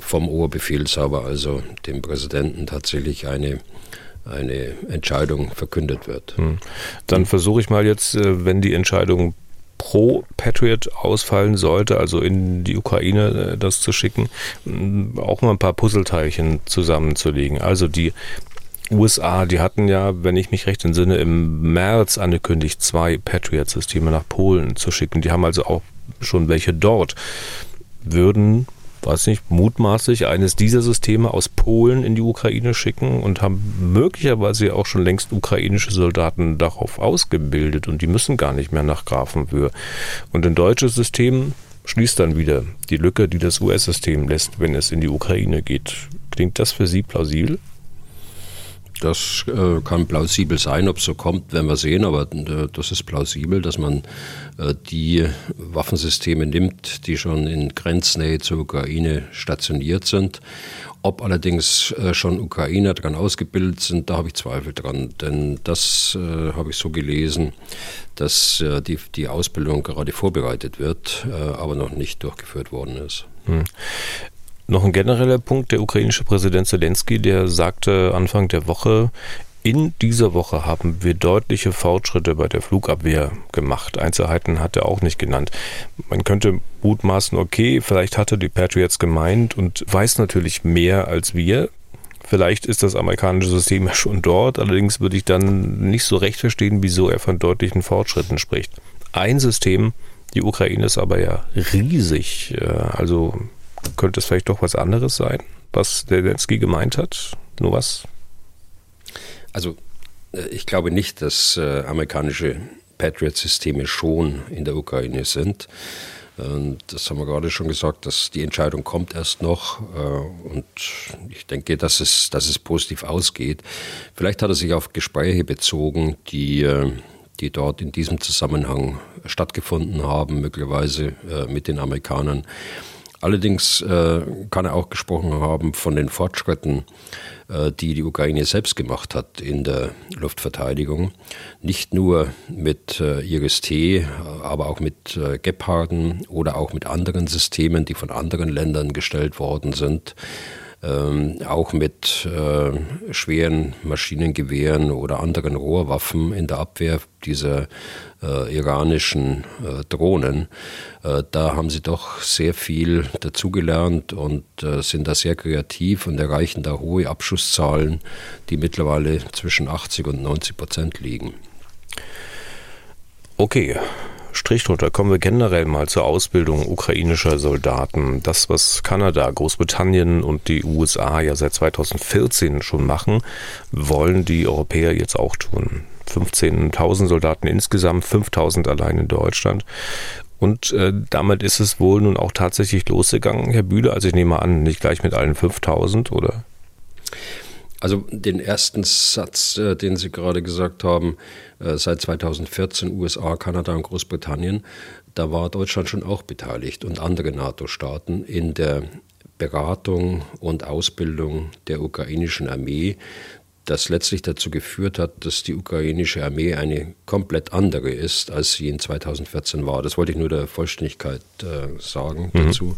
vom 0.00 0.28
Oberbefehlshaber, 0.28 1.24
also 1.24 1.62
dem 1.86 2.00
Präsidenten, 2.00 2.66
tatsächlich 2.66 3.26
eine 3.28 3.60
eine 4.24 4.74
Entscheidung 4.88 5.50
verkündet 5.50 6.08
wird. 6.08 6.34
Hm. 6.36 6.58
Dann 7.06 7.26
versuche 7.26 7.60
ich 7.60 7.70
mal 7.70 7.84
jetzt, 7.84 8.14
äh, 8.14 8.44
wenn 8.44 8.62
die 8.62 8.72
Entscheidung 8.72 9.34
pro 9.76 10.24
Patriot 10.36 10.88
ausfallen 10.94 11.56
sollte, 11.56 11.98
also 11.98 12.20
in 12.20 12.64
die 12.64 12.76
Ukraine 12.76 13.52
äh, 13.52 13.58
das 13.58 13.80
zu 13.80 13.92
schicken, 13.92 14.28
auch 15.18 15.42
mal 15.42 15.50
ein 15.50 15.58
paar 15.58 15.74
Puzzleteilchen 15.74 16.60
zusammenzulegen. 16.64 17.60
Also 17.60 17.88
die 17.88 18.12
USA, 18.90 19.46
die 19.46 19.60
hatten 19.60 19.88
ja, 19.88 20.22
wenn 20.22 20.36
ich 20.36 20.50
mich 20.50 20.66
recht 20.66 20.84
entsinne, 20.84 21.16
im 21.16 21.72
März 21.72 22.18
angekündigt, 22.18 22.82
zwei 22.82 23.18
Patriot-Systeme 23.18 24.10
nach 24.10 24.28
Polen 24.28 24.76
zu 24.76 24.90
schicken. 24.90 25.22
Die 25.22 25.30
haben 25.30 25.44
also 25.44 25.64
auch 25.64 25.82
schon 26.20 26.48
welche 26.48 26.72
dort. 26.72 27.14
Würden, 28.02 28.66
weiß 29.06 29.26
nicht, 29.26 29.50
mutmaßlich 29.50 30.26
eines 30.26 30.56
dieser 30.56 30.82
Systeme 30.82 31.32
aus 31.32 31.48
Polen 31.48 32.04
in 32.04 32.14
die 32.14 32.22
Ukraine 32.22 32.74
schicken 32.74 33.22
und 33.22 33.42
haben 33.42 33.92
möglicherweise 33.92 34.74
auch 34.74 34.86
schon 34.86 35.04
längst 35.04 35.32
ukrainische 35.32 35.90
Soldaten 35.90 36.58
darauf 36.58 36.98
ausgebildet 36.98 37.88
und 37.88 38.02
die 38.02 38.06
müssen 38.06 38.36
gar 38.36 38.52
nicht 38.52 38.72
mehr 38.72 38.82
nach 38.82 39.04
Grafenwöhr. 39.04 39.70
Und 40.32 40.46
ein 40.46 40.54
deutsches 40.54 40.94
System 40.94 41.52
schließt 41.84 42.18
dann 42.18 42.36
wieder 42.36 42.62
die 42.90 42.96
Lücke, 42.96 43.28
die 43.28 43.38
das 43.38 43.60
US-System 43.60 44.28
lässt, 44.28 44.58
wenn 44.58 44.74
es 44.74 44.90
in 44.90 45.00
die 45.00 45.08
Ukraine 45.08 45.62
geht. 45.62 45.94
Klingt 46.30 46.58
das 46.58 46.72
für 46.72 46.86
Sie 46.86 47.02
plausibel? 47.02 47.58
Das 49.04 49.44
äh, 49.48 49.82
kann 49.82 50.06
plausibel 50.06 50.56
sein, 50.56 50.88
ob 50.88 50.96
es 50.96 51.04
so 51.04 51.12
kommt, 51.12 51.52
werden 51.52 51.66
wir 51.66 51.76
sehen, 51.76 52.06
aber 52.06 52.22
äh, 52.32 52.68
das 52.72 52.90
ist 52.90 53.02
plausibel, 53.02 53.60
dass 53.60 53.76
man 53.76 53.98
äh, 54.56 54.74
die 54.88 55.28
Waffensysteme 55.58 56.46
nimmt, 56.46 57.06
die 57.06 57.18
schon 57.18 57.46
in 57.46 57.74
Grenznähe 57.74 58.38
zur 58.38 58.60
Ukraine 58.60 59.24
stationiert 59.30 60.06
sind. 60.06 60.40
Ob 61.02 61.20
allerdings 61.20 61.92
äh, 61.98 62.14
schon 62.14 62.40
Ukrainer 62.40 62.94
daran 62.94 63.14
ausgebildet 63.14 63.80
sind, 63.80 64.08
da 64.08 64.16
habe 64.16 64.28
ich 64.28 64.34
Zweifel 64.34 64.72
dran, 64.72 65.10
denn 65.20 65.60
das 65.64 66.16
äh, 66.18 66.54
habe 66.54 66.70
ich 66.70 66.76
so 66.76 66.88
gelesen, 66.88 67.52
dass 68.14 68.62
äh, 68.62 68.80
die, 68.80 68.98
die 69.16 69.28
Ausbildung 69.28 69.82
gerade 69.82 70.12
vorbereitet 70.12 70.78
wird, 70.78 71.26
aber 71.58 71.74
noch 71.74 71.90
nicht 71.90 72.22
durchgeführt 72.22 72.72
worden 72.72 72.96
ist. 72.96 73.26
Hm. 73.44 73.64
Noch 74.66 74.84
ein 74.84 74.92
genereller 74.92 75.38
Punkt, 75.38 75.72
der 75.72 75.82
ukrainische 75.82 76.24
Präsident 76.24 76.66
Zelensky, 76.66 77.18
der 77.18 77.48
sagte 77.48 78.12
Anfang 78.14 78.48
der 78.48 78.66
Woche, 78.66 79.10
in 79.62 79.94
dieser 80.02 80.34
Woche 80.34 80.66
haben 80.66 81.02
wir 81.02 81.14
deutliche 81.14 81.72
Fortschritte 81.72 82.34
bei 82.34 82.48
der 82.48 82.60
Flugabwehr 82.60 83.32
gemacht. 83.52 83.98
Einzelheiten 83.98 84.60
hat 84.60 84.76
er 84.76 84.86
auch 84.86 85.00
nicht 85.00 85.18
genannt. 85.18 85.50
Man 86.10 86.22
könnte 86.22 86.60
mutmaßen, 86.82 87.38
okay, 87.38 87.80
vielleicht 87.80 88.18
hatte 88.18 88.36
die 88.36 88.50
Patriots 88.50 88.98
gemeint 88.98 89.56
und 89.56 89.84
weiß 89.86 90.18
natürlich 90.18 90.64
mehr 90.64 91.08
als 91.08 91.34
wir. 91.34 91.70
Vielleicht 92.22 92.66
ist 92.66 92.82
das 92.82 92.94
amerikanische 92.94 93.50
System 93.50 93.86
ja 93.86 93.94
schon 93.94 94.20
dort, 94.20 94.58
allerdings 94.58 95.00
würde 95.00 95.16
ich 95.16 95.24
dann 95.24 95.90
nicht 95.90 96.04
so 96.04 96.16
recht 96.16 96.40
verstehen, 96.40 96.82
wieso 96.82 97.08
er 97.08 97.18
von 97.18 97.38
deutlichen 97.38 97.82
Fortschritten 97.82 98.38
spricht. 98.38 98.72
Ein 99.12 99.40
System, 99.40 99.92
die 100.34 100.42
Ukraine 100.42 100.84
ist 100.86 100.98
aber 100.98 101.20
ja 101.20 101.44
riesig. 101.72 102.54
Äh, 102.58 102.66
also 102.66 103.34
könnte 103.96 104.20
es 104.20 104.26
vielleicht 104.26 104.48
doch 104.48 104.62
was 104.62 104.74
anderes 104.74 105.16
sein, 105.16 105.38
was 105.72 106.04
der 106.06 106.22
Zelensky 106.22 106.58
gemeint 106.58 106.98
hat? 106.98 107.32
Nur 107.60 107.72
was? 107.72 108.04
Also 109.52 109.76
äh, 110.32 110.48
ich 110.48 110.66
glaube 110.66 110.90
nicht, 110.90 111.22
dass 111.22 111.56
äh, 111.56 111.84
amerikanische 111.86 112.56
Patriot-Systeme 112.98 113.86
schon 113.86 114.42
in 114.50 114.64
der 114.64 114.76
Ukraine 114.76 115.24
sind. 115.24 115.68
Und 116.36 116.78
das 116.88 117.08
haben 117.08 117.18
wir 117.18 117.26
gerade 117.26 117.48
schon 117.50 117.68
gesagt, 117.68 118.06
dass 118.06 118.30
die 118.32 118.42
Entscheidung 118.42 118.82
kommt 118.82 119.14
erst 119.14 119.40
noch. 119.40 119.80
Äh, 119.94 120.48
und 120.48 120.64
ich 121.30 121.46
denke, 121.46 121.76
dass 121.76 122.00
es, 122.00 122.30
dass 122.30 122.48
es 122.48 122.58
positiv 122.58 123.04
ausgeht. 123.04 123.62
Vielleicht 124.14 124.42
hat 124.42 124.50
er 124.50 124.54
sich 124.54 124.72
auf 124.74 124.92
Gespräche 124.92 125.44
bezogen, 125.44 126.16
die, 126.28 126.62
äh, 126.62 126.90
die 127.40 127.50
dort 127.50 127.80
in 127.80 127.92
diesem 127.92 128.20
Zusammenhang 128.20 128.98
stattgefunden 129.26 130.02
haben, 130.02 130.40
möglicherweise 130.40 131.14
mit 131.48 131.66
den 131.66 131.78
Amerikanern. 131.78 132.46
Allerdings 133.24 133.80
äh, 133.80 134.20
kann 134.50 134.66
er 134.66 134.74
auch 134.74 134.90
gesprochen 134.90 135.32
haben 135.32 135.72
von 135.72 135.96
den 135.96 136.10
Fortschritten, 136.10 136.84
äh, 137.48 137.72
die 137.72 137.94
die 137.94 138.02
Ukraine 138.02 138.44
selbst 138.44 138.76
gemacht 138.76 139.14
hat 139.14 139.40
in 139.40 139.64
der 139.64 139.92
Luftverteidigung. 140.14 141.10
Nicht 141.62 141.94
nur 141.94 142.28
mit 142.50 143.00
äh, 143.00 143.22
IRIS-T, 143.22 144.06
aber 144.42 144.66
auch 144.66 144.78
mit 144.78 145.16
äh, 145.16 145.38
Geparden 145.38 146.26
oder 146.28 146.58
auch 146.58 146.74
mit 146.74 146.84
anderen 146.84 147.26
Systemen, 147.26 147.86
die 147.86 147.94
von 147.94 148.10
anderen 148.10 148.50
Ländern 148.50 148.92
gestellt 148.92 149.38
worden 149.38 149.72
sind 149.72 150.14
ähm, 150.84 151.38
auch 151.46 151.72
mit 151.72 152.26
äh, 152.26 153.12
schweren 153.12 153.74
Maschinengewehren 153.82 154.90
oder 154.90 155.20
anderen 155.20 155.56
Rohrwaffen 155.56 156.32
in 156.32 156.46
der 156.46 156.58
Abwehr 156.58 157.00
dieser 157.24 157.68
äh, 158.22 158.54
iranischen 158.54 159.44
äh, 159.62 159.84
Drohnen. 159.88 160.48
Äh, 161.02 161.22
da 161.30 161.56
haben 161.56 161.70
sie 161.70 161.80
doch 161.80 162.20
sehr 162.20 162.54
viel 162.54 163.06
dazugelernt 163.20 164.12
und 164.12 164.44
äh, 164.62 164.82
sind 164.82 165.08
da 165.08 165.14
sehr 165.14 165.36
kreativ 165.36 166.06
und 166.06 166.18
erreichen 166.18 166.62
da 166.62 166.78
hohe 166.78 167.08
Abschusszahlen, 167.08 168.00
die 168.50 168.56
mittlerweile 168.56 169.18
zwischen 169.32 169.68
80 169.68 170.06
und 170.06 170.22
90 170.22 170.56
Prozent 170.56 171.00
liegen. 171.00 171.34
Okay, 173.36 173.76
Strich 174.34 174.64
drunter 174.64 174.90
kommen 174.90 175.10
wir 175.10 175.18
generell 175.18 175.64
mal 175.64 175.88
zur 175.88 176.04
Ausbildung 176.04 176.66
ukrainischer 176.66 177.38
Soldaten. 177.38 178.22
Das, 178.22 178.48
was 178.48 178.82
Kanada, 178.82 179.30
Großbritannien 179.30 180.22
und 180.22 180.48
die 180.48 180.64
USA 180.64 181.20
ja 181.20 181.36
seit 181.36 181.54
2014 181.54 182.62
schon 182.62 182.84
machen, 182.84 183.22
wollen 183.70 184.24
die 184.24 184.46
Europäer 184.46 184.94
jetzt 184.94 185.16
auch 185.16 185.36
tun. 185.36 185.84
15.000 186.08 187.06
Soldaten 187.06 187.46
insgesamt, 187.46 188.04
5.000 188.04 188.68
allein 188.68 188.98
in 188.98 189.08
Deutschland. 189.08 189.64
Und 190.38 190.72
äh, 190.72 190.92
damit 191.10 191.42
ist 191.42 191.60
es 191.60 191.80
wohl 191.80 192.02
nun 192.02 192.16
auch 192.16 192.32
tatsächlich 192.32 192.88
losgegangen, 192.88 193.50
Herr 193.50 193.62
Bühle. 193.62 193.92
Also 193.92 194.08
ich 194.08 194.14
nehme 194.14 194.42
an, 194.42 194.62
nicht 194.62 194.80
gleich 194.80 195.02
mit 195.02 195.14
allen 195.14 195.34
5.000, 195.34 196.12
oder? 196.12 196.44
Also 197.84 198.06
den 198.10 198.40
ersten 198.40 198.82
Satz, 198.82 199.58
äh, 199.58 199.76
den 199.76 199.96
Sie 199.96 200.10
gerade 200.10 200.40
gesagt 200.40 200.84
haben, 200.84 201.18
äh, 201.58 201.76
seit 201.76 202.00
2014 202.00 202.90
USA, 202.98 203.36
Kanada 203.36 203.74
und 203.74 203.82
Großbritannien, 203.82 204.64
da 205.14 205.30
war 205.30 205.50
Deutschland 205.50 205.90
schon 205.90 206.02
auch 206.02 206.22
beteiligt 206.22 206.86
und 206.86 206.98
andere 206.98 207.30
NATO-Staaten 207.30 208.24
in 208.24 208.54
der 208.54 208.84
Beratung 209.36 210.22
und 210.40 210.64
Ausbildung 210.64 211.50
der 211.66 211.82
ukrainischen 211.82 212.48
Armee, 212.48 212.96
das 213.66 213.90
letztlich 213.90 214.22
dazu 214.22 214.50
geführt 214.50 214.98
hat, 214.98 215.26
dass 215.26 215.42
die 215.42 215.54
ukrainische 215.54 216.24
Armee 216.24 216.54
eine 216.54 216.94
komplett 217.04 217.52
andere 217.52 217.90
ist, 217.90 218.30
als 218.30 218.54
sie 218.54 218.70
in 218.70 218.78
2014 218.78 219.66
war. 219.66 219.82
Das 219.82 219.98
wollte 219.98 220.12
ich 220.12 220.16
nur 220.16 220.30
der 220.30 220.46
Vollständigkeit 220.46 221.20
äh, 221.42 221.78
sagen 221.80 222.30
mhm. 222.32 222.46
dazu. 222.46 222.76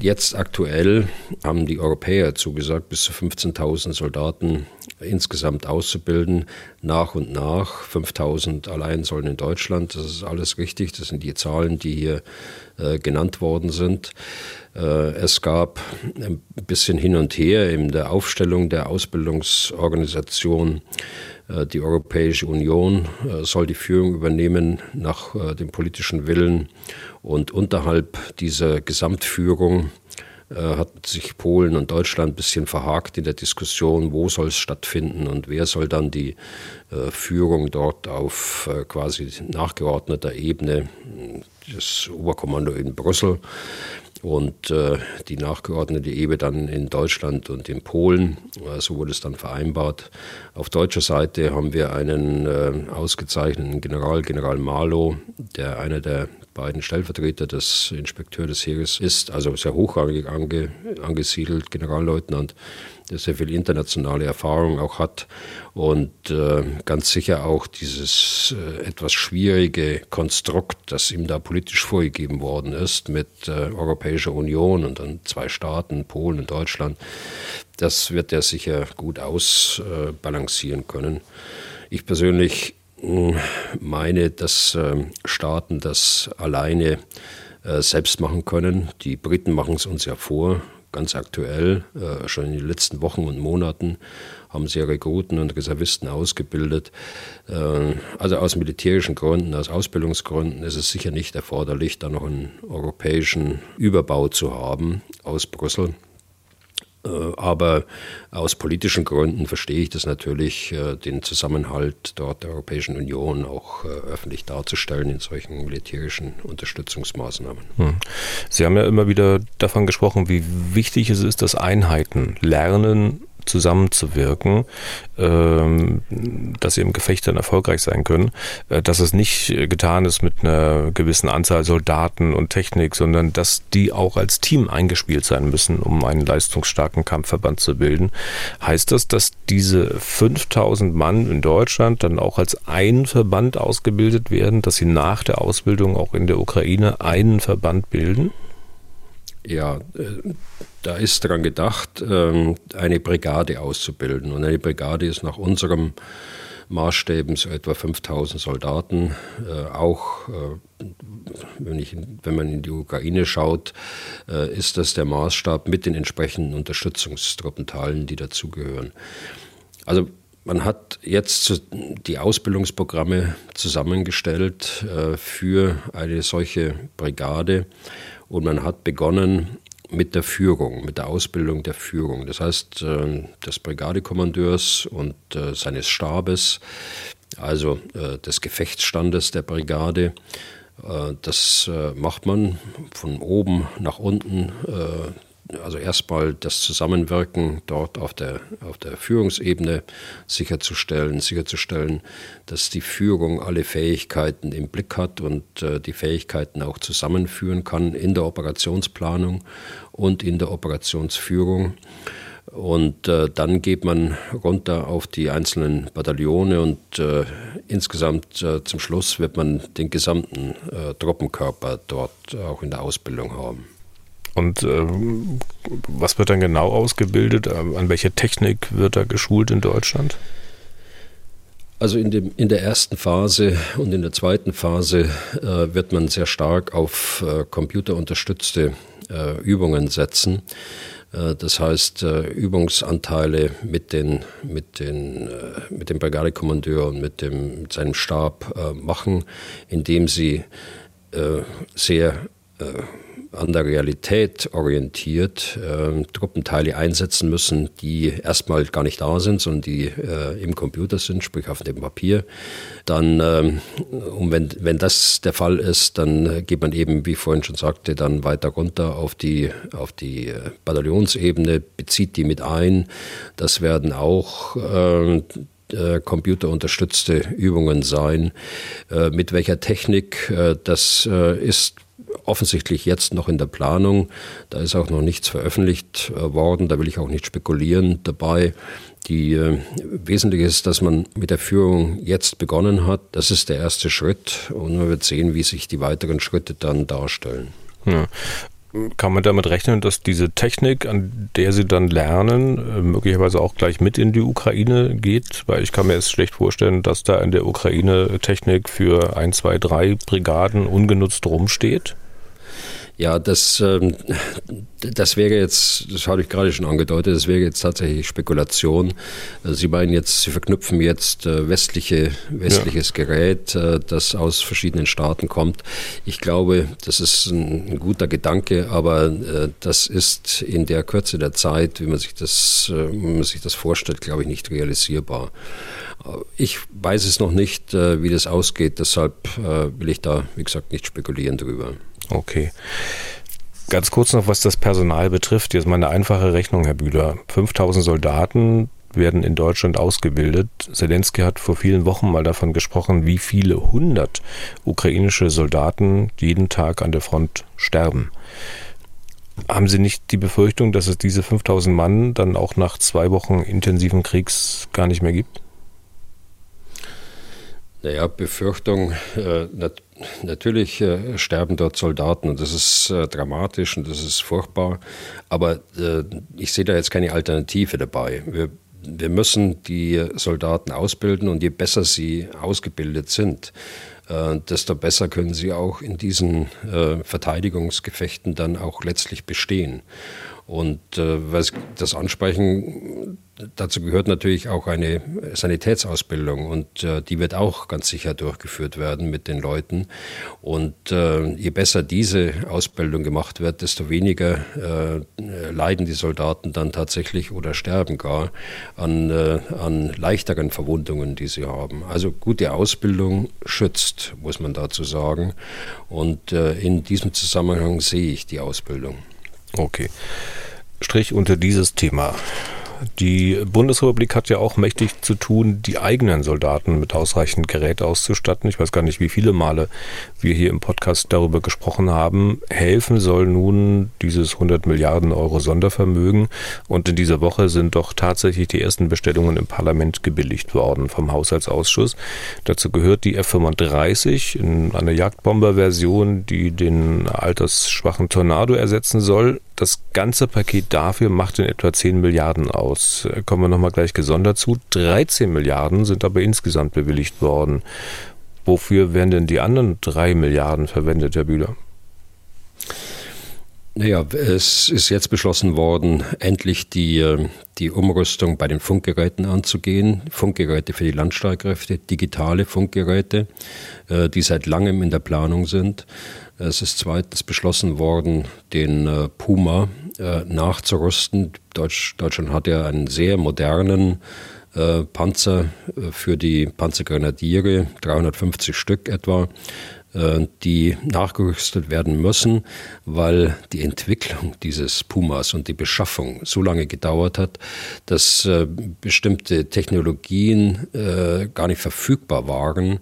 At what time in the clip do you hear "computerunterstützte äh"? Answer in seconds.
237.44-239.40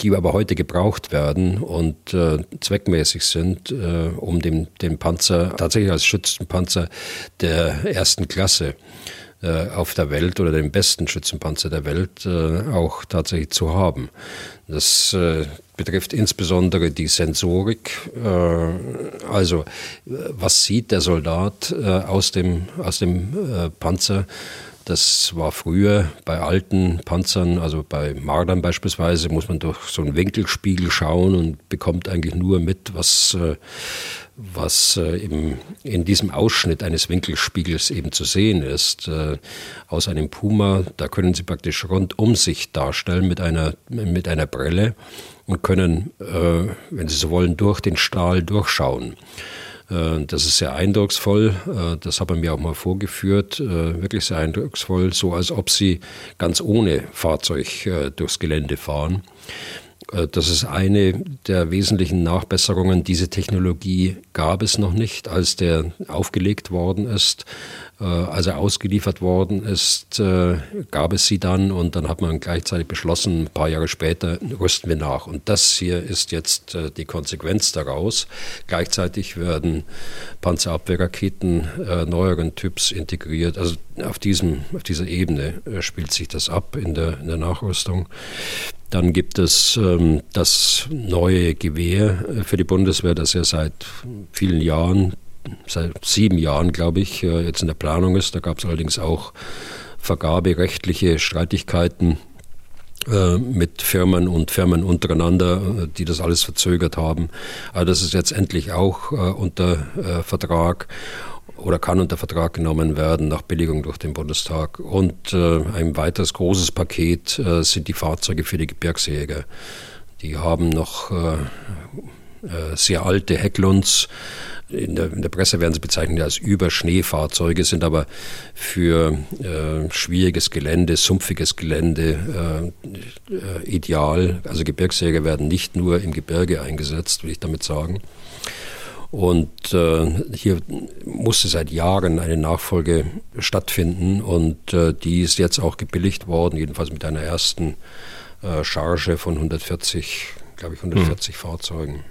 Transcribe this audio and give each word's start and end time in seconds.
die 0.00 0.14
aber 0.14 0.32
heute 0.32 0.56
gebraucht 0.56 1.12
werden 1.12 1.58
und 1.58 2.16
zweckmäßig 2.60 3.24
sind, 3.24 3.72
um 3.72 4.40
den, 4.40 4.68
den 4.80 4.96
Panzer 4.96 5.56
tatsächlich 5.56 5.90
als 5.90 6.04
Schützenpanzer 6.04 6.88
der 7.40 7.84
ersten 7.84 8.28
Klasse 8.28 8.76
auf 9.40 9.94
der 9.94 10.10
Welt 10.10 10.40
oder 10.40 10.50
den 10.50 10.72
besten 10.72 11.06
Schützenpanzer 11.06 11.70
der 11.70 11.84
Welt 11.84 12.26
auch 12.26 13.04
tatsächlich 13.04 13.50
zu 13.50 13.72
haben. 13.72 14.08
Das 14.66 15.14
betrifft 15.78 16.12
insbesondere 16.12 16.90
die 16.90 17.06
Sensorik. 17.06 18.10
Äh, 18.22 19.28
also 19.32 19.64
was 20.04 20.64
sieht 20.64 20.90
der 20.90 21.00
Soldat 21.00 21.74
äh, 21.80 21.86
aus 21.86 22.32
dem, 22.32 22.68
aus 22.76 22.98
dem 22.98 23.54
äh, 23.54 23.70
Panzer? 23.70 24.26
Das 24.88 25.36
war 25.36 25.52
früher 25.52 26.10
bei 26.24 26.38
alten 26.38 27.00
Panzern, 27.04 27.58
also 27.58 27.84
bei 27.86 28.14
Mardern 28.14 28.62
beispielsweise, 28.62 29.28
muss 29.28 29.46
man 29.46 29.58
durch 29.58 29.80
so 29.80 30.00
einen 30.00 30.16
Winkelspiegel 30.16 30.90
schauen 30.90 31.34
und 31.34 31.68
bekommt 31.68 32.08
eigentlich 32.08 32.34
nur 32.34 32.58
mit, 32.58 32.94
was, 32.94 33.36
was 34.34 34.96
im, 34.96 35.58
in 35.82 36.06
diesem 36.06 36.30
Ausschnitt 36.30 36.82
eines 36.82 37.10
Winkelspiegels 37.10 37.90
eben 37.90 38.12
zu 38.12 38.24
sehen 38.24 38.62
ist. 38.62 39.10
Aus 39.88 40.08
einem 40.08 40.30
Puma, 40.30 40.84
da 40.96 41.06
können 41.06 41.34
Sie 41.34 41.42
praktisch 41.42 41.84
rundum 41.84 42.34
sich 42.34 42.72
darstellen 42.72 43.28
mit 43.28 43.42
einer, 43.42 43.74
mit 43.90 44.26
einer 44.26 44.46
Brille 44.46 44.94
und 45.44 45.62
können, 45.62 46.12
äh, 46.18 46.72
wenn 46.88 47.08
Sie 47.08 47.16
so 47.16 47.28
wollen, 47.28 47.58
durch 47.58 47.80
den 47.80 47.98
Stahl 47.98 48.42
durchschauen. 48.42 49.16
Äh, 49.90 50.24
das 50.26 50.46
ist 50.46 50.58
sehr 50.58 50.74
eindrucksvoll. 50.74 51.54
Äh, 51.66 51.96
das 52.00 52.20
hat 52.20 52.30
man 52.30 52.40
mir 52.40 52.54
auch 52.54 52.58
mal 52.58 52.74
vorgeführt. 52.74 53.60
Äh, 53.60 54.00
wirklich 54.02 54.24
sehr 54.26 54.38
eindrucksvoll, 54.38 55.12
so 55.12 55.32
als 55.32 55.50
ob 55.50 55.70
Sie 55.70 56.00
ganz 56.38 56.60
ohne 56.60 57.04
Fahrzeug 57.12 57.66
durchs 58.16 58.38
Gelände 58.38 58.76
fahren. 58.76 59.22
Das 60.32 60.48
ist 60.48 60.64
eine 60.64 61.22
der 61.46 61.70
wesentlichen 61.70 62.22
Nachbesserungen. 62.22 63.04
Diese 63.04 63.28
Technologie 63.28 64.16
gab 64.32 64.62
es 64.62 64.78
noch 64.78 64.94
nicht, 64.94 65.28
als 65.28 65.56
der 65.56 65.92
aufgelegt 66.06 66.70
worden 66.70 67.06
ist. 67.06 67.44
Äh, 68.00 68.04
als 68.04 68.46
er 68.46 68.58
ausgeliefert 68.58 69.20
worden 69.20 69.64
ist, 69.64 70.20
äh, 70.20 70.58
gab 70.92 71.12
es 71.12 71.26
sie 71.26 71.40
dann 71.40 71.72
und 71.72 71.96
dann 71.96 72.06
hat 72.06 72.20
man 72.20 72.38
gleichzeitig 72.38 72.86
beschlossen, 72.86 73.42
ein 73.42 73.50
paar 73.52 73.68
Jahre 73.68 73.88
später 73.88 74.38
rüsten 74.60 74.88
wir 74.88 74.96
nach. 74.96 75.26
Und 75.26 75.48
das 75.48 75.72
hier 75.72 76.00
ist 76.00 76.30
jetzt 76.30 76.76
äh, 76.76 76.92
die 76.92 77.06
Konsequenz 77.06 77.72
daraus. 77.72 78.28
Gleichzeitig 78.68 79.36
werden 79.36 79.82
Panzerabwehrraketen 80.40 81.68
neueren 82.06 82.54
Typs 82.54 82.92
integriert. 82.92 83.58
Also 83.58 83.76
auf, 84.04 84.18
diesem, 84.18 84.60
auf 84.74 84.82
dieser 84.82 85.06
Ebene 85.06 85.60
spielt 85.80 86.12
sich 86.12 86.28
das 86.28 86.48
ab 86.48 86.76
in 86.76 86.94
der, 86.94 87.18
in 87.20 87.26
der 87.26 87.36
Nachrüstung. 87.36 88.08
Dann 88.90 89.12
gibt 89.12 89.38
es 89.38 89.76
ähm, 89.76 90.22
das 90.32 90.86
neue 90.90 91.54
Gewehr 91.54 92.24
für 92.44 92.56
die 92.56 92.64
Bundeswehr, 92.64 93.14
das 93.14 93.32
ja 93.32 93.44
seit 93.44 93.84
vielen 94.32 94.60
Jahren 94.60 95.14
seit 95.66 96.04
sieben 96.04 96.38
Jahren, 96.38 96.72
glaube 96.72 97.00
ich, 97.00 97.22
jetzt 97.22 97.60
in 97.60 97.68
der 97.68 97.74
Planung 97.74 98.16
ist. 98.16 98.34
Da 98.34 98.40
gab 98.40 98.58
es 98.58 98.64
allerdings 98.64 98.98
auch 98.98 99.32
vergaberechtliche 99.98 101.18
Streitigkeiten 101.18 102.18
mit 103.38 103.80
Firmen 103.80 104.28
und 104.28 104.50
Firmen 104.50 104.82
untereinander, 104.82 105.86
die 105.96 106.04
das 106.04 106.20
alles 106.20 106.42
verzögert 106.42 106.96
haben. 106.96 107.30
Aber 107.72 107.86
das 107.86 108.02
ist 108.02 108.12
jetzt 108.12 108.32
endlich 108.32 108.72
auch 108.72 109.12
unter 109.12 109.86
Vertrag 110.24 110.88
oder 111.58 111.78
kann 111.78 112.00
unter 112.00 112.16
Vertrag 112.16 112.54
genommen 112.54 112.96
werden 112.96 113.28
nach 113.28 113.42
Billigung 113.42 113.82
durch 113.82 113.98
den 113.98 114.12
Bundestag. 114.12 114.78
Und 114.78 115.32
äh, 115.32 115.60
ein 115.74 115.96
weiteres 115.96 116.32
großes 116.32 116.72
Paket 116.72 117.38
äh, 117.38 117.62
sind 117.62 117.88
die 117.88 117.92
Fahrzeuge 117.92 118.44
für 118.44 118.58
die 118.58 118.66
Gebirgsjäger. 118.66 119.44
Die 120.22 120.36
haben 120.36 120.68
noch 120.68 121.10
äh, 121.10 121.34
äh 122.46 122.76
sehr 122.76 123.04
alte 123.04 123.36
Hecklunds. 123.36 124.08
In 124.70 124.96
der, 124.96 125.12
in 125.12 125.22
der, 125.22 125.30
Presse 125.30 125.60
werden 125.60 125.72
sie 125.72 125.80
bezeichnet 125.80 126.20
als 126.20 126.36
Überschneefahrzeuge, 126.36 127.64
sind 127.64 127.84
aber 127.84 128.06
für 128.52 129.18
äh, 129.40 129.90
schwieriges 129.90 130.50
Gelände, 130.50 130.96
sumpfiges 130.96 131.56
Gelände 131.56 132.72
äh, 133.30 133.64
ideal. 133.64 134.40
Also 134.44 134.64
Gebirgsjäger 134.64 135.24
werden 135.24 135.48
nicht 135.48 135.74
nur 135.74 136.02
im 136.02 136.12
Gebirge 136.12 136.60
eingesetzt, 136.60 137.24
will 137.24 137.30
ich 137.30 137.40
damit 137.40 137.62
sagen. 137.62 138.02
Und 139.10 139.72
äh, 139.72 140.22
hier 140.34 140.58
musste 141.04 141.48
seit 141.48 141.70
Jahren 141.70 142.18
eine 142.18 142.36
Nachfolge 142.36 143.06
stattfinden 143.38 144.20
und 144.20 144.74
äh, 144.74 144.92
die 144.92 145.22
ist 145.22 145.38
jetzt 145.38 145.58
auch 145.60 145.78
gebilligt 145.78 146.26
worden, 146.26 146.58
jedenfalls 146.58 146.92
mit 146.92 147.04
einer 147.06 147.22
ersten 147.22 147.76
äh, 148.42 148.62
Charge 148.64 149.16
von 149.16 149.34
140, 149.34 150.26
glaube 150.56 150.74
ich, 150.74 150.80
140 150.80 151.34
hm. 151.34 151.40
Fahrzeugen. 151.40 152.04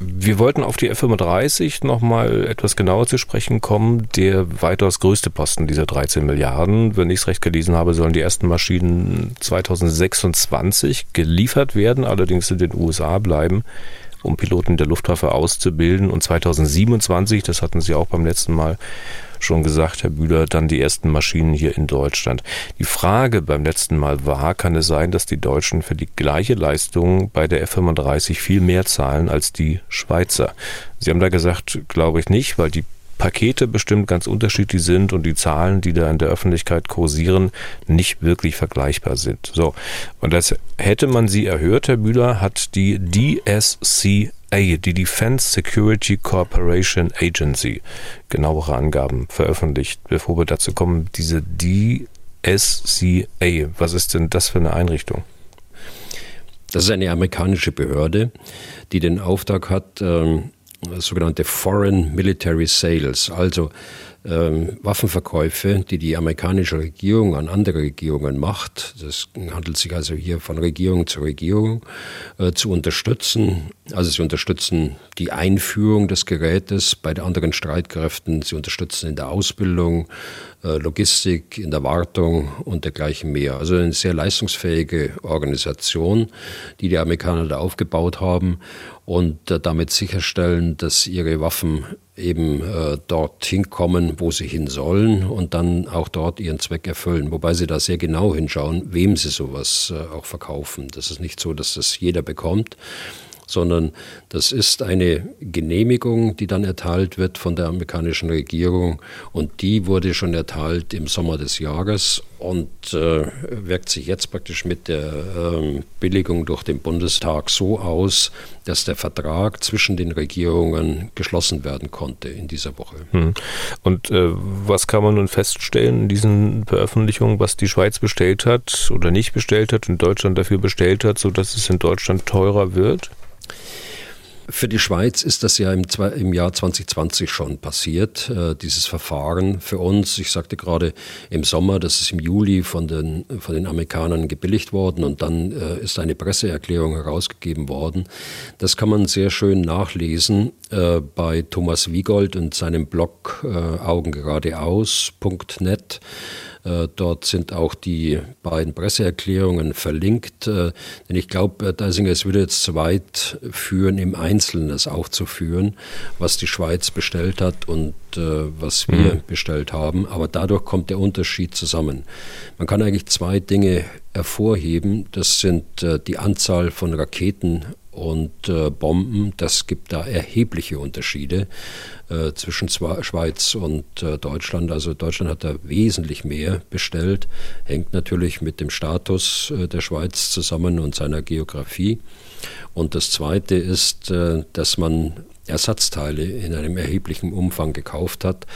Wir 0.00 0.38
wollten 0.38 0.62
auf 0.62 0.76
die 0.76 0.88
F-35 0.88 1.84
nochmal 1.84 2.46
etwas 2.46 2.76
genauer 2.76 3.08
zu 3.08 3.18
sprechen 3.18 3.60
kommen. 3.60 4.08
Der 4.14 4.62
weitaus 4.62 5.00
größte 5.00 5.28
Posten 5.28 5.66
dieser 5.66 5.86
13 5.86 6.24
Milliarden, 6.24 6.96
wenn 6.96 7.10
ich 7.10 7.20
es 7.20 7.26
recht 7.26 7.42
gelesen 7.42 7.74
habe, 7.74 7.94
sollen 7.94 8.12
die 8.12 8.20
ersten 8.20 8.46
Maschinen 8.46 9.34
2026 9.40 11.06
geliefert 11.12 11.74
werden, 11.74 12.04
allerdings 12.04 12.50
in 12.50 12.58
den 12.58 12.74
USA 12.74 13.18
bleiben 13.18 13.64
um 14.22 14.36
Piloten 14.36 14.76
der 14.76 14.86
Luftwaffe 14.86 15.32
auszubilden. 15.32 16.10
Und 16.10 16.22
2027, 16.22 17.42
das 17.42 17.62
hatten 17.62 17.80
Sie 17.80 17.94
auch 17.94 18.06
beim 18.06 18.26
letzten 18.26 18.52
Mal 18.52 18.78
schon 19.40 19.62
gesagt, 19.62 20.02
Herr 20.02 20.10
Bühler, 20.10 20.46
dann 20.46 20.68
die 20.68 20.80
ersten 20.80 21.10
Maschinen 21.10 21.54
hier 21.54 21.76
in 21.76 21.86
Deutschland. 21.86 22.42
Die 22.78 22.84
Frage 22.84 23.42
beim 23.42 23.64
letzten 23.64 23.96
Mal 23.96 24.24
war, 24.26 24.54
kann 24.54 24.76
es 24.76 24.86
sein, 24.86 25.10
dass 25.10 25.26
die 25.26 25.40
Deutschen 25.40 25.82
für 25.82 25.94
die 25.94 26.08
gleiche 26.14 26.54
Leistung 26.54 27.30
bei 27.30 27.46
der 27.48 27.62
F-35 27.62 28.34
viel 28.34 28.60
mehr 28.60 28.84
zahlen 28.84 29.28
als 29.28 29.52
die 29.52 29.80
Schweizer? 29.88 30.54
Sie 30.98 31.10
haben 31.10 31.20
da 31.20 31.28
gesagt, 31.28 31.80
glaube 31.88 32.20
ich 32.20 32.28
nicht, 32.28 32.58
weil 32.58 32.70
die 32.70 32.84
Pakete 33.18 33.66
bestimmt 33.66 34.06
ganz 34.06 34.26
unterschiedlich 34.26 34.82
sind 34.82 35.12
und 35.12 35.24
die 35.24 35.34
Zahlen, 35.34 35.80
die 35.80 35.92
da 35.92 36.08
in 36.08 36.18
der 36.18 36.28
Öffentlichkeit 36.28 36.88
kursieren, 36.88 37.50
nicht 37.86 38.22
wirklich 38.22 38.56
vergleichbar 38.56 39.16
sind. 39.16 39.50
So. 39.52 39.74
Und 40.20 40.32
das 40.32 40.54
hätte 40.78 41.08
man 41.08 41.28
sie 41.28 41.46
erhört, 41.46 41.88
Herr 41.88 41.96
Bühler, 41.96 42.40
hat 42.40 42.74
die 42.76 42.98
DSCA, 43.00 44.30
die 44.50 44.94
Defense 44.94 45.50
Security 45.50 46.16
Corporation 46.16 47.12
Agency, 47.20 47.82
genauere 48.28 48.76
Angaben 48.76 49.26
veröffentlicht. 49.28 50.00
Bevor 50.08 50.38
wir 50.38 50.44
dazu 50.46 50.72
kommen, 50.72 51.10
diese 51.14 51.42
DSCA, 51.42 52.06
was 53.78 53.92
ist 53.92 54.14
denn 54.14 54.30
das 54.30 54.48
für 54.48 54.58
eine 54.58 54.72
Einrichtung? 54.72 55.22
Das 56.72 56.84
ist 56.84 56.90
eine 56.90 57.10
amerikanische 57.10 57.72
Behörde, 57.72 58.30
die 58.92 59.00
den 59.00 59.20
Auftrag 59.20 59.70
hat, 59.70 60.00
ähm, 60.00 60.50
sogenannte 60.98 61.44
Foreign 61.44 62.14
Military 62.14 62.66
Sales, 62.66 63.30
also 63.30 63.70
ähm, 64.24 64.78
Waffenverkäufe, 64.82 65.84
die 65.88 65.98
die 65.98 66.16
amerikanische 66.16 66.78
Regierung 66.78 67.36
an 67.36 67.48
andere 67.48 67.78
Regierungen 67.78 68.38
macht. 68.38 68.94
Das 69.02 69.28
handelt 69.52 69.76
sich 69.76 69.94
also 69.94 70.14
hier 70.14 70.40
von 70.40 70.58
Regierung 70.58 71.06
zu 71.06 71.20
Regierung 71.20 71.82
äh, 72.38 72.52
zu 72.52 72.70
unterstützen. 72.70 73.70
Also 73.92 74.10
sie 74.10 74.22
unterstützen 74.22 74.96
die 75.18 75.32
Einführung 75.32 76.08
des 76.08 76.26
Gerätes 76.26 76.96
bei 76.96 77.14
den 77.14 77.24
anderen 77.24 77.52
Streitkräften, 77.52 78.42
sie 78.42 78.56
unterstützen 78.56 79.10
in 79.10 79.16
der 79.16 79.28
Ausbildung, 79.28 80.08
Logistik, 80.62 81.58
in 81.58 81.70
der 81.70 81.84
Wartung 81.84 82.48
und 82.64 82.84
dergleichen 82.84 83.30
mehr. 83.30 83.56
Also 83.56 83.76
eine 83.76 83.92
sehr 83.92 84.12
leistungsfähige 84.12 85.12
Organisation, 85.22 86.28
die 86.80 86.88
die 86.88 86.98
Amerikaner 86.98 87.46
da 87.46 87.58
aufgebaut 87.58 88.20
haben 88.20 88.58
und 89.04 89.50
äh, 89.50 89.60
damit 89.60 89.90
sicherstellen, 89.90 90.76
dass 90.76 91.06
ihre 91.06 91.40
Waffen 91.40 91.84
eben 92.16 92.60
äh, 92.60 92.98
dorthin 93.06 93.70
kommen, 93.70 94.14
wo 94.18 94.30
sie 94.30 94.46
hin 94.46 94.66
sollen 94.66 95.24
und 95.24 95.54
dann 95.54 95.86
auch 95.88 96.08
dort 96.08 96.40
ihren 96.40 96.58
Zweck 96.58 96.86
erfüllen. 96.86 97.30
Wobei 97.30 97.54
sie 97.54 97.66
da 97.66 97.78
sehr 97.78 97.96
genau 97.96 98.34
hinschauen, 98.34 98.92
wem 98.92 99.16
sie 99.16 99.30
sowas 99.30 99.92
äh, 99.94 100.14
auch 100.14 100.24
verkaufen. 100.24 100.88
Das 100.88 101.10
ist 101.10 101.20
nicht 101.20 101.40
so, 101.40 101.54
dass 101.54 101.74
das 101.74 101.98
jeder 102.00 102.22
bekommt, 102.22 102.76
sondern 103.48 103.92
das 104.28 104.52
ist 104.52 104.82
eine 104.82 105.28
Genehmigung, 105.40 106.36
die 106.36 106.46
dann 106.46 106.64
erteilt 106.64 107.18
wird 107.18 107.38
von 107.38 107.56
der 107.56 107.66
amerikanischen 107.66 108.30
Regierung 108.30 109.00
und 109.32 109.62
die 109.62 109.86
wurde 109.86 110.14
schon 110.14 110.34
erteilt 110.34 110.94
im 110.94 111.06
Sommer 111.06 111.38
des 111.38 111.58
Jahres 111.58 112.22
und 112.38 112.92
äh, 112.92 113.26
wirkt 113.50 113.88
sich 113.88 114.06
jetzt 114.06 114.30
praktisch 114.30 114.64
mit 114.64 114.86
der 114.88 115.06
äh, 115.06 115.82
Billigung 115.98 116.46
durch 116.46 116.62
den 116.62 116.78
Bundestag 116.78 117.50
so 117.50 117.80
aus, 117.80 118.30
dass 118.64 118.84
der 118.84 118.94
Vertrag 118.94 119.64
zwischen 119.64 119.96
den 119.96 120.12
Regierungen 120.12 121.10
geschlossen 121.14 121.64
werden 121.64 121.90
konnte 121.90 122.28
in 122.28 122.46
dieser 122.46 122.78
Woche. 122.78 122.96
Hm. 123.10 123.34
Und 123.82 124.10
äh, 124.10 124.28
was 124.30 124.86
kann 124.86 125.02
man 125.02 125.16
nun 125.16 125.28
feststellen 125.28 126.02
in 126.02 126.08
diesen 126.08 126.64
Veröffentlichungen, 126.66 127.40
was 127.40 127.56
die 127.56 127.68
Schweiz 127.68 127.98
bestellt 127.98 128.46
hat 128.46 128.90
oder 128.94 129.10
nicht 129.10 129.32
bestellt 129.32 129.72
hat 129.72 129.88
und 129.88 130.00
Deutschland 130.00 130.38
dafür 130.38 130.58
bestellt 130.58 131.04
hat, 131.04 131.18
sodass 131.18 131.56
es 131.56 131.68
in 131.70 131.78
Deutschland 131.78 132.26
teurer 132.26 132.74
wird? 132.74 133.10
Für 134.50 134.66
die 134.66 134.78
Schweiz 134.78 135.22
ist 135.22 135.42
das 135.42 135.58
ja 135.58 135.74
im, 135.74 135.82
im 136.16 136.32
Jahr 136.32 136.54
2020 136.54 137.30
schon 137.30 137.58
passiert, 137.58 138.30
äh, 138.30 138.54
dieses 138.54 138.86
Verfahren. 138.86 139.60
Für 139.60 139.76
uns, 139.76 140.16
ich 140.16 140.32
sagte 140.32 140.56
gerade 140.56 140.94
im 141.28 141.44
Sommer, 141.44 141.78
das 141.78 142.00
ist 142.00 142.12
im 142.12 142.18
Juli 142.18 142.62
von 142.62 142.88
den, 142.88 143.26
von 143.40 143.54
den 143.54 143.66
Amerikanern 143.66 144.26
gebilligt 144.26 144.72
worden 144.72 145.04
und 145.04 145.20
dann 145.20 145.52
äh, 145.52 145.80
ist 145.80 145.98
eine 145.98 146.14
Presseerklärung 146.14 146.94
herausgegeben 146.94 147.68
worden. 147.68 148.04
Das 148.56 148.78
kann 148.78 148.88
man 148.88 149.06
sehr 149.06 149.28
schön 149.28 149.60
nachlesen 149.60 150.52
äh, 150.70 151.00
bei 151.00 151.42
Thomas 151.42 151.92
Wiegold 151.92 152.34
und 152.34 152.54
seinem 152.54 152.86
Blog 152.86 153.44
äh, 153.44 153.48
augengeradeaus.net. 153.48 156.00
Äh, 156.68 156.88
dort 156.94 157.24
sind 157.24 157.52
auch 157.52 157.74
die 157.74 158.20
beiden 158.42 158.74
Presseerklärungen 158.74 159.72
verlinkt, 159.72 160.46
äh, 160.46 160.72
denn 161.08 161.16
ich 161.16 161.28
glaube, 161.28 161.72
Deisinger, 161.72 162.10
es 162.10 162.24
würde 162.24 162.40
jetzt 162.40 162.62
zu 162.62 162.74
weit 162.74 163.38
führen, 163.50 163.96
im 163.96 164.14
Einzelnen 164.14 164.68
das 164.68 164.86
aufzuführen, 164.86 165.76
was 166.18 166.36
die 166.36 166.46
Schweiz 166.46 166.90
bestellt 166.90 167.40
hat 167.40 167.68
und 167.68 167.94
äh, 168.16 168.20
was 168.60 168.88
wir 168.88 169.14
mhm. 169.14 169.22
bestellt 169.26 169.72
haben. 169.72 170.06
Aber 170.06 170.28
dadurch 170.28 170.64
kommt 170.64 170.90
der 170.90 170.98
Unterschied 170.98 171.54
zusammen. 171.54 172.04
Man 172.58 172.66
kann 172.66 172.82
eigentlich 172.82 173.06
zwei 173.06 173.40
Dinge 173.40 173.84
hervorheben. 174.14 175.06
Das 175.12 175.40
sind 175.40 175.64
die 176.06 176.18
Anzahl 176.18 176.70
von 176.72 176.92
Raketen 176.92 177.64
und 177.98 178.48
äh, 178.48 178.70
Bomben. 178.70 179.32
Das 179.36 179.66
gibt 179.66 179.92
da 179.92 180.06
erhebliche 180.06 180.78
Unterschiede 180.78 181.48
äh, 182.08 182.32
zwischen 182.32 182.68
Schweiz 182.68 183.54
und 183.54 184.02
äh, 184.02 184.18
Deutschland. 184.18 184.70
Also 184.70 184.94
Deutschland 184.94 185.30
hat 185.30 185.44
da 185.44 185.56
wesentlich 185.62 186.24
mehr 186.24 186.62
bestellt, 186.70 187.28
hängt 187.64 187.92
natürlich 187.92 188.40
mit 188.40 188.60
dem 188.60 188.70
Status 188.70 189.52
äh, 189.56 189.68
der 189.68 189.80
Schweiz 189.80 190.30
zusammen 190.30 190.78
und 190.78 190.94
seiner 190.94 191.22
Geografie. 191.22 191.98
Und 192.74 192.94
das 192.94 193.10
Zweite 193.10 193.56
ist, 193.56 194.10
äh, 194.10 194.44
dass 194.52 194.78
man 194.78 195.12
Ersatzteile 195.48 196.22
in 196.24 196.54
einem 196.54 196.76
erheblichen 196.76 197.32
Umfang 197.32 197.72
gekauft 197.72 198.24
hat. 198.24 198.46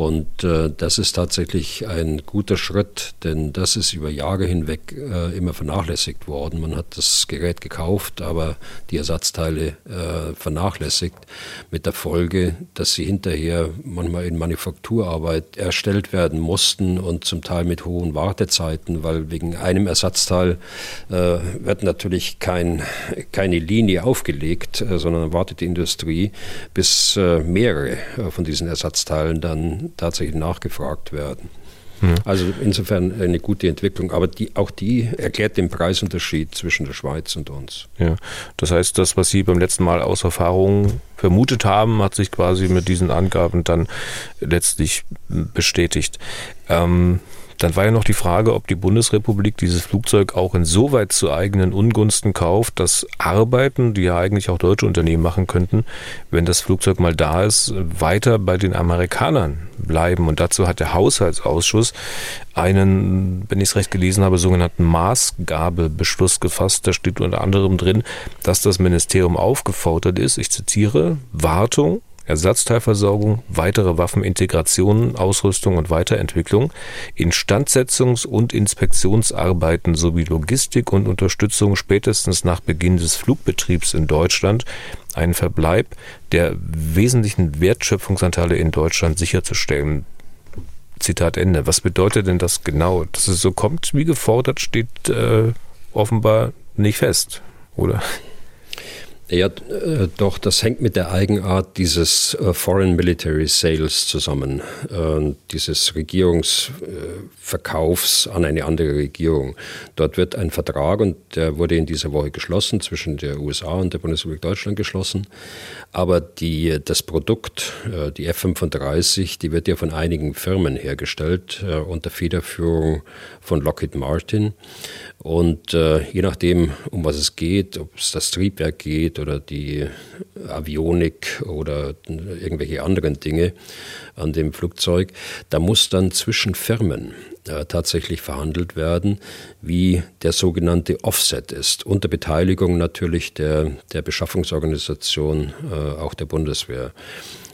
Und 0.00 0.44
äh, 0.44 0.70
das 0.74 0.96
ist 0.96 1.12
tatsächlich 1.12 1.86
ein 1.86 2.22
guter 2.24 2.56
Schritt, 2.56 3.12
denn 3.22 3.52
das 3.52 3.76
ist 3.76 3.92
über 3.92 4.08
Jahre 4.08 4.46
hinweg 4.46 4.94
äh, 4.96 5.36
immer 5.36 5.52
vernachlässigt 5.52 6.26
worden. 6.26 6.62
Man 6.62 6.74
hat 6.74 6.96
das 6.96 7.26
Gerät 7.28 7.60
gekauft, 7.60 8.22
aber 8.22 8.56
die 8.88 8.96
Ersatzteile 8.96 9.76
äh, 9.84 10.34
vernachlässigt, 10.34 11.18
mit 11.70 11.84
der 11.84 11.92
Folge, 11.92 12.56
dass 12.72 12.94
sie 12.94 13.04
hinterher 13.04 13.68
manchmal 13.84 14.24
in 14.24 14.38
Manufakturarbeit 14.38 15.58
erstellt 15.58 16.14
werden 16.14 16.40
mussten 16.40 16.98
und 16.98 17.26
zum 17.26 17.42
Teil 17.42 17.66
mit 17.66 17.84
hohen 17.84 18.14
Wartezeiten, 18.14 19.02
weil 19.02 19.30
wegen 19.30 19.54
einem 19.54 19.86
Ersatzteil 19.86 20.56
äh, 21.10 21.12
wird 21.58 21.82
natürlich 21.82 22.38
kein, 22.38 22.82
keine 23.32 23.58
Linie 23.58 24.04
aufgelegt, 24.04 24.80
äh, 24.80 24.98
sondern 24.98 25.34
wartet 25.34 25.60
die 25.60 25.66
Industrie 25.66 26.32
bis 26.72 27.18
äh, 27.18 27.40
mehrere 27.40 27.98
von 28.30 28.44
diesen 28.44 28.66
Ersatzteilen 28.66 29.42
dann 29.42 29.89
tatsächlich 29.96 30.36
nachgefragt 30.36 31.12
werden. 31.12 31.50
Mhm. 32.00 32.14
Also 32.24 32.46
insofern 32.60 33.20
eine 33.20 33.38
gute 33.38 33.68
Entwicklung, 33.68 34.12
aber 34.12 34.26
die, 34.26 34.56
auch 34.56 34.70
die 34.70 35.08
erklärt 35.16 35.56
den 35.56 35.68
Preisunterschied 35.68 36.54
zwischen 36.54 36.86
der 36.86 36.94
Schweiz 36.94 37.36
und 37.36 37.50
uns. 37.50 37.88
Ja, 37.98 38.16
das 38.56 38.70
heißt, 38.70 38.96
das, 38.98 39.16
was 39.16 39.30
Sie 39.30 39.42
beim 39.42 39.58
letzten 39.58 39.84
Mal 39.84 40.00
aus 40.00 40.24
Erfahrung 40.24 41.00
vermutet 41.16 41.64
haben, 41.64 42.02
hat 42.02 42.14
sich 42.14 42.30
quasi 42.30 42.68
mit 42.68 42.88
diesen 42.88 43.10
Angaben 43.10 43.64
dann 43.64 43.86
letztlich 44.40 45.04
bestätigt. 45.28 46.18
Ähm, 46.68 47.20
dann 47.60 47.76
war 47.76 47.84
ja 47.84 47.90
noch 47.90 48.04
die 48.04 48.14
Frage, 48.14 48.54
ob 48.54 48.66
die 48.66 48.74
Bundesrepublik 48.74 49.58
dieses 49.58 49.82
Flugzeug 49.82 50.34
auch 50.34 50.54
insoweit 50.54 51.12
zu 51.12 51.30
eigenen 51.30 51.74
Ungunsten 51.74 52.32
kauft, 52.32 52.80
dass 52.80 53.06
Arbeiten, 53.18 53.92
die 53.92 54.02
ja 54.02 54.18
eigentlich 54.18 54.48
auch 54.48 54.56
deutsche 54.56 54.86
Unternehmen 54.86 55.22
machen 55.22 55.46
könnten, 55.46 55.84
wenn 56.30 56.46
das 56.46 56.62
Flugzeug 56.62 57.00
mal 57.00 57.14
da 57.14 57.44
ist, 57.44 57.74
weiter 57.76 58.38
bei 58.38 58.56
den 58.56 58.74
Amerikanern 58.74 59.68
bleiben. 59.76 60.26
Und 60.26 60.40
dazu 60.40 60.66
hat 60.66 60.80
der 60.80 60.94
Haushaltsausschuss 60.94 61.92
einen, 62.54 63.44
wenn 63.50 63.58
ich 63.58 63.68
es 63.70 63.76
recht 63.76 63.90
gelesen 63.90 64.24
habe, 64.24 64.38
sogenannten 64.38 64.84
Maßgabebeschluss 64.84 66.40
gefasst. 66.40 66.86
Da 66.86 66.94
steht 66.94 67.20
unter 67.20 67.42
anderem 67.42 67.76
drin, 67.76 68.04
dass 68.42 68.62
das 68.62 68.78
Ministerium 68.78 69.36
aufgefordert 69.36 70.18
ist, 70.18 70.38
ich 70.38 70.50
zitiere, 70.50 71.18
Wartung, 71.32 72.00
Ersatzteilversorgung, 72.26 73.42
weitere 73.48 73.98
Waffenintegrationen, 73.98 75.16
Ausrüstung 75.16 75.76
und 75.76 75.90
Weiterentwicklung, 75.90 76.72
Instandsetzungs- 77.16 78.26
und 78.26 78.52
Inspektionsarbeiten 78.52 79.94
sowie 79.94 80.24
Logistik 80.24 80.92
und 80.92 81.08
Unterstützung 81.08 81.76
spätestens 81.76 82.44
nach 82.44 82.60
Beginn 82.60 82.98
des 82.98 83.16
Flugbetriebs 83.16 83.94
in 83.94 84.06
Deutschland 84.06 84.64
einen 85.14 85.34
Verbleib 85.34 85.88
der 86.32 86.54
wesentlichen 86.58 87.60
Wertschöpfungsanteile 87.60 88.56
in 88.56 88.70
Deutschland 88.70 89.18
sicherzustellen. 89.18 90.06
Zitat 91.00 91.36
Ende. 91.36 91.66
Was 91.66 91.80
bedeutet 91.80 92.26
denn 92.26 92.38
das 92.38 92.62
genau? 92.62 93.04
Dass 93.10 93.26
es 93.26 93.40
so 93.40 93.52
kommt, 93.52 93.94
wie 93.94 94.04
gefordert, 94.04 94.60
steht 94.60 95.08
äh, 95.08 95.52
offenbar 95.92 96.52
nicht 96.76 96.98
fest, 96.98 97.42
oder? 97.76 98.02
Ja, 99.30 99.46
äh, 99.46 100.08
doch, 100.16 100.38
das 100.38 100.62
hängt 100.64 100.80
mit 100.80 100.96
der 100.96 101.12
Eigenart 101.12 101.78
dieses 101.78 102.34
äh, 102.34 102.52
Foreign 102.52 102.96
Military 102.96 103.46
Sales 103.46 104.08
zusammen, 104.08 104.60
äh, 104.90 105.34
dieses 105.52 105.94
Regierungsverkaufs 105.94 108.26
an 108.26 108.44
eine 108.44 108.64
andere 108.64 108.96
Regierung. 108.96 109.54
Dort 109.94 110.16
wird 110.16 110.34
ein 110.34 110.50
Vertrag, 110.50 110.98
und 110.98 111.14
der 111.36 111.58
wurde 111.58 111.76
in 111.76 111.86
dieser 111.86 112.10
Woche 112.10 112.32
geschlossen, 112.32 112.80
zwischen 112.80 113.18
der 113.18 113.38
USA 113.38 113.74
und 113.74 113.92
der 113.92 114.00
Bundesrepublik 114.00 114.42
Deutschland 114.42 114.76
geschlossen. 114.76 115.28
Aber 115.92 116.20
die, 116.20 116.80
das 116.84 117.04
Produkt, 117.04 117.72
die 118.16 118.26
F-35, 118.26 119.38
die 119.38 119.52
wird 119.52 119.68
ja 119.68 119.76
von 119.76 119.92
einigen 119.92 120.34
Firmen 120.34 120.74
hergestellt, 120.76 121.64
unter 121.88 122.10
Federführung 122.10 123.02
von 123.40 123.60
Lockheed 123.60 123.94
Martin. 123.96 124.54
Und 125.18 125.74
äh, 125.74 126.02
je 126.12 126.22
nachdem, 126.22 126.70
um 126.90 127.04
was 127.04 127.16
es 127.16 127.36
geht, 127.36 127.76
ob 127.76 127.94
es 127.96 128.12
das 128.12 128.30
Triebwerk 128.30 128.78
geht 128.78 129.18
oder 129.20 129.38
die 129.38 129.86
Avionik 130.48 131.42
oder 131.46 131.94
irgendwelche 132.08 132.82
anderen 132.82 133.20
Dinge 133.20 133.52
an 134.16 134.32
dem 134.32 134.52
Flugzeug, 134.52 135.12
da 135.50 135.58
muss 135.58 135.88
dann 135.88 136.10
zwischen 136.10 136.54
Firmen 136.54 137.14
äh, 137.46 137.64
tatsächlich 137.66 138.20
verhandelt 138.20 138.76
werden, 138.76 139.18
wie 139.62 140.02
der 140.22 140.32
sogenannte 140.32 141.02
Offset 141.04 141.52
ist, 141.52 141.86
unter 141.86 142.08
Beteiligung 142.08 142.78
natürlich 142.78 143.34
der, 143.34 143.72
der 143.92 144.02
Beschaffungsorganisation, 144.02 145.52
äh, 145.70 145.74
auch 145.74 146.14
der 146.14 146.26
Bundeswehr. 146.26 146.92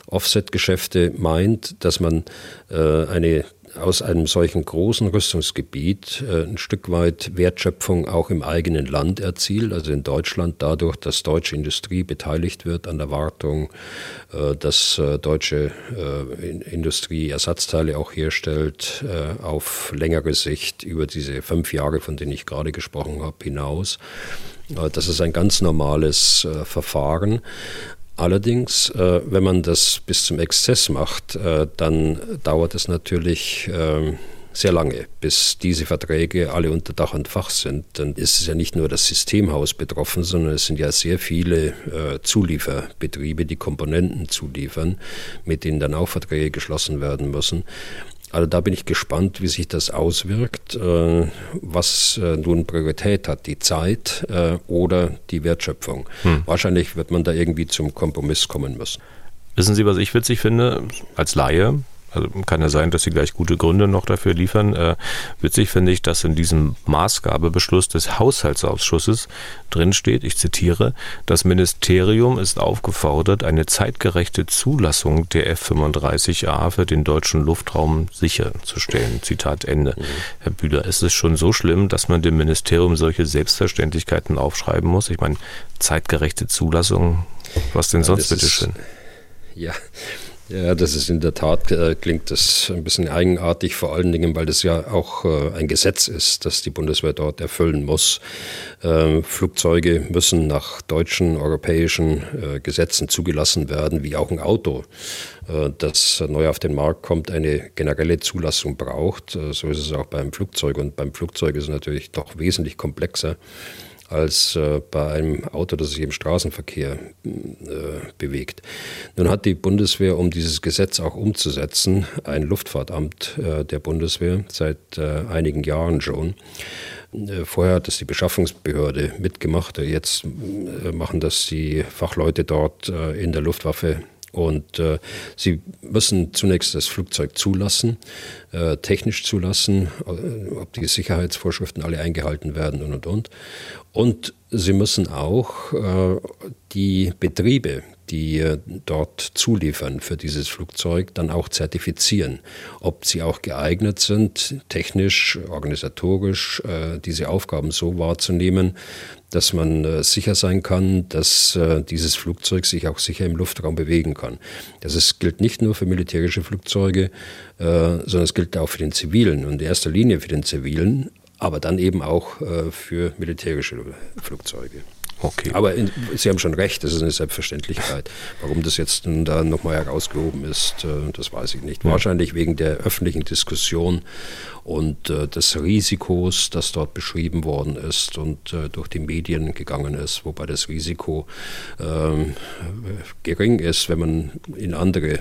Offset-Geschäfte 0.09 1.13
meint, 1.17 1.85
dass 1.85 2.01
man 2.01 2.25
äh, 2.71 3.07
eine 3.07 3.45
aus 3.79 4.03
einem 4.03 4.27
solchen 4.27 4.65
großen 4.65 5.09
Rüstungsgebiet 5.09 6.23
äh, 6.29 6.43
ein 6.43 6.59
Stück 6.59 6.91
weit 6.91 7.37
Wertschöpfung 7.37 8.09
auch 8.09 8.31
im 8.31 8.43
eigenen 8.43 8.87
Land 8.87 9.21
erzielt, 9.21 9.73
also 9.73 9.93
in 9.93 10.03
Deutschland 10.03 10.57
dadurch, 10.59 10.97
dass 10.97 11.23
deutsche 11.23 11.57
Industrie 11.57 12.03
beteiligt 12.03 12.67
wird 12.67 12.89
an 12.89 12.99
der 12.99 13.11
Wartung, 13.11 13.71
äh, 14.33 14.57
dass 14.57 14.99
äh, 14.99 15.19
deutsche 15.19 15.71
Industrie 16.71 17.31
Ersatzteile 17.31 17.99
auch 17.99 18.15
herstellt 18.15 19.05
auf 19.43 19.93
längere 19.95 20.35
Sicht 20.35 20.83
über 20.83 21.07
diese 21.07 21.43
fünf 21.43 21.73
Jahre, 21.73 22.01
von 22.01 22.17
denen 22.17 22.33
ich 22.33 22.47
gerade 22.47 22.73
gesprochen 22.73 23.23
habe, 23.23 23.37
hinaus. 23.43 23.99
Das 24.69 25.09
ist 25.09 25.21
ein 25.21 25.33
ganz 25.33 25.61
normales 25.61 26.47
Verfahren. 26.65 27.41
Allerdings, 28.17 28.89
äh, 28.91 29.21
wenn 29.27 29.43
man 29.43 29.63
das 29.63 30.01
bis 30.05 30.25
zum 30.25 30.39
Exzess 30.39 30.89
macht, 30.89 31.37
äh, 31.37 31.67
dann 31.77 32.19
dauert 32.43 32.75
es 32.75 32.89
natürlich 32.89 33.69
äh, 33.69 34.15
sehr 34.57 34.73
lange, 34.73 35.07
bis 35.21 35.59
diese 35.59 35.85
Verträge 35.85 36.53
alle 36.53 36.71
unter 36.71 36.95
Dach 36.95 37.13
und 37.13 37.29
Fach 37.29 37.51
sind. 37.51 37.85
Dann 37.95 38.15
ist 38.15 38.41
es 38.41 38.47
ja 38.47 38.55
nicht 38.55 38.75
nur 38.75 38.89
das 38.89 39.07
Systemhaus 39.07 39.75
betroffen, 39.75 40.25
sondern 40.25 40.55
es 40.55 40.65
sind 40.65 40.79
ja 40.79 40.91
sehr 40.93 41.19
viele 41.19 41.69
äh, 41.69 42.21
Zulieferbetriebe, 42.23 43.45
die 43.45 43.57
Komponenten 43.57 44.31
zuliefern, 44.31 44.99
mit 45.45 45.65
denen 45.65 45.79
dann 45.79 45.93
auch 45.93 46.09
Verträge 46.09 46.51
geschlossen 46.51 47.03
werden 47.03 47.31
müssen. 47.31 47.65
Also 48.33 48.47
da 48.47 48.61
bin 48.61 48.75
ich 48.75 48.85
gespannt, 48.85 49.41
wie 49.41 49.47
sich 49.47 49.69
das 49.69 49.91
auswirkt, 49.91 50.75
äh, 50.75 51.27
was 51.63 52.19
äh, 52.23 52.37
nun 52.37 52.67
Priorität 52.67 53.29
hat, 53.29 53.47
die 53.47 53.59
Zeit 53.59 54.27
äh, 54.29 54.59
oder 54.67 55.19
die 55.31 55.45
Wertschöpfung. 55.45 56.09
Hm. 56.23 56.43
Wahrscheinlich 56.45 56.97
wird 56.97 57.11
man 57.11 57.25
da 57.25 57.33
irgendwie 57.33 57.67
zum 57.67 57.95
Kompromiss 57.95 58.49
kommen 58.49 58.77
müssen. 58.77 59.01
Wissen 59.55 59.75
Sie, 59.75 59.87
was 59.87 59.97
ich 59.97 60.13
witzig 60.13 60.41
finde 60.41 60.83
als 61.15 61.35
Laie? 61.35 61.83
Also 62.17 62.29
kann 62.47 62.61
ja 62.61 62.69
sein, 62.69 62.91
dass 62.91 63.03
sie 63.03 63.11
gleich 63.11 63.35
gute 63.35 63.57
Gründe 63.57 63.87
noch 63.87 64.07
dafür 64.07 64.35
liefern. 64.35 64.75
Äh, 64.75 64.97
witzig 65.41 65.69
finde 65.69 65.93
ich, 65.93 66.03
dass 66.03 66.25
in 66.25 66.35
diesem 66.35 66.77
Maßgabebeschluss 66.87 67.89
des 67.89 68.19
Haushaltsausschusses 68.19 69.29
drinsteht, 69.71 70.25
ich 70.25 70.37
zitiere, 70.39 70.95
das 71.27 71.45
Ministerium 71.45 72.39
ist 72.39 72.59
aufgefordert, 72.59 73.45
eine 73.45 73.67
zeitgerechte 73.67 74.47
Zulassung 74.47 75.29
der 75.29 75.49
F-35A 75.51 76.71
für 76.71 76.87
den 76.87 77.05
deutschen 77.05 77.43
Luftraum 77.43 78.07
sicherzustellen. 78.13 79.23
Zitat 79.23 79.65
Ende. 79.65 79.95
Mhm. 79.97 80.05
Herr 80.41 80.53
Bühler, 80.53 80.85
ist 80.85 81.03
es 81.03 81.13
schon 81.13 81.37
so 81.37 81.53
schlimm, 81.53 81.89
dass 81.89 82.09
man 82.09 82.23
dem 82.23 82.37
Ministerium 82.37 82.97
solche 82.97 83.27
Selbstverständlichkeiten 83.27 84.39
aufschreiben 84.39 84.89
muss? 84.89 85.11
Ich 85.11 85.21
meine, 85.21 85.37
zeitgerechte 85.79 86.47
Zulassung, 86.47 87.27
was 87.75 87.89
denn 87.89 88.05
sonst, 88.05 88.31
ja, 88.31 88.37
bitteschön? 88.37 88.73
Ja, 89.55 89.73
ja, 90.49 90.77
das 90.77 90.95
ist 90.95 91.11
in 91.11 91.19
der 91.21 91.35
Tat, 91.35 91.73
äh, 91.73 91.97
klingt 92.01 92.31
das 92.31 92.71
ein 92.73 92.85
bisschen 92.85 93.09
eigenartig, 93.09 93.75
vor 93.75 93.95
allen 93.95 94.13
Dingen, 94.13 94.37
weil 94.37 94.47
das 94.47 94.63
ja 94.63 94.87
auch 94.93 95.25
äh, 95.25 95.51
ein 95.59 95.67
Gesetz 95.67 96.07
ist, 96.07 96.45
das 96.45 96.63
die 96.63 96.71
Bundeswehr 96.71 97.13
dort 97.13 97.41
erfüllen 97.41 97.85
muss. 97.85 98.21
Äh, 98.83 99.23
Flugzeuge 99.23 100.07
müssen 100.09 100.47
nach 100.47 100.83
deutschen, 100.83 101.37
europäischen 101.37 102.23
äh, 102.41 102.61
Gesetzen 102.61 103.09
zugelassen 103.09 103.69
werden, 103.69 104.05
wie 104.05 104.15
auch 104.15 104.31
ein 104.31 104.39
Auto, 104.39 104.85
äh, 105.49 105.71
das 105.79 106.23
neu 106.29 106.49
auf 106.49 106.61
den 106.61 106.75
Markt 106.75 107.03
kommt, 107.03 107.31
eine 107.33 107.71
generelle 107.75 108.21
Zulassung 108.21 108.77
braucht. 108.77 109.35
Äh, 109.35 109.53
so 109.53 109.69
ist 109.69 109.79
es 109.79 109.93
auch 109.93 110.07
beim 110.07 110.33
Flugzeug 110.33 110.79
und 110.79 110.95
beim 110.95 111.13
Flugzeug 111.13 111.57
ist 111.57 111.65
es 111.65 111.71
natürlich 111.71 112.13
doch 112.13 112.39
wesentlich 112.39 112.77
komplexer 112.77 113.37
als 114.09 114.57
äh, 114.57 114.81
bei 114.91 115.13
einem 115.13 115.45
Auto, 115.49 115.77
das 115.77 115.91
sich 115.91 116.01
im 116.01 116.13
Straßenverkehr 116.13 116.99
äh, 117.25 117.29
bewegt. 118.19 118.63
Nun 119.17 119.29
hat 119.29 119.45
die 119.45 119.55
Bundeswehr, 119.55 120.19
um 120.19 120.31
dieses 120.31 120.63
Gesetz 120.63 121.01
auch 121.01 121.15
umzusetzen, 121.15 122.07
ein 122.25 122.43
Luftfahrtamt 122.43 123.39
äh, 123.39 123.65
der 123.65 123.79
Bundeswehr 123.79 124.45
seit 124.49 124.99
einigen 124.99 125.63
Jahren 125.63 126.01
schon. 126.01 126.35
Vorher 127.45 127.77
hat 127.77 127.87
das 127.87 127.99
die 127.99 128.05
Beschaffungsbehörde 128.05 129.15
mitgemacht, 129.19 129.79
jetzt 129.79 130.25
machen 130.93 131.21
das 131.21 131.47
die 131.47 131.83
Fachleute 131.83 132.45
dort 132.45 132.89
in 132.89 133.33
der 133.33 133.43
Luftwaffe 133.43 134.03
und 134.33 134.79
äh, 134.79 134.99
sie 135.37 135.61
müssen 135.81 136.35
zunächst 136.35 136.75
das 136.75 136.87
Flugzeug 136.87 137.39
zulassen, 137.39 137.97
äh, 138.53 138.77
technisch 138.77 139.25
zulassen, 139.25 139.89
äh, 140.07 140.55
ob 140.55 140.73
die 140.75 140.87
Sicherheitsvorschriften 140.87 141.83
alle 141.83 141.99
eingehalten 141.99 142.55
werden 142.55 142.83
und 142.83 142.93
und 142.93 143.07
und. 143.07 143.31
Und 143.93 144.35
sie 144.51 144.73
müssen 144.73 145.09
auch 145.09 145.73
äh, 145.73 146.21
die 146.73 147.13
Betriebe, 147.19 147.83
die 148.11 148.39
äh, 148.39 148.59
dort 148.87 149.21
zuliefern 149.21 150.01
für 150.01 150.17
dieses 150.17 150.49
Flugzeug, 150.49 151.15
dann 151.15 151.31
auch 151.31 151.49
zertifizieren, 151.49 152.41
ob 152.81 153.05
sie 153.05 153.23
auch 153.23 153.43
geeignet 153.43 153.99
sind, 153.99 154.61
technisch, 154.69 155.39
organisatorisch 155.49 156.61
äh, 156.61 156.99
diese 156.99 157.29
Aufgaben 157.29 157.71
so 157.71 157.99
wahrzunehmen, 157.99 158.77
dass 159.31 159.53
man 159.53 159.85
äh, 159.85 160.05
sicher 160.05 160.35
sein 160.35 160.63
kann, 160.63 161.09
dass 161.09 161.59
dieses 161.89 162.15
Flugzeug 162.15 162.67
sich 162.67 162.89
auch 162.89 162.99
sicher 162.99 163.27
im 163.27 163.37
Luftraum 163.37 163.75
bewegen 163.75 164.15
kann. 164.15 164.39
Das 164.81 165.19
gilt 165.19 165.41
nicht 165.41 165.63
nur 165.63 165.75
für 165.75 165.87
militärische 165.87 166.43
Flugzeuge, 166.43 167.11
sondern 167.59 168.23
es 168.23 168.35
gilt 168.35 168.57
auch 168.57 168.69
für 168.69 168.79
den 168.79 168.93
zivilen 168.93 169.45
und 169.45 169.55
in 169.55 169.67
erster 169.67 169.91
Linie 169.91 170.21
für 170.21 170.29
den 170.29 170.43
zivilen, 170.43 171.11
aber 171.39 171.61
dann 171.61 171.79
eben 171.79 172.03
auch 172.03 172.37
für 172.71 173.13
militärische 173.19 173.77
Flugzeuge. 174.23 174.83
Okay. 175.21 175.51
Aber 175.55 175.75
in, 175.75 175.91
Sie 176.15 176.29
haben 176.29 176.39
schon 176.39 176.55
recht, 176.55 176.85
das 176.85 176.93
ist 176.93 177.03
eine 177.03 177.11
Selbstverständlichkeit. 177.11 178.11
Warum 178.43 178.63
das 178.63 178.77
jetzt 178.77 179.05
da 179.07 179.45
nochmal 179.45 179.77
herausgehoben 179.77 180.45
ist, 180.45 180.85
äh, 180.85 181.11
das 181.13 181.33
weiß 181.33 181.55
ich 181.55 181.63
nicht. 181.63 181.85
Wahrscheinlich 181.85 182.35
wegen 182.35 182.57
der 182.57 182.79
öffentlichen 182.79 183.23
Diskussion 183.23 184.03
und 184.67 185.11
äh, 185.11 185.29
des 185.29 185.63
Risikos, 185.63 186.51
das 186.51 186.73
dort 186.73 186.93
beschrieben 186.93 187.45
worden 187.45 187.77
ist 187.77 188.19
und 188.19 188.53
äh, 188.53 188.69
durch 188.69 188.89
die 188.89 188.99
Medien 188.99 189.55
gegangen 189.55 189.95
ist, 189.95 190.25
wobei 190.25 190.45
das 190.45 190.69
Risiko 190.69 191.29
ähm, 191.79 192.35
gering 193.23 193.61
ist, 193.61 193.89
wenn 193.89 194.01
man 194.01 194.33
in 194.57 194.75
andere 194.75 195.13
äh, 195.13 195.21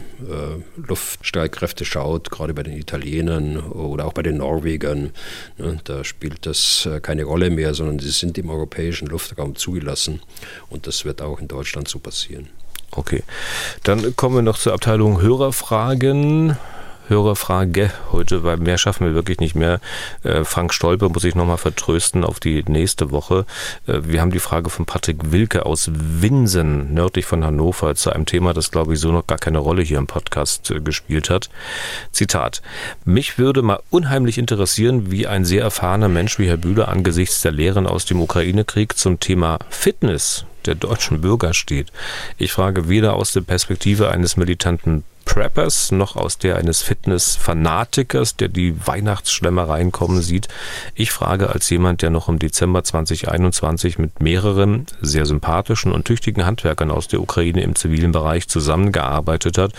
Luftstreitkräfte 0.78 1.86
schaut, 1.86 2.32
gerade 2.32 2.56
bei 2.56 2.64
den 2.64 2.76
Italienern 2.76 3.60
oder 3.60 4.06
auch 4.06 4.14
bei 4.14 4.24
den 4.24 4.38
Norwegern. 4.38 5.12
Ne, 5.60 5.78
da 5.84 6.04
spielt 6.04 6.48
das 6.48 6.88
äh, 6.88 7.00
keine 7.00 7.26
Rolle 7.26 7.52
mehr, 7.52 7.76
sondern 7.76 8.00
sie 8.00 8.10
sind 8.10 8.40
im 8.40 8.50
europäischen 8.50 9.08
Luftraum 9.08 9.56
zugelassen 9.56 10.22
und 10.72 10.88
das 10.88 11.06
wird 11.06 11.22
auch 11.22 11.40
in 11.40 11.48
Deutschland 11.48 11.88
so 11.88 12.00
passieren. 12.00 12.48
Okay, 12.90 13.22
dann 13.84 14.16
kommen 14.16 14.38
wir 14.38 14.42
noch 14.42 14.58
zur 14.58 14.74
Abteilung 14.74 15.22
Hörerfragen. 15.22 16.58
Hörerfrage 17.08 17.92
heute, 18.12 18.44
weil 18.44 18.58
mehr 18.58 18.78
schaffen 18.78 19.08
wir 19.08 19.16
wirklich 19.16 19.40
nicht 19.40 19.56
mehr. 19.56 19.80
Äh, 20.24 20.44
Frank 20.44 20.74
Stolpe 20.74 21.10
muss 21.10 21.24
ich 21.24 21.36
nochmal 21.36 21.58
vertrösten 21.58 22.24
auf 22.24 22.40
die 22.40 22.64
nächste 22.64 23.12
Woche. 23.12 23.46
Äh, 23.88 24.02
wir 24.04 24.22
haben 24.22 24.32
die 24.32 24.40
Frage 24.40 24.70
von 24.70 24.86
Patrick 24.86 25.32
Wilke 25.32 25.66
aus 25.66 25.90
Winsen, 25.94 26.94
nördlich 26.94 27.26
von 27.26 27.44
Hannover, 27.44 27.96
zu 27.96 28.12
einem 28.12 28.26
Thema, 28.26 28.54
das 28.54 28.72
glaube 28.72 28.94
ich 28.94 29.00
so 29.00 29.12
noch 29.12 29.28
gar 29.28 29.38
keine 29.38 29.60
Rolle 29.60 29.84
hier 29.84 29.98
im 29.98 30.08
Podcast 30.08 30.72
äh, 30.72 30.80
gespielt 30.80 31.30
hat. 31.30 31.50
Zitat. 32.12 32.62
Mich 33.06 33.38
würde 33.38 33.62
mal 33.62 33.80
unheimlich 33.90 34.38
interessieren, 34.38 35.12
wie 35.12 35.28
ein 35.28 35.46
sehr 35.46 35.62
erfahrener 35.64 36.10
Mensch 36.10 36.40
wie 36.40 36.48
Herr 36.48 36.58
Bühler 36.58 36.88
angesichts 36.88 37.42
der 37.42 37.52
Lehren 37.52 37.88
aus 37.88 38.06
dem 38.06 38.22
Ukraine-Krieg 38.22 38.98
zum 38.98 39.20
Thema 39.20 39.60
Fitness 39.70 40.46
der 40.68 40.76
deutschen 40.76 41.22
Bürger 41.22 41.54
steht. 41.54 41.92
Ich 42.38 42.52
frage 42.52 42.90
weder 42.90 43.14
aus 43.14 43.32
der 43.32 43.42
Perspektive 43.42 44.10
eines 44.10 44.38
militanten 44.38 45.04
Preppers 45.26 45.92
noch 45.92 46.16
aus 46.16 46.38
der 46.38 46.56
eines 46.58 46.82
Fitness-Fanatikers, 46.84 48.38
der 48.38 48.48
die 48.48 48.76
Weihnachtsschlemmereien 48.88 49.92
kommen 49.92 50.22
sieht. 50.22 50.48
Ich 50.94 51.12
frage 51.12 51.50
als 51.50 51.70
jemand, 51.70 52.04
der 52.04 52.12
noch 52.12 52.30
im 52.30 52.40
Dezember 52.40 52.84
2021 52.84 53.98
mit 53.98 54.22
mehreren 54.22 54.86
sehr 55.02 55.26
sympathischen 55.26 55.92
und 55.92 56.06
tüchtigen 56.06 56.46
Handwerkern 56.46 56.92
aus 56.92 57.08
der 57.08 57.22
Ukraine 57.22 57.64
im 57.64 57.76
zivilen 57.76 58.12
Bereich 58.12 58.48
zusammengearbeitet 58.48 59.58
hat, 59.58 59.74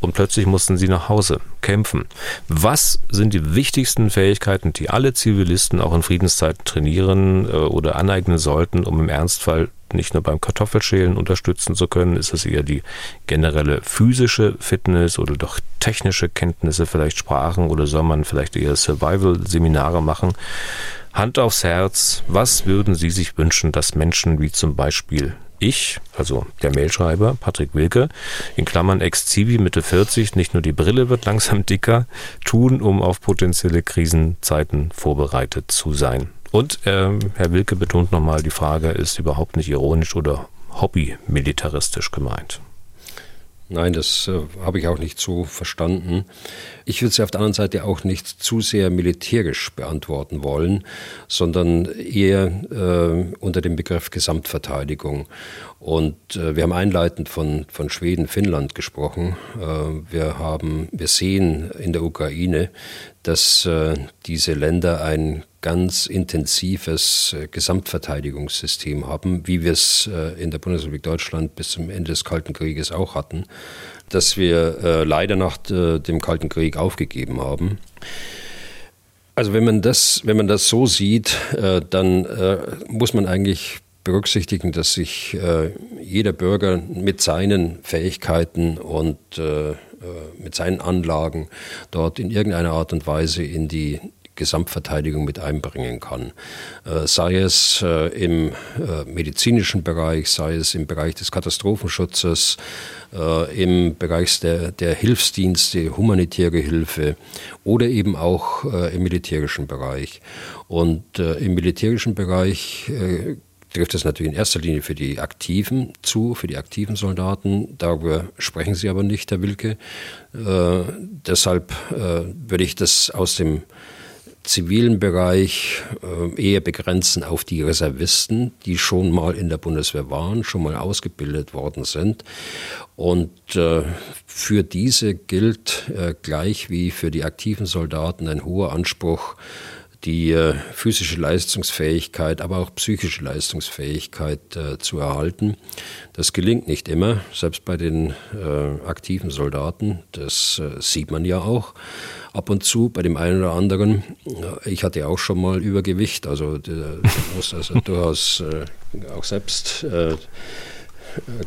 und 0.00 0.12
plötzlich 0.12 0.46
mussten 0.46 0.76
sie 0.76 0.88
nach 0.88 1.08
Hause 1.08 1.40
kämpfen. 1.62 2.04
Was 2.48 3.00
sind 3.10 3.32
die 3.32 3.54
wichtigsten 3.54 4.10
Fähigkeiten, 4.10 4.72
die 4.72 4.90
alle 4.90 5.14
Zivilisten 5.14 5.80
auch 5.80 5.94
in 5.94 6.02
Friedenszeiten 6.02 6.64
trainieren 6.64 7.48
äh, 7.48 7.56
oder 7.56 7.96
aneignen 7.96 8.38
sollten, 8.38 8.84
um 8.84 9.00
im 9.00 9.08
Ernstfall 9.08 9.68
nicht 9.92 10.14
nur 10.14 10.22
beim 10.22 10.40
Kartoffelschälen 10.40 11.16
unterstützen 11.16 11.74
zu 11.74 11.86
können, 11.88 12.16
ist 12.16 12.32
es 12.32 12.46
eher 12.46 12.62
die 12.62 12.82
generelle 13.26 13.80
physische 13.82 14.56
Fitness 14.58 15.18
oder 15.18 15.34
doch 15.34 15.60
technische 15.80 16.28
Kenntnisse, 16.28 16.86
vielleicht 16.86 17.18
Sprachen 17.18 17.68
oder 17.68 17.86
soll 17.86 18.02
man 18.02 18.24
vielleicht 18.24 18.56
eher 18.56 18.76
Survival-Seminare 18.76 20.02
machen? 20.02 20.32
Hand 21.12 21.38
aufs 21.38 21.64
Herz, 21.64 22.22
was 22.28 22.66
würden 22.66 22.94
Sie 22.94 23.10
sich 23.10 23.38
wünschen, 23.38 23.72
dass 23.72 23.94
Menschen 23.94 24.40
wie 24.40 24.52
zum 24.52 24.76
Beispiel 24.76 25.34
ich, 25.58 25.98
also 26.16 26.46
der 26.62 26.74
Mailschreiber 26.74 27.36
Patrick 27.40 27.74
Wilke, 27.74 28.08
in 28.56 28.64
Klammern 28.64 29.00
ex-Zivi 29.00 29.58
Mitte 29.58 29.82
40, 29.82 30.36
nicht 30.36 30.52
nur 30.52 30.62
die 30.62 30.72
Brille 30.72 31.08
wird 31.08 31.24
langsam 31.24 31.64
dicker, 31.64 32.06
tun, 32.44 32.82
um 32.82 33.02
auf 33.02 33.20
potenzielle 33.20 33.82
Krisenzeiten 33.82 34.90
vorbereitet 34.92 35.70
zu 35.70 35.94
sein? 35.94 36.28
Und 36.56 36.78
ähm, 36.86 37.18
Herr 37.34 37.52
Wilke 37.52 37.76
betont 37.76 38.12
nochmal, 38.12 38.42
die 38.42 38.48
Frage 38.48 38.88
ist 38.88 39.18
überhaupt 39.18 39.58
nicht 39.58 39.68
ironisch 39.68 40.16
oder 40.16 40.48
hobbymilitaristisch 40.72 42.10
gemeint. 42.10 42.62
Nein, 43.68 43.92
das 43.92 44.26
äh, 44.28 44.40
habe 44.64 44.78
ich 44.78 44.88
auch 44.88 44.98
nicht 44.98 45.20
so 45.20 45.44
verstanden. 45.44 46.24
Ich 46.86 47.02
würde 47.02 47.12
sie 47.12 47.22
auf 47.22 47.30
der 47.30 47.40
anderen 47.40 47.52
Seite 47.52 47.84
auch 47.84 48.04
nicht 48.04 48.26
zu 48.26 48.62
sehr 48.62 48.88
militärisch 48.88 49.70
beantworten 49.72 50.44
wollen, 50.44 50.84
sondern 51.28 51.84
eher 51.84 52.46
äh, 52.70 53.34
unter 53.38 53.60
dem 53.60 53.76
Begriff 53.76 54.10
Gesamtverteidigung. 54.10 55.26
Und 55.78 56.36
äh, 56.36 56.56
wir 56.56 56.62
haben 56.62 56.72
einleitend 56.72 57.28
von, 57.28 57.66
von 57.68 57.90
Schweden, 57.90 58.28
Finnland 58.28 58.74
gesprochen. 58.74 59.36
Äh, 59.60 60.12
wir, 60.12 60.38
haben, 60.38 60.88
wir 60.92 61.08
sehen 61.08 61.70
in 61.72 61.92
der 61.92 62.02
Ukraine, 62.02 62.70
dass 63.26 63.66
äh, 63.66 63.94
diese 64.26 64.52
Länder 64.52 65.02
ein 65.02 65.42
ganz 65.60 66.06
intensives 66.06 67.34
äh, 67.36 67.48
Gesamtverteidigungssystem 67.48 69.08
haben, 69.08 69.48
wie 69.48 69.64
wir 69.64 69.72
es 69.72 70.08
äh, 70.12 70.40
in 70.40 70.52
der 70.52 70.58
Bundesrepublik 70.58 71.02
Deutschland 71.02 71.56
bis 71.56 71.70
zum 71.70 71.90
Ende 71.90 72.12
des 72.12 72.24
Kalten 72.24 72.52
Krieges 72.52 72.92
auch 72.92 73.16
hatten, 73.16 73.46
das 74.10 74.36
wir 74.36 75.04
leider 75.04 75.34
nach 75.34 75.56
dem 75.56 76.20
Kalten 76.20 76.48
Krieg 76.48 76.76
aufgegeben 76.76 77.40
haben. 77.40 77.78
Also 79.34 79.52
wenn 79.52 79.64
man 79.64 79.82
das, 79.82 80.20
wenn 80.22 80.36
man 80.36 80.46
das 80.46 80.68
so 80.68 80.86
sieht, 80.86 81.36
dann 81.90 82.24
muss 82.86 83.14
man 83.14 83.26
eigentlich 83.26 83.80
berücksichtigen, 84.06 84.72
dass 84.72 84.94
sich 84.94 85.36
jeder 86.00 86.32
Bürger 86.32 86.78
mit 86.78 87.20
seinen 87.20 87.80
Fähigkeiten 87.82 88.78
und 88.78 89.18
mit 90.38 90.54
seinen 90.54 90.80
Anlagen 90.80 91.48
dort 91.90 92.18
in 92.18 92.30
irgendeiner 92.30 92.70
Art 92.70 92.92
und 92.92 93.06
Weise 93.06 93.42
in 93.42 93.68
die 93.68 94.00
Gesamtverteidigung 94.36 95.24
mit 95.24 95.38
einbringen 95.40 95.98
kann. 95.98 96.32
Äh, 96.84 97.06
sei 97.06 97.36
es 97.36 97.82
äh, 97.82 98.08
im 98.08 98.50
äh, 98.50 99.04
medizinischen 99.06 99.82
Bereich, 99.82 100.30
sei 100.30 100.54
es 100.54 100.74
im 100.74 100.86
Bereich 100.86 101.16
des 101.16 101.32
Katastrophenschutzes, 101.32 102.58
im 103.54 103.96
Bereich 103.96 104.40
der, 104.40 104.72
der 104.72 104.92
Hilfsdienste, 104.92 105.96
humanitäre 105.96 106.58
Hilfe 106.58 107.16
oder 107.64 107.86
eben 107.86 108.16
auch 108.16 108.64
im 108.64 109.04
militärischen 109.04 109.68
Bereich. 109.68 110.20
Und 110.66 111.18
im 111.18 111.54
militärischen 111.54 112.16
Bereich 112.16 112.90
trifft 113.76 113.94
es 113.94 114.04
natürlich 114.04 114.32
in 114.32 114.38
erster 114.38 114.60
Linie 114.60 114.80
für 114.80 114.94
die 114.94 115.20
Aktiven 115.20 115.92
zu, 116.00 116.34
für 116.34 116.46
die 116.46 116.56
aktiven 116.56 116.96
Soldaten. 116.96 117.76
Darüber 117.76 118.24
sprechen 118.38 118.74
Sie 118.74 118.88
aber 118.88 119.02
nicht, 119.02 119.30
Herr 119.30 119.42
Wilke. 119.42 119.76
Äh, 120.32 120.84
deshalb 121.26 121.72
äh, 121.90 122.24
würde 122.48 122.64
ich 122.64 122.74
das 122.74 123.10
aus 123.10 123.36
dem 123.36 123.62
zivilen 124.44 124.98
Bereich 124.98 125.82
äh, 126.02 126.40
eher 126.40 126.60
begrenzen 126.60 127.22
auf 127.22 127.44
die 127.44 127.62
Reservisten, 127.62 128.52
die 128.64 128.78
schon 128.78 129.10
mal 129.10 129.34
in 129.34 129.50
der 129.50 129.58
Bundeswehr 129.58 130.08
waren, 130.08 130.42
schon 130.42 130.62
mal 130.62 130.76
ausgebildet 130.76 131.52
worden 131.52 131.84
sind. 131.84 132.24
Und 132.94 133.56
äh, 133.56 133.82
für 134.24 134.62
diese 134.62 135.14
gilt 135.14 135.90
äh, 135.94 136.14
gleich 136.22 136.70
wie 136.70 136.90
für 136.90 137.10
die 137.10 137.24
aktiven 137.24 137.66
Soldaten 137.66 138.28
ein 138.28 138.44
hoher 138.44 138.72
Anspruch, 138.72 139.36
die 140.04 140.30
äh, 140.32 140.54
physische 140.72 141.20
Leistungsfähigkeit, 141.20 142.40
aber 142.40 142.58
auch 142.58 142.74
psychische 142.74 143.24
Leistungsfähigkeit 143.24 144.56
äh, 144.56 144.78
zu 144.78 144.98
erhalten. 144.98 145.56
Das 146.12 146.32
gelingt 146.32 146.68
nicht 146.68 146.88
immer, 146.88 147.20
selbst 147.32 147.64
bei 147.64 147.76
den 147.76 148.10
äh, 148.34 148.86
aktiven 148.86 149.30
Soldaten. 149.30 150.00
Das 150.12 150.60
sieht 150.78 151.10
man 151.10 151.24
ja 151.24 151.38
auch 151.38 151.74
ab 152.32 152.50
und 152.50 152.64
zu 152.64 152.88
bei 152.88 153.02
dem 153.02 153.16
einen 153.16 153.40
oder 153.40 153.52
anderen. 153.52 154.02
Ich 154.64 154.84
hatte 154.84 155.06
auch 155.08 155.18
schon 155.18 155.40
mal 155.40 155.62
Übergewicht, 155.62 156.26
also 156.26 156.58
muss 157.34 157.54
also 157.54 157.80
durchaus 157.80 158.42
auch 159.16 159.24
selbst 159.24 159.86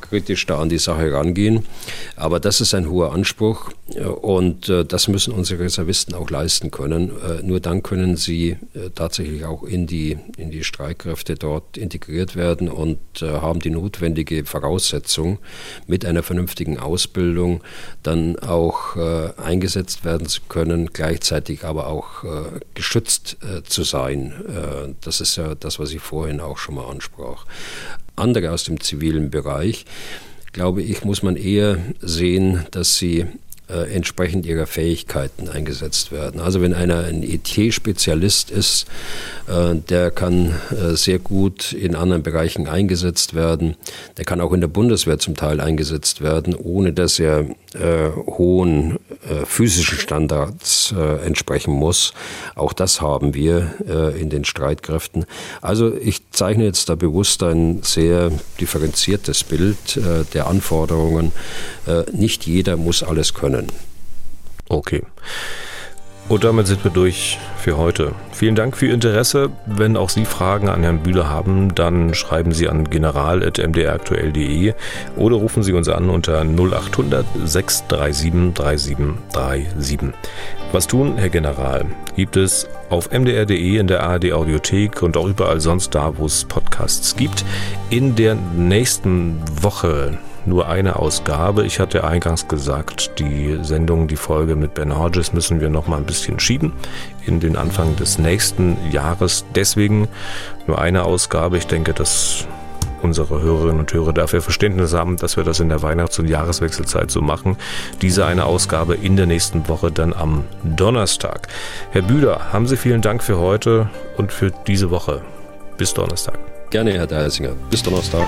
kritisch 0.01 0.45
da 0.45 0.59
an 0.59 0.69
die 0.69 0.77
Sache 0.77 1.11
rangehen. 1.11 1.65
Aber 2.15 2.39
das 2.39 2.61
ist 2.61 2.73
ein 2.73 2.89
hoher 2.89 3.13
Anspruch 3.13 3.71
äh, 3.95 4.01
und 4.01 4.69
äh, 4.69 4.85
das 4.85 5.07
müssen 5.07 5.33
unsere 5.33 5.63
Reservisten 5.63 6.13
auch 6.13 6.29
leisten 6.29 6.71
können. 6.71 7.11
Äh, 7.21 7.43
nur 7.43 7.59
dann 7.59 7.83
können 7.83 8.17
sie 8.17 8.57
tatsächlich 8.95 9.45
auch 9.45 9.63
in 9.63 9.87
die, 9.87 10.17
in 10.37 10.51
die 10.51 10.63
Streitkräfte 10.63 11.35
dort 11.35 11.77
integriert 11.77 12.35
werden 12.35 12.69
und 12.69 12.99
haben 13.21 13.59
die 13.59 13.69
notwendige 13.69 14.45
Voraussetzung, 14.45 15.39
mit 15.87 16.05
einer 16.05 16.23
vernünftigen 16.23 16.79
Ausbildung 16.79 17.61
dann 18.03 18.37
auch 18.39 18.95
eingesetzt 19.37 20.05
werden 20.05 20.27
zu 20.27 20.41
können, 20.47 20.87
gleichzeitig 20.93 21.63
aber 21.63 21.87
auch 21.87 22.23
geschützt 22.73 23.37
zu 23.67 23.83
sein. 23.83 24.33
Das 25.01 25.21
ist 25.21 25.35
ja 25.35 25.55
das, 25.55 25.79
was 25.79 25.91
ich 25.91 26.01
vorhin 26.01 26.39
auch 26.39 26.57
schon 26.57 26.75
mal 26.75 26.89
ansprach 26.89 27.45
andere 28.19 28.51
aus 28.51 28.63
dem 28.63 28.79
zivilen 28.79 29.29
Bereich, 29.29 29.85
glaube 30.51 30.81
ich, 30.81 31.03
muss 31.03 31.23
man 31.23 31.35
eher 31.35 31.77
sehen, 32.01 32.65
dass 32.71 32.97
sie 32.97 33.25
äh, 33.69 33.93
entsprechend 33.93 34.45
ihrer 34.45 34.67
Fähigkeiten 34.67 35.49
eingesetzt 35.49 36.11
werden. 36.11 36.41
Also 36.41 36.61
wenn 36.61 36.73
einer 36.73 37.03
ein 37.03 37.23
ET-Spezialist 37.23 38.51
ist, 38.51 38.85
äh, 39.47 39.75
der 39.75 40.11
kann 40.11 40.55
äh, 40.71 40.95
sehr 40.95 41.19
gut 41.19 41.73
in 41.73 41.95
anderen 41.95 42.23
Bereichen 42.23 42.67
eingesetzt 42.67 43.33
werden. 43.33 43.75
Der 44.17 44.25
kann 44.25 44.41
auch 44.41 44.53
in 44.53 44.61
der 44.61 44.67
Bundeswehr 44.67 45.19
zum 45.19 45.35
Teil 45.35 45.59
eingesetzt 45.59 46.21
werden, 46.21 46.55
ohne 46.55 46.93
dass 46.93 47.19
er 47.19 47.45
äh, 47.75 48.09
hohen 48.25 48.97
äh, 49.29 49.45
physischen 49.45 49.99
Standards 49.99 50.91
äh, 50.97 51.23
entsprechen 51.23 51.71
muss. 51.71 52.13
Auch 52.55 52.73
das 52.73 52.99
haben 52.99 53.35
wir 53.35 53.75
in 54.19 54.29
den 54.29 54.45
Streitkräften. 54.45 55.25
Also 55.61 55.95
ich 55.95 56.21
zeichne 56.31 56.63
jetzt 56.63 56.89
da 56.89 56.95
bewusst 56.95 57.43
ein 57.43 57.83
sehr 57.83 58.31
differenziertes 58.59 59.43
Bild 59.43 59.99
der 60.33 60.47
Anforderungen. 60.47 61.31
nicht 62.11 62.45
jeder 62.45 62.77
muss 62.77 63.03
alles 63.03 63.33
können. 63.59 63.71
Okay. 64.69 65.03
Und 66.29 66.43
damit 66.43 66.67
sind 66.67 66.83
wir 66.83 66.91
durch 66.91 67.39
für 67.57 67.75
heute. 67.77 68.11
Vielen 68.31 68.53
Dank 68.53 68.77
für 68.77 68.85
Ihr 68.85 68.93
Interesse. 68.93 69.49
Wenn 69.65 69.97
auch 69.97 70.09
Sie 70.09 70.25
Fragen 70.25 70.69
an 70.69 70.83
Herrn 70.83 71.01
Bühler 71.01 71.27
haben, 71.27 71.73
dann 71.73 72.13
schreiben 72.13 72.51
Sie 72.51 72.69
an 72.69 72.87
general.mdraktuell.de 72.87 74.75
oder 75.17 75.37
rufen 75.37 75.63
Sie 75.63 75.73
uns 75.73 75.89
an 75.89 76.11
unter 76.11 76.41
0800 76.41 77.25
637 77.45 78.53
3737. 78.53 80.09
Was 80.71 80.85
tun, 80.85 81.17
Herr 81.17 81.29
General, 81.29 81.87
gibt 82.15 82.37
es 82.37 82.69
auf 82.91 83.09
mdr.de, 83.09 83.77
in 83.77 83.87
der 83.87 84.03
ARD 84.03 84.31
Audiothek 84.31 85.01
und 85.01 85.17
auch 85.17 85.27
überall 85.27 85.59
sonst 85.59 85.95
da, 85.95 86.15
wo 86.15 86.27
es 86.27 86.45
Podcasts 86.45 87.15
gibt. 87.15 87.43
In 87.89 88.15
der 88.15 88.35
nächsten 88.35 89.41
Woche 89.63 90.19
nur 90.45 90.67
eine 90.67 90.97
Ausgabe. 90.97 91.65
Ich 91.65 91.79
hatte 91.79 92.03
eingangs 92.03 92.47
gesagt, 92.47 93.19
die 93.19 93.59
Sendung, 93.61 94.07
die 94.07 94.15
Folge 94.15 94.55
mit 94.55 94.73
Ben 94.73 94.97
Hodges 94.97 95.33
müssen 95.33 95.61
wir 95.61 95.69
noch 95.69 95.87
mal 95.87 95.97
ein 95.97 96.05
bisschen 96.05 96.39
schieben 96.39 96.73
in 97.25 97.39
den 97.39 97.55
Anfang 97.55 97.95
des 97.95 98.17
nächsten 98.17 98.77
Jahres. 98.91 99.45
Deswegen 99.55 100.07
nur 100.67 100.79
eine 100.79 101.03
Ausgabe. 101.03 101.57
Ich 101.57 101.67
denke, 101.67 101.93
dass 101.93 102.47
unsere 103.01 103.41
Hörerinnen 103.41 103.79
und 103.79 103.93
Hörer 103.93 104.13
dafür 104.13 104.41
Verständnis 104.41 104.93
haben, 104.93 105.17
dass 105.17 105.37
wir 105.37 105.43
das 105.43 105.59
in 105.59 105.69
der 105.69 105.81
Weihnachts- 105.81 106.19
und 106.19 106.27
Jahreswechselzeit 106.27 107.11
so 107.11 107.21
machen. 107.21 107.57
Diese 108.01 108.25
eine 108.25 108.45
Ausgabe 108.45 108.95
in 108.95 109.15
der 109.15 109.25
nächsten 109.25 109.67
Woche 109.67 109.91
dann 109.91 110.13
am 110.13 110.43
Donnerstag. 110.63 111.47
Herr 111.91 112.01
Bühler, 112.01 112.51
haben 112.51 112.67
Sie 112.67 112.77
vielen 112.77 113.01
Dank 113.01 113.23
für 113.23 113.39
heute 113.39 113.89
und 114.17 114.31
für 114.31 114.51
diese 114.67 114.91
Woche. 114.91 115.21
Bis 115.77 115.93
Donnerstag. 115.93 116.37
Gerne, 116.71 116.93
Herr 116.93 117.07
Deisinger. 117.07 117.53
Bis 117.69 117.81
Donnerstag. 117.83 118.27